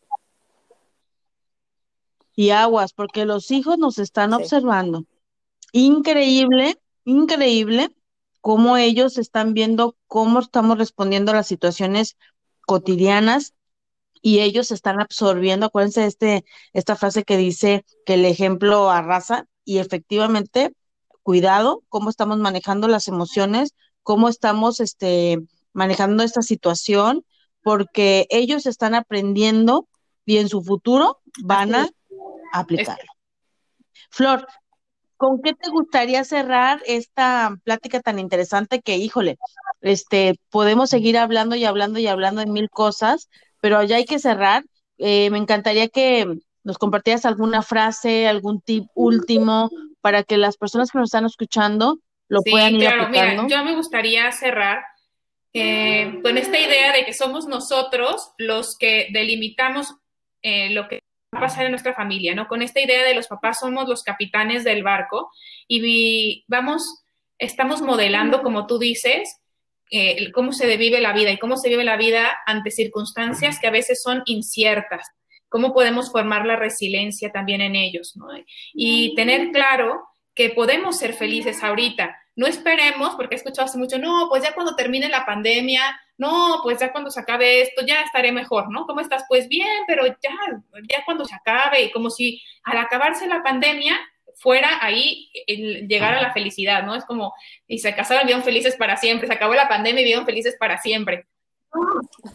Y 2.34 2.50
aguas, 2.50 2.92
porque 2.92 3.24
los 3.24 3.50
hijos 3.50 3.78
nos 3.78 3.98
están 3.98 4.32
observando. 4.32 5.04
Increíble, 5.72 6.78
increíble 7.04 7.90
cómo 8.40 8.76
ellos 8.76 9.18
están 9.18 9.52
viendo 9.52 9.96
cómo 10.06 10.40
estamos 10.40 10.78
respondiendo 10.78 11.32
a 11.32 11.36
las 11.36 11.46
situaciones 11.46 12.16
cotidianas 12.62 13.54
y 14.22 14.40
ellos 14.40 14.70
están 14.70 15.00
absorbiendo, 15.00 15.66
acuérdense 15.66 16.02
de 16.02 16.06
este, 16.06 16.44
esta 16.72 16.96
frase 16.96 17.24
que 17.24 17.36
dice 17.36 17.84
que 18.04 18.14
el 18.14 18.24
ejemplo 18.24 18.90
arrasa 18.90 19.46
y 19.64 19.78
efectivamente, 19.78 20.72
cuidado, 21.30 21.84
cómo 21.88 22.10
estamos 22.10 22.38
manejando 22.38 22.88
las 22.88 23.06
emociones, 23.06 23.76
cómo 24.02 24.28
estamos 24.28 24.80
este, 24.80 25.38
manejando 25.72 26.24
esta 26.24 26.42
situación, 26.42 27.24
porque 27.62 28.26
ellos 28.30 28.66
están 28.66 28.96
aprendiendo 28.96 29.86
y 30.26 30.38
en 30.38 30.48
su 30.48 30.60
futuro 30.60 31.20
van 31.44 31.76
a 31.76 31.88
aplicarlo. 32.52 33.12
Flor, 34.10 34.44
¿con 35.16 35.40
qué 35.40 35.54
te 35.54 35.70
gustaría 35.70 36.24
cerrar 36.24 36.82
esta 36.84 37.56
plática 37.62 38.00
tan 38.00 38.18
interesante 38.18 38.80
que, 38.80 38.96
híjole, 38.96 39.38
este, 39.82 40.34
podemos 40.50 40.90
seguir 40.90 41.16
hablando 41.16 41.54
y 41.54 41.64
hablando 41.64 42.00
y 42.00 42.08
hablando 42.08 42.40
de 42.40 42.48
mil 42.48 42.68
cosas, 42.70 43.28
pero 43.60 43.80
ya 43.84 43.94
hay 43.94 44.04
que 44.04 44.18
cerrar. 44.18 44.64
Eh, 44.98 45.30
me 45.30 45.38
encantaría 45.38 45.86
que 45.86 46.40
nos 46.64 46.76
compartieras 46.76 47.24
alguna 47.24 47.62
frase, 47.62 48.26
algún 48.26 48.60
tip 48.60 48.88
último 48.96 49.70
para 50.00 50.22
que 50.22 50.36
las 50.36 50.56
personas 50.56 50.90
que 50.90 50.98
nos 50.98 51.08
están 51.08 51.26
escuchando 51.26 51.98
lo 52.28 52.42
puedan 52.42 52.74
ir 52.74 52.80
claro, 52.82 53.02
aplicando. 53.02 53.42
Mira, 53.44 53.58
yo 53.58 53.64
me 53.64 53.74
gustaría 53.74 54.30
cerrar 54.32 54.82
eh, 55.52 56.20
con 56.22 56.38
esta 56.38 56.58
idea 56.58 56.92
de 56.92 57.04
que 57.04 57.12
somos 57.12 57.46
nosotros 57.46 58.32
los 58.38 58.78
que 58.78 59.08
delimitamos 59.12 59.94
eh, 60.42 60.70
lo 60.70 60.86
que 60.88 61.00
va 61.34 61.38
a 61.38 61.42
pasar 61.42 61.64
en 61.64 61.72
nuestra 61.72 61.92
familia, 61.92 62.34
¿no? 62.34 62.46
Con 62.46 62.62
esta 62.62 62.80
idea 62.80 63.02
de 63.04 63.14
los 63.14 63.26
papás 63.26 63.58
somos 63.58 63.88
los 63.88 64.02
capitanes 64.04 64.62
del 64.64 64.82
barco 64.82 65.30
y 65.66 66.44
vamos, 66.48 67.02
estamos 67.38 67.82
modelando, 67.82 68.42
como 68.42 68.66
tú 68.66 68.78
dices, 68.78 69.40
eh, 69.90 70.30
cómo 70.32 70.52
se 70.52 70.76
vive 70.76 71.00
la 71.00 71.12
vida 71.12 71.32
y 71.32 71.38
cómo 71.38 71.56
se 71.56 71.68
vive 71.68 71.82
la 71.82 71.96
vida 71.96 72.38
ante 72.46 72.70
circunstancias 72.70 73.58
que 73.60 73.66
a 73.66 73.72
veces 73.72 74.00
son 74.02 74.22
inciertas, 74.26 75.08
cómo 75.50 75.74
podemos 75.74 76.10
formar 76.10 76.46
la 76.46 76.56
resiliencia 76.56 77.30
también 77.30 77.60
en 77.60 77.76
ellos, 77.76 78.16
¿no? 78.16 78.28
Y 78.72 79.14
tener 79.14 79.50
claro 79.50 80.08
que 80.34 80.48
podemos 80.50 80.96
ser 80.96 81.12
felices 81.12 81.62
ahorita. 81.62 82.16
No 82.36 82.46
esperemos, 82.46 83.16
porque 83.16 83.34
he 83.34 83.38
escuchado 83.38 83.66
hace 83.66 83.76
mucho, 83.76 83.98
no, 83.98 84.28
pues 84.30 84.42
ya 84.42 84.54
cuando 84.54 84.74
termine 84.76 85.08
la 85.08 85.26
pandemia, 85.26 86.00
no, 86.16 86.60
pues 86.62 86.78
ya 86.78 86.92
cuando 86.92 87.10
se 87.10 87.20
acabe 87.20 87.60
esto, 87.62 87.84
ya 87.84 88.00
estaré 88.02 88.32
mejor, 88.32 88.70
¿no? 88.70 88.86
¿Cómo 88.86 89.00
estás? 89.00 89.24
Pues 89.28 89.48
bien, 89.48 89.82
pero 89.86 90.06
ya, 90.06 90.36
ya 90.88 91.04
cuando 91.04 91.24
se 91.24 91.34
acabe, 91.34 91.82
y 91.82 91.90
como 91.90 92.08
si 92.08 92.40
al 92.62 92.78
acabarse 92.78 93.26
la 93.26 93.42
pandemia 93.42 93.98
fuera 94.36 94.78
ahí 94.80 95.30
el 95.46 95.88
llegar 95.88 96.14
a 96.14 96.22
la 96.22 96.32
felicidad, 96.32 96.84
¿no? 96.84 96.94
Es 96.94 97.04
como, 97.04 97.34
y 97.66 97.78
se 97.78 97.94
casaron, 97.94 98.24
vieron 98.24 98.44
felices 98.44 98.76
para 98.76 98.96
siempre, 98.96 99.26
se 99.26 99.34
acabó 99.34 99.54
la 99.54 99.68
pandemia 99.68 100.00
y 100.00 100.04
vieron 100.04 100.24
felices 100.24 100.56
para 100.58 100.78
siempre. 100.78 101.26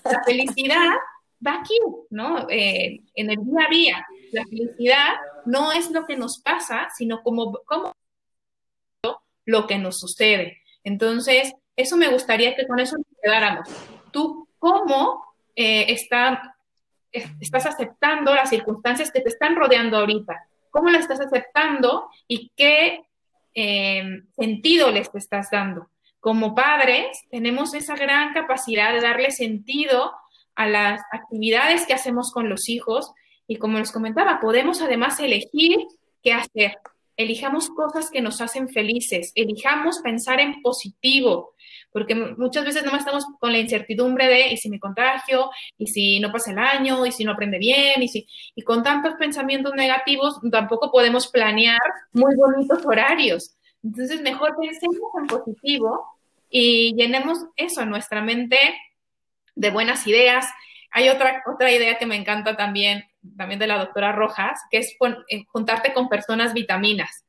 la 0.04 0.22
felicidad 0.24 0.92
va 1.46 1.60
aquí, 1.60 1.78
¿no? 2.10 2.48
Eh, 2.50 3.02
en 3.16 3.30
el 3.30 3.38
día 3.38 3.66
a 3.66 3.70
día. 3.70 4.08
La 4.32 4.44
felicidad 4.46 5.14
no 5.46 5.72
es 5.72 5.92
lo 5.92 6.06
que 6.06 6.18
nos 6.18 6.40
pasa, 6.40 6.88
sino 6.96 7.22
como, 7.22 7.54
como 7.66 7.94
lo 9.46 9.68
que 9.68 9.78
nos 9.78 9.98
sucede. 10.00 10.62
Entonces, 10.84 11.54
eso 11.76 11.98
me 11.98 12.10
gustaría 12.10 12.56
que 12.56 12.68
con 12.68 12.80
eso 12.80 12.98
nos 12.98 13.08
quedáramos. 13.22 13.70
Tú, 14.12 14.48
¿cómo 14.60 15.24
eh, 15.56 15.86
está, 15.90 16.56
estás 17.12 17.66
aceptando 17.66 18.34
las 18.34 18.50
circunstancias 18.50 19.12
que 19.12 19.22
te 19.22 19.30
están 19.30 19.56
rodeando 19.56 19.98
ahorita? 19.98 20.48
¿Cómo 20.70 20.90
las 20.90 21.02
estás 21.02 21.22
aceptando 21.22 22.10
y 22.28 22.52
qué 22.56 23.06
eh, 23.54 24.24
sentido 24.36 24.92
les 24.92 25.14
estás 25.14 25.50
dando? 25.52 25.90
Como 26.20 26.56
padres, 26.56 27.24
tenemos 27.30 27.74
esa 27.74 27.96
gran 27.96 28.34
capacidad 28.34 28.94
de 28.94 29.02
darle 29.02 29.32
sentido 29.32 30.12
a 30.56 30.68
las 30.68 31.02
actividades 31.12 31.86
que 31.86 31.94
hacemos 31.94 32.32
con 32.32 32.50
los 32.50 32.70
hijos 32.70 33.12
y 33.48 33.58
como 33.58 33.78
les 33.78 33.92
comentaba, 33.92 34.40
podemos 34.40 34.82
además 34.82 35.20
elegir 35.20 35.78
qué 36.24 36.34
hacer. 36.34 36.78
Elijamos 37.18 37.70
cosas 37.70 38.10
que 38.10 38.22
nos 38.22 38.42
hacen 38.42 38.68
felices, 38.68 39.32
elijamos 39.36 40.00
pensar 40.00 40.40
en 40.42 40.62
positivo, 40.62 41.54
porque 41.94 42.14
muchas 42.14 42.66
veces 42.66 42.84
no 42.84 42.98
estamos 42.98 43.26
con 43.40 43.54
la 43.54 43.60
incertidumbre 43.60 44.28
de, 44.28 44.52
¿y 44.52 44.58
si 44.58 44.70
me 44.70 44.80
contagio? 44.80 45.50
¿Y 45.78 45.88
si 45.88 46.20
no 46.20 46.30
pasa 46.32 46.52
el 46.52 46.58
año? 46.58 47.06
¿Y 47.06 47.14
si 47.14 47.24
no 47.24 47.32
aprende 47.32 47.58
bien? 47.58 48.04
¿Y, 48.04 48.10
si, 48.10 48.28
y 48.54 48.64
con 48.64 48.84
tantos 48.84 49.14
pensamientos 49.14 49.74
negativos 49.76 50.40
tampoco 50.52 50.92
podemos 50.92 51.28
planear 51.30 51.80
muy 52.12 52.36
bonitos 52.36 52.86
horarios. 52.86 53.56
Entonces, 53.82 54.22
mejor 54.22 54.56
pensemos 54.60 55.10
en 55.22 55.28
positivo 55.28 56.06
y 56.50 56.94
llenemos 56.96 57.46
eso 57.56 57.82
en 57.82 57.92
nuestra 57.92 58.22
mente 58.22 58.58
de 59.56 59.70
buenas 59.72 60.06
ideas. 60.08 60.48
Hay 60.92 61.10
otra, 61.10 61.44
otra 61.46 61.72
idea 61.72 61.98
que 61.98 62.06
me 62.06 62.16
encanta 62.16 62.56
también, 62.56 63.06
también 63.38 63.60
de 63.60 63.68
la 63.68 63.80
doctora 63.80 64.12
Rojas, 64.12 64.60
que 64.70 64.78
es 64.78 64.96
eh, 65.30 65.44
juntarte 65.48 65.94
con 65.94 66.10
personas 66.10 66.54
vitaminas. 66.54 67.26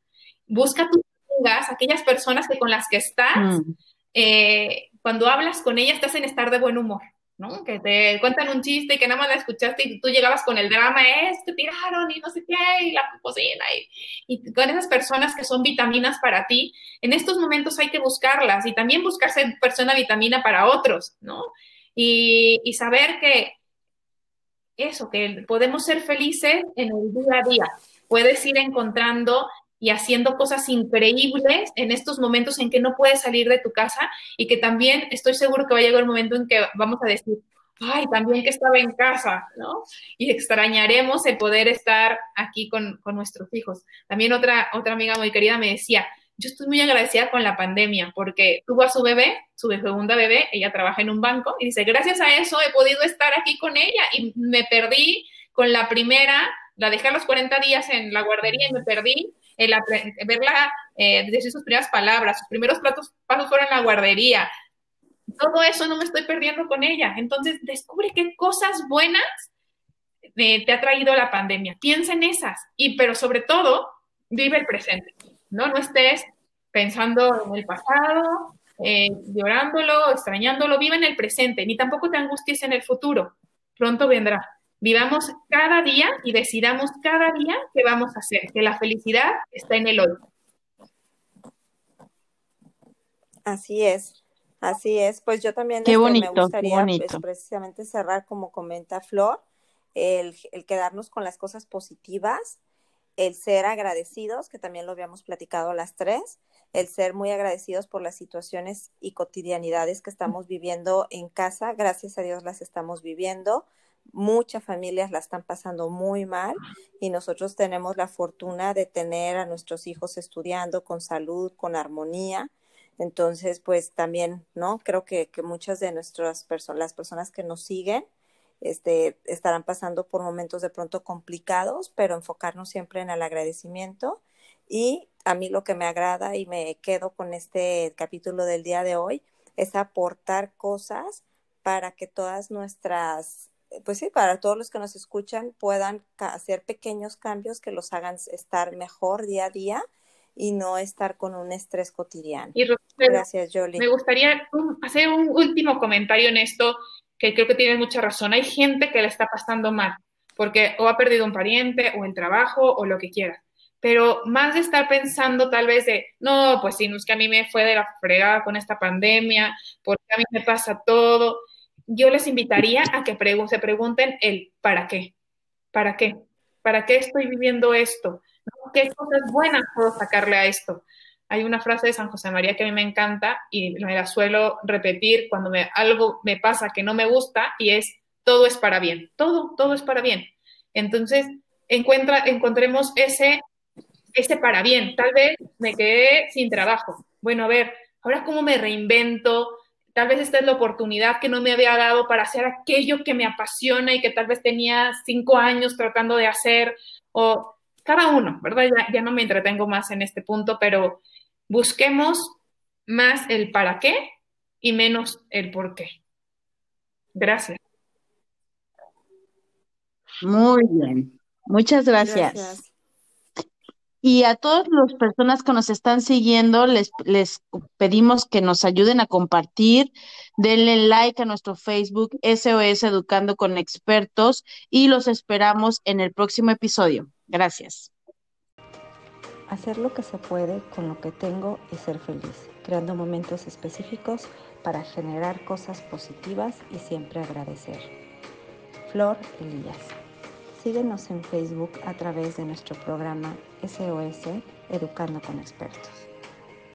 Busca 0.47 0.89
tus 0.91 1.03
amigas, 1.39 1.71
aquellas 1.71 2.03
personas 2.03 2.47
que 2.49 2.59
con 2.59 2.71
las 2.71 2.87
que 2.89 2.99
estás, 2.99 3.37
mm. 3.39 3.73
eh, 4.15 4.89
cuando 5.03 5.29
hablas 5.29 5.63
con 5.63 5.79
ellas, 5.79 5.97
estás 5.97 6.15
en 6.15 6.25
estar 6.25 6.51
de 6.51 6.59
buen 6.59 6.79
humor. 6.79 7.03
¿no? 7.39 7.65
Que 7.65 7.79
te 7.81 8.19
cuentan 8.21 8.49
un 8.49 8.63
chiste 8.63 8.95
y 8.95 8.99
que 8.99 9.07
nada 9.07 9.21
más 9.21 9.29
la 9.29 9.35
escuchaste 9.35 9.87
y 9.87 10.01
tú 10.01 10.09
llegabas 10.09 10.43
con 10.43 10.57
el 10.57 10.71
drama, 10.71 11.03
es 11.03 11.39
que 11.45 11.53
tiraron 11.53 12.11
y 12.11 12.21
no 12.21 12.31
sé 12.31 12.45
qué, 12.47 12.85
y 12.85 12.93
la 12.93 13.03
cocina, 13.21 13.65
y, 14.27 14.35
y, 14.35 14.53
con 14.53 14.71
esas 14.71 14.87
personas 14.87 15.35
que 15.37 15.45
son 15.45 15.63
vitaminas 15.63 16.19
para 16.21 16.47
ti, 16.47 16.73
en 17.03 17.13
estos 17.13 17.37
momentos 17.37 17.79
hay 17.79 17.91
que 17.91 17.99
buscarlas 17.99 18.65
y 18.65 18.75
también 18.75 19.03
buscar 19.03 19.31
ser 19.31 19.59
persona 19.61 19.95
vitamina 19.95 20.43
para 20.43 20.67
otros, 20.67 21.15
¿no? 21.21 21.53
Y, 21.97 22.73
saber 22.75 23.19
que 23.21 23.55
eso, 24.77 25.09
que 25.11 25.45
podemos 25.49 25.85
ser 25.85 26.03
felices 26.03 26.63
en 26.77 26.89
el 26.89 27.13
día 27.13 27.41
a 27.43 27.49
día. 27.49 27.65
Puedes 28.07 28.45
ir 28.45 28.59
encontrando 28.59 29.49
y 29.81 29.91
haciendo 29.91 30.37
cosas 30.37 30.69
increíbles 30.69 31.71
en 31.75 31.91
estos 31.91 32.19
momentos 32.19 32.59
en 32.59 32.71
que 32.71 32.81
no 32.81 32.95
puedes 32.97 33.23
salir 33.23 33.49
de 33.49 33.59
tu 33.59 33.73
casa 33.73 34.11
y 34.37 34.47
que 34.47 34.59
también 34.59 35.09
estoy 35.11 35.35
seguro 35.35 35.67
que 35.67 35.75
va 35.75 35.81
a 35.81 35.83
llegar 35.83 36.03
el 36.03 36.07
momento 36.07 36.37
en 36.37 36.47
que 36.47 36.61
vamos 36.75 36.99
a 37.03 37.09
decir, 37.09 37.39
ay, 37.81 38.05
también 38.11 38.43
que 38.43 38.51
estaba 38.51 38.79
en 38.79 38.93
casa, 38.93 39.49
¿no? 39.57 39.83
Y 40.19 40.31
extrañaremos 40.31 41.25
el 41.25 41.39
poder 41.39 41.69
estar 41.69 42.19
aquí 42.35 42.69
con, 42.69 42.99
con 43.03 43.17
nuestros 43.17 43.49
hijos. 43.53 43.85
También 44.07 44.33
otra, 44.33 44.69
otra 44.75 44.93
amiga 44.93 45.15
muy 45.17 45.31
querida 45.31 45.59
me 45.59 45.71
decía, 45.71 46.07
yo 46.39 46.49
estoy 46.49 46.67
muy 46.67 46.81
agradecida 46.81 47.31
con 47.31 47.43
la 47.43 47.57
pandemia 47.57 48.13
porque 48.15 48.63
tuvo 48.67 48.83
a 48.83 48.91
su 48.91 49.03
bebé, 49.03 49.39
su 49.55 49.69
segunda 49.69 50.17
bebé, 50.17 50.49
ella 50.53 50.73
trabaja 50.73 51.03
en 51.03 51.11
un 51.11 51.21
banco 51.21 51.57
y 51.59 51.67
dice, 51.67 51.85
gracias 51.85 52.21
a 52.21 52.37
eso 52.37 52.59
he 52.61 52.73
podido 52.73 53.03
estar 53.03 53.33
aquí 53.39 53.59
con 53.59 53.77
ella 53.77 54.03
y 54.13 54.33
me 54.37 54.65
perdí 54.65 55.27
con 55.53 55.73
la 55.73 55.89
primera, 55.89 56.49
la 56.77 56.91
dejé 56.91 57.09
a 57.09 57.13
los 57.13 57.25
40 57.25 57.59
días 57.61 57.89
en 57.89 58.13
la 58.13 58.23
guardería 58.23 58.69
y 58.69 58.73
me 58.73 58.83
perdí 58.83 59.35
en 59.57 59.71
verla 60.27 60.73
eh, 60.97 61.31
decir 61.31 61.51
sus 61.51 61.65
primeras 61.65 61.89
palabras, 61.89 62.39
sus 62.39 62.49
primeros 62.49 62.79
platos, 62.81 63.13
pasos 63.27 63.49
fueron 63.49 63.69
en 63.71 63.77
la 63.77 63.83
guardería. 63.83 64.51
Todo 65.39 65.63
eso 65.63 65.87
no 65.87 65.97
me 65.97 66.05
estoy 66.05 66.25
perdiendo 66.25 66.67
con 66.69 66.83
ella. 66.83 67.15
Entonces, 67.17 67.59
descubre 67.63 68.13
qué 68.15 68.37
cosas 68.37 68.83
buenas 68.89 69.25
eh, 70.37 70.65
te 70.67 70.73
ha 70.73 70.81
traído 70.81 71.15
la 71.15 71.31
pandemia. 71.31 71.79
Piensa 71.81 72.13
en 72.13 72.23
esas, 72.23 72.61
y 72.77 72.97
pero 72.97 73.15
sobre 73.15 73.41
todo, 73.41 73.89
vive 74.29 74.59
el 74.59 74.67
presente. 74.67 75.15
¿No? 75.57 75.69
No 75.69 75.77
estés 75.79 76.25
pensando 76.71 77.47
en 77.47 77.57
el 77.57 77.65
pasado, 77.65 78.55
eh, 78.79 79.09
llorándolo, 79.29 80.11
extrañándolo, 80.11 80.79
vive 80.79 80.97
en 80.97 81.05
el 81.05 81.17
presente, 81.17 81.65
ni 81.65 81.77
tampoco 81.77 82.11
te 82.11 82.19
angusties 82.19 82.63
en 82.63 82.75
el 82.75 82.83
futuro. 82.83 83.37
Pronto 83.77 84.07
vendrá. 84.07 84.47
Vivamos 84.79 85.33
cada 85.49 85.81
día 85.83 86.11
y 86.23 86.33
decidamos 86.33 86.91
cada 87.03 87.33
día 87.33 87.57
qué 87.73 87.83
vamos 87.83 88.15
a 88.15 88.19
hacer, 88.19 88.53
que 88.53 88.61
la 88.61 88.79
felicidad 88.79 89.33
está 89.51 89.77
en 89.77 89.87
el 89.89 90.01
hoy. 90.01 90.19
Así 93.43 93.83
es, 93.83 94.23
así 94.61 94.99
es. 94.99 95.23
Pues 95.23 95.43
yo 95.43 95.55
también 95.55 95.83
qué 95.85 95.93
este, 95.93 96.21
me 96.21 96.29
gustaría 96.29 96.85
pues, 96.85 97.23
precisamente 97.23 97.87
cerrar, 97.87 98.27
como 98.27 98.51
comenta 98.51 99.01
Flor, 99.01 99.43
el, 99.95 100.37
el 100.53 100.67
quedarnos 100.67 101.09
con 101.09 101.25
las 101.25 101.39
cosas 101.39 101.65
positivas, 101.65 102.59
el 103.17 103.35
ser 103.35 103.65
agradecidos, 103.65 104.49
que 104.49 104.59
también 104.59 104.87
lo 104.87 104.93
habíamos 104.93 105.23
platicado 105.23 105.73
las 105.75 105.95
tres, 105.95 106.39
el 106.73 106.89
ser 106.89 107.15
muy 107.15 107.31
agradecidos 107.31 107.87
por 107.87 108.03
las 108.03 108.15
situaciones 108.15 108.93
y 109.01 109.13
cotidianidades 109.13 110.03
que 110.03 110.11
estamos 110.11 110.47
viviendo 110.47 111.07
en 111.11 111.29
casa. 111.29 111.73
Gracias 111.73 112.19
a 112.19 112.23
Dios 112.23 112.43
las 112.45 112.61
estamos 112.61 113.03
viviendo. 113.03 113.65
Muchas 114.13 114.63
familias 114.63 115.11
la 115.11 115.19
están 115.19 115.43
pasando 115.43 115.89
muy 115.89 116.27
mal 116.27 116.55
y 117.01 117.11
nosotros 117.11 117.57
tenemos 117.57 117.97
la 117.97 118.09
fortuna 118.09 118.75
de 118.75 118.87
tener 118.87 119.37
a 119.37 119.47
nuestros 119.47 119.87
hijos 119.87 120.19
estudiando 120.19 120.85
con 120.85 121.01
salud, 121.01 121.53
con 121.57 121.77
armonía. 121.77 122.51
Entonces, 122.99 123.61
pues 123.61 123.93
también, 123.93 124.47
¿no? 124.55 124.79
Creo 124.79 125.05
que, 125.05 125.29
que 125.29 125.43
muchas 125.43 125.81
de 125.81 125.93
nuestras 125.93 126.45
personas, 126.45 126.79
las 126.79 126.95
personas 126.95 127.31
que 127.31 127.43
nos 127.43 127.63
siguen, 127.63 128.07
este, 128.61 129.19
estarán 129.25 129.63
pasando 129.63 130.07
por 130.07 130.23
momentos 130.23 130.63
de 130.63 130.71
pronto 130.71 131.05
complicados, 131.05 131.91
pero 131.95 132.15
enfocarnos 132.15 132.69
siempre 132.69 133.01
en 133.01 133.11
el 133.11 133.23
agradecimiento. 133.23 134.23
Y 134.69 135.09
a 135.25 135.35
mí 135.35 135.49
lo 135.49 135.65
que 135.65 135.75
me 135.75 135.87
agrada 135.87 136.37
y 136.37 136.47
me 136.47 136.77
quedo 136.83 137.11
con 137.11 137.35
este 137.35 137.95
capítulo 137.97 138.45
del 138.45 138.63
día 138.63 138.83
de 138.83 138.97
hoy 138.97 139.23
es 139.57 139.75
aportar 139.75 140.53
cosas 140.57 141.25
para 141.63 141.93
que 141.93 142.07
todas 142.07 142.51
nuestras, 142.51 143.51
pues 143.85 143.99
sí, 143.99 144.11
para 144.11 144.41
todos 144.41 144.57
los 144.57 144.71
que 144.71 144.79
nos 144.79 144.95
escuchan 144.97 145.55
puedan 145.59 146.05
hacer 146.19 146.63
pequeños 146.63 147.17
cambios 147.17 147.61
que 147.61 147.73
los 147.73 147.93
hagan 147.93 148.17
estar 148.31 148.77
mejor 148.77 149.27
día 149.27 149.47
a 149.47 149.51
día 149.51 149.83
y 150.35 150.53
no 150.53 150.79
estar 150.79 151.17
con 151.17 151.35
un 151.35 151.51
estrés 151.51 151.91
cotidiano. 151.91 152.53
Gracias, 152.99 153.51
Jolie. 153.53 153.79
Me 153.79 153.89
gustaría 153.89 154.49
hacer 154.83 155.09
un 155.09 155.31
último 155.31 155.79
comentario 155.79 156.29
en 156.29 156.37
esto 156.37 156.77
que 157.19 157.35
creo 157.35 157.47
que 157.47 157.55
tienes 157.55 157.79
mucha 157.79 158.01
razón. 158.01 158.33
Hay 158.33 158.45
gente 158.45 158.91
que 158.91 159.03
le 159.03 159.09
está 159.09 159.27
pasando 159.27 159.73
mal, 159.73 159.95
porque 160.37 160.77
o 160.79 160.89
ha 160.89 160.97
perdido 160.97 161.25
un 161.25 161.33
pariente, 161.33 161.93
o 161.99 162.05
el 162.05 162.15
trabajo, 162.15 162.75
o 162.75 162.85
lo 162.87 162.99
que 162.99 163.11
quiera. 163.11 163.43
Pero 163.81 164.23
más 164.25 164.55
de 164.55 164.61
estar 164.61 164.89
pensando 164.89 165.51
tal 165.51 165.67
vez 165.67 165.87
de, 165.87 166.07
no, 166.19 166.59
pues 166.61 166.77
si 166.77 166.89
no 166.89 166.97
es 166.97 167.05
que 167.05 167.13
a 167.13 167.17
mí 167.17 167.29
me 167.29 167.49
fue 167.51 167.65
de 167.65 167.75
la 167.75 167.87
fregada 168.01 168.43
con 168.43 168.57
esta 168.57 168.79
pandemia, 168.79 169.57
porque 169.83 170.05
a 170.15 170.19
mí 170.19 170.25
me 170.31 170.41
pasa 170.41 170.83
todo, 170.85 171.39
yo 171.87 172.11
les 172.11 172.27
invitaría 172.27 172.83
a 172.93 173.05
que 173.05 173.17
se 173.49 173.59
pregunten 173.59 174.19
el 174.21 174.53
¿para 174.61 174.89
qué? 174.89 175.15
¿Para 175.71 175.97
qué? 175.97 176.17
¿Para 176.63 176.85
qué 176.85 176.97
estoy 176.97 177.27
viviendo 177.27 177.75
esto? 177.75 178.23
¿Qué 178.73 178.91
cosas 178.95 179.31
buenas 179.31 179.63
puedo 179.75 179.93
sacarle 179.93 180.37
a 180.37 180.47
esto? 180.47 180.83
Hay 181.29 181.45
una 181.45 181.61
frase 181.61 181.89
de 181.89 181.93
San 181.93 182.09
José 182.09 182.31
María 182.31 182.57
que 182.57 182.63
a 182.63 182.67
mí 182.67 182.73
me 182.73 182.83
encanta 182.83 183.41
y 183.51 183.73
me 183.73 183.95
la 183.95 184.07
suelo 184.07 184.59
repetir 184.63 185.29
cuando 185.29 185.51
me, 185.51 185.69
algo 185.75 186.21
me 186.23 186.37
pasa 186.37 186.71
que 186.75 186.83
no 186.83 186.95
me 186.95 187.05
gusta 187.05 187.55
y 187.59 187.71
es 187.71 187.97
todo 188.23 188.47
es 188.47 188.57
para 188.57 188.81
bien, 188.81 189.11
todo, 189.17 189.55
todo 189.57 189.75
es 189.75 189.83
para 189.83 190.03
bien. 190.03 190.27
Entonces, 190.75 191.27
encuentra, 191.69 192.25
encontremos 192.27 192.93
ese, 192.97 193.41
ese 194.13 194.37
para 194.37 194.63
bien. 194.63 194.97
Tal 194.97 195.13
vez 195.15 195.37
me 195.59 195.75
quedé 195.75 196.29
sin 196.33 196.51
trabajo. 196.51 197.07
Bueno, 197.21 197.45
a 197.45 197.49
ver, 197.49 197.73
ahora 198.03 198.25
cómo 198.25 198.43
me 198.43 198.59
reinvento. 198.59 199.59
Tal 199.93 200.09
vez 200.09 200.21
esta 200.21 200.39
es 200.39 200.45
la 200.45 200.53
oportunidad 200.53 201.21
que 201.21 201.29
no 201.29 201.41
me 201.41 201.53
había 201.53 201.77
dado 201.77 202.07
para 202.07 202.23
hacer 202.23 202.45
aquello 202.45 203.05
que 203.05 203.15
me 203.15 203.25
apasiona 203.25 203.95
y 203.95 204.01
que 204.01 204.11
tal 204.11 204.27
vez 204.27 204.43
tenía 204.43 204.93
cinco 205.05 205.39
años 205.39 205.77
tratando 205.77 206.17
de 206.17 206.27
hacer. 206.27 206.77
O 207.13 207.55
cada 207.85 208.09
uno, 208.09 208.41
¿verdad? 208.43 208.65
Ya, 208.65 208.93
ya 208.93 209.03
no 209.03 209.13
me 209.13 209.23
entretengo 209.23 209.67
más 209.67 209.91
en 209.93 210.03
este 210.03 210.21
punto, 210.21 210.59
pero 210.61 211.01
busquemos 211.49 212.37
más 212.87 213.29
el 213.29 213.51
para 213.51 213.79
qué 213.79 213.95
y 214.61 214.73
menos 214.73 215.21
el 215.31 215.51
por 215.51 215.75
qué. 215.75 215.89
Gracias. 217.15 217.59
Muy 220.23 220.63
bien. 220.69 221.21
Muchas 221.47 221.85
gracias. 221.85 222.35
Gracias. 222.35 222.73
Y 224.03 224.23
a 224.23 224.37
todas 224.37 224.69
las 224.69 224.95
personas 224.95 225.43
que 225.43 225.53
nos 225.53 225.69
están 225.69 226.01
siguiendo, 226.01 226.67
les, 226.67 226.91
les 227.05 227.41
pedimos 227.77 228.25
que 228.25 228.41
nos 228.41 228.65
ayuden 228.65 229.01
a 229.01 229.07
compartir, 229.07 229.93
denle 230.37 230.87
like 230.87 231.21
a 231.23 231.25
nuestro 231.25 231.57
Facebook 231.57 232.17
SOS 232.23 232.85
Educando 232.85 233.35
con 233.35 233.59
Expertos 233.59 234.45
y 234.71 234.87
los 234.87 235.09
esperamos 235.09 235.81
en 235.85 235.99
el 235.99 236.13
próximo 236.13 236.53
episodio. 236.53 237.11
Gracias. 237.27 237.91
Hacer 239.49 239.79
lo 239.79 239.95
que 239.95 240.03
se 240.03 240.19
puede 240.19 240.61
con 240.75 240.89
lo 240.89 241.01
que 241.01 241.13
tengo 241.13 241.59
y 241.71 241.77
ser 241.77 241.99
feliz, 242.01 242.51
creando 242.65 242.95
momentos 242.95 243.47
específicos 243.47 244.27
para 244.65 244.83
generar 244.83 245.45
cosas 245.45 245.81
positivas 245.83 246.57
y 246.73 246.79
siempre 246.79 247.21
agradecer. 247.21 247.79
Flor 248.91 249.17
Elías. 249.41 249.79
Síguenos 250.63 251.11
en 251.11 251.23
Facebook 251.23 251.71
a 251.85 251.95
través 251.95 252.37
de 252.39 252.45
nuestro 252.45 252.75
programa 252.75 253.37
SOS 253.63 254.43
Educando 254.69 255.21
con 255.21 255.39
Expertos. 255.39 256.06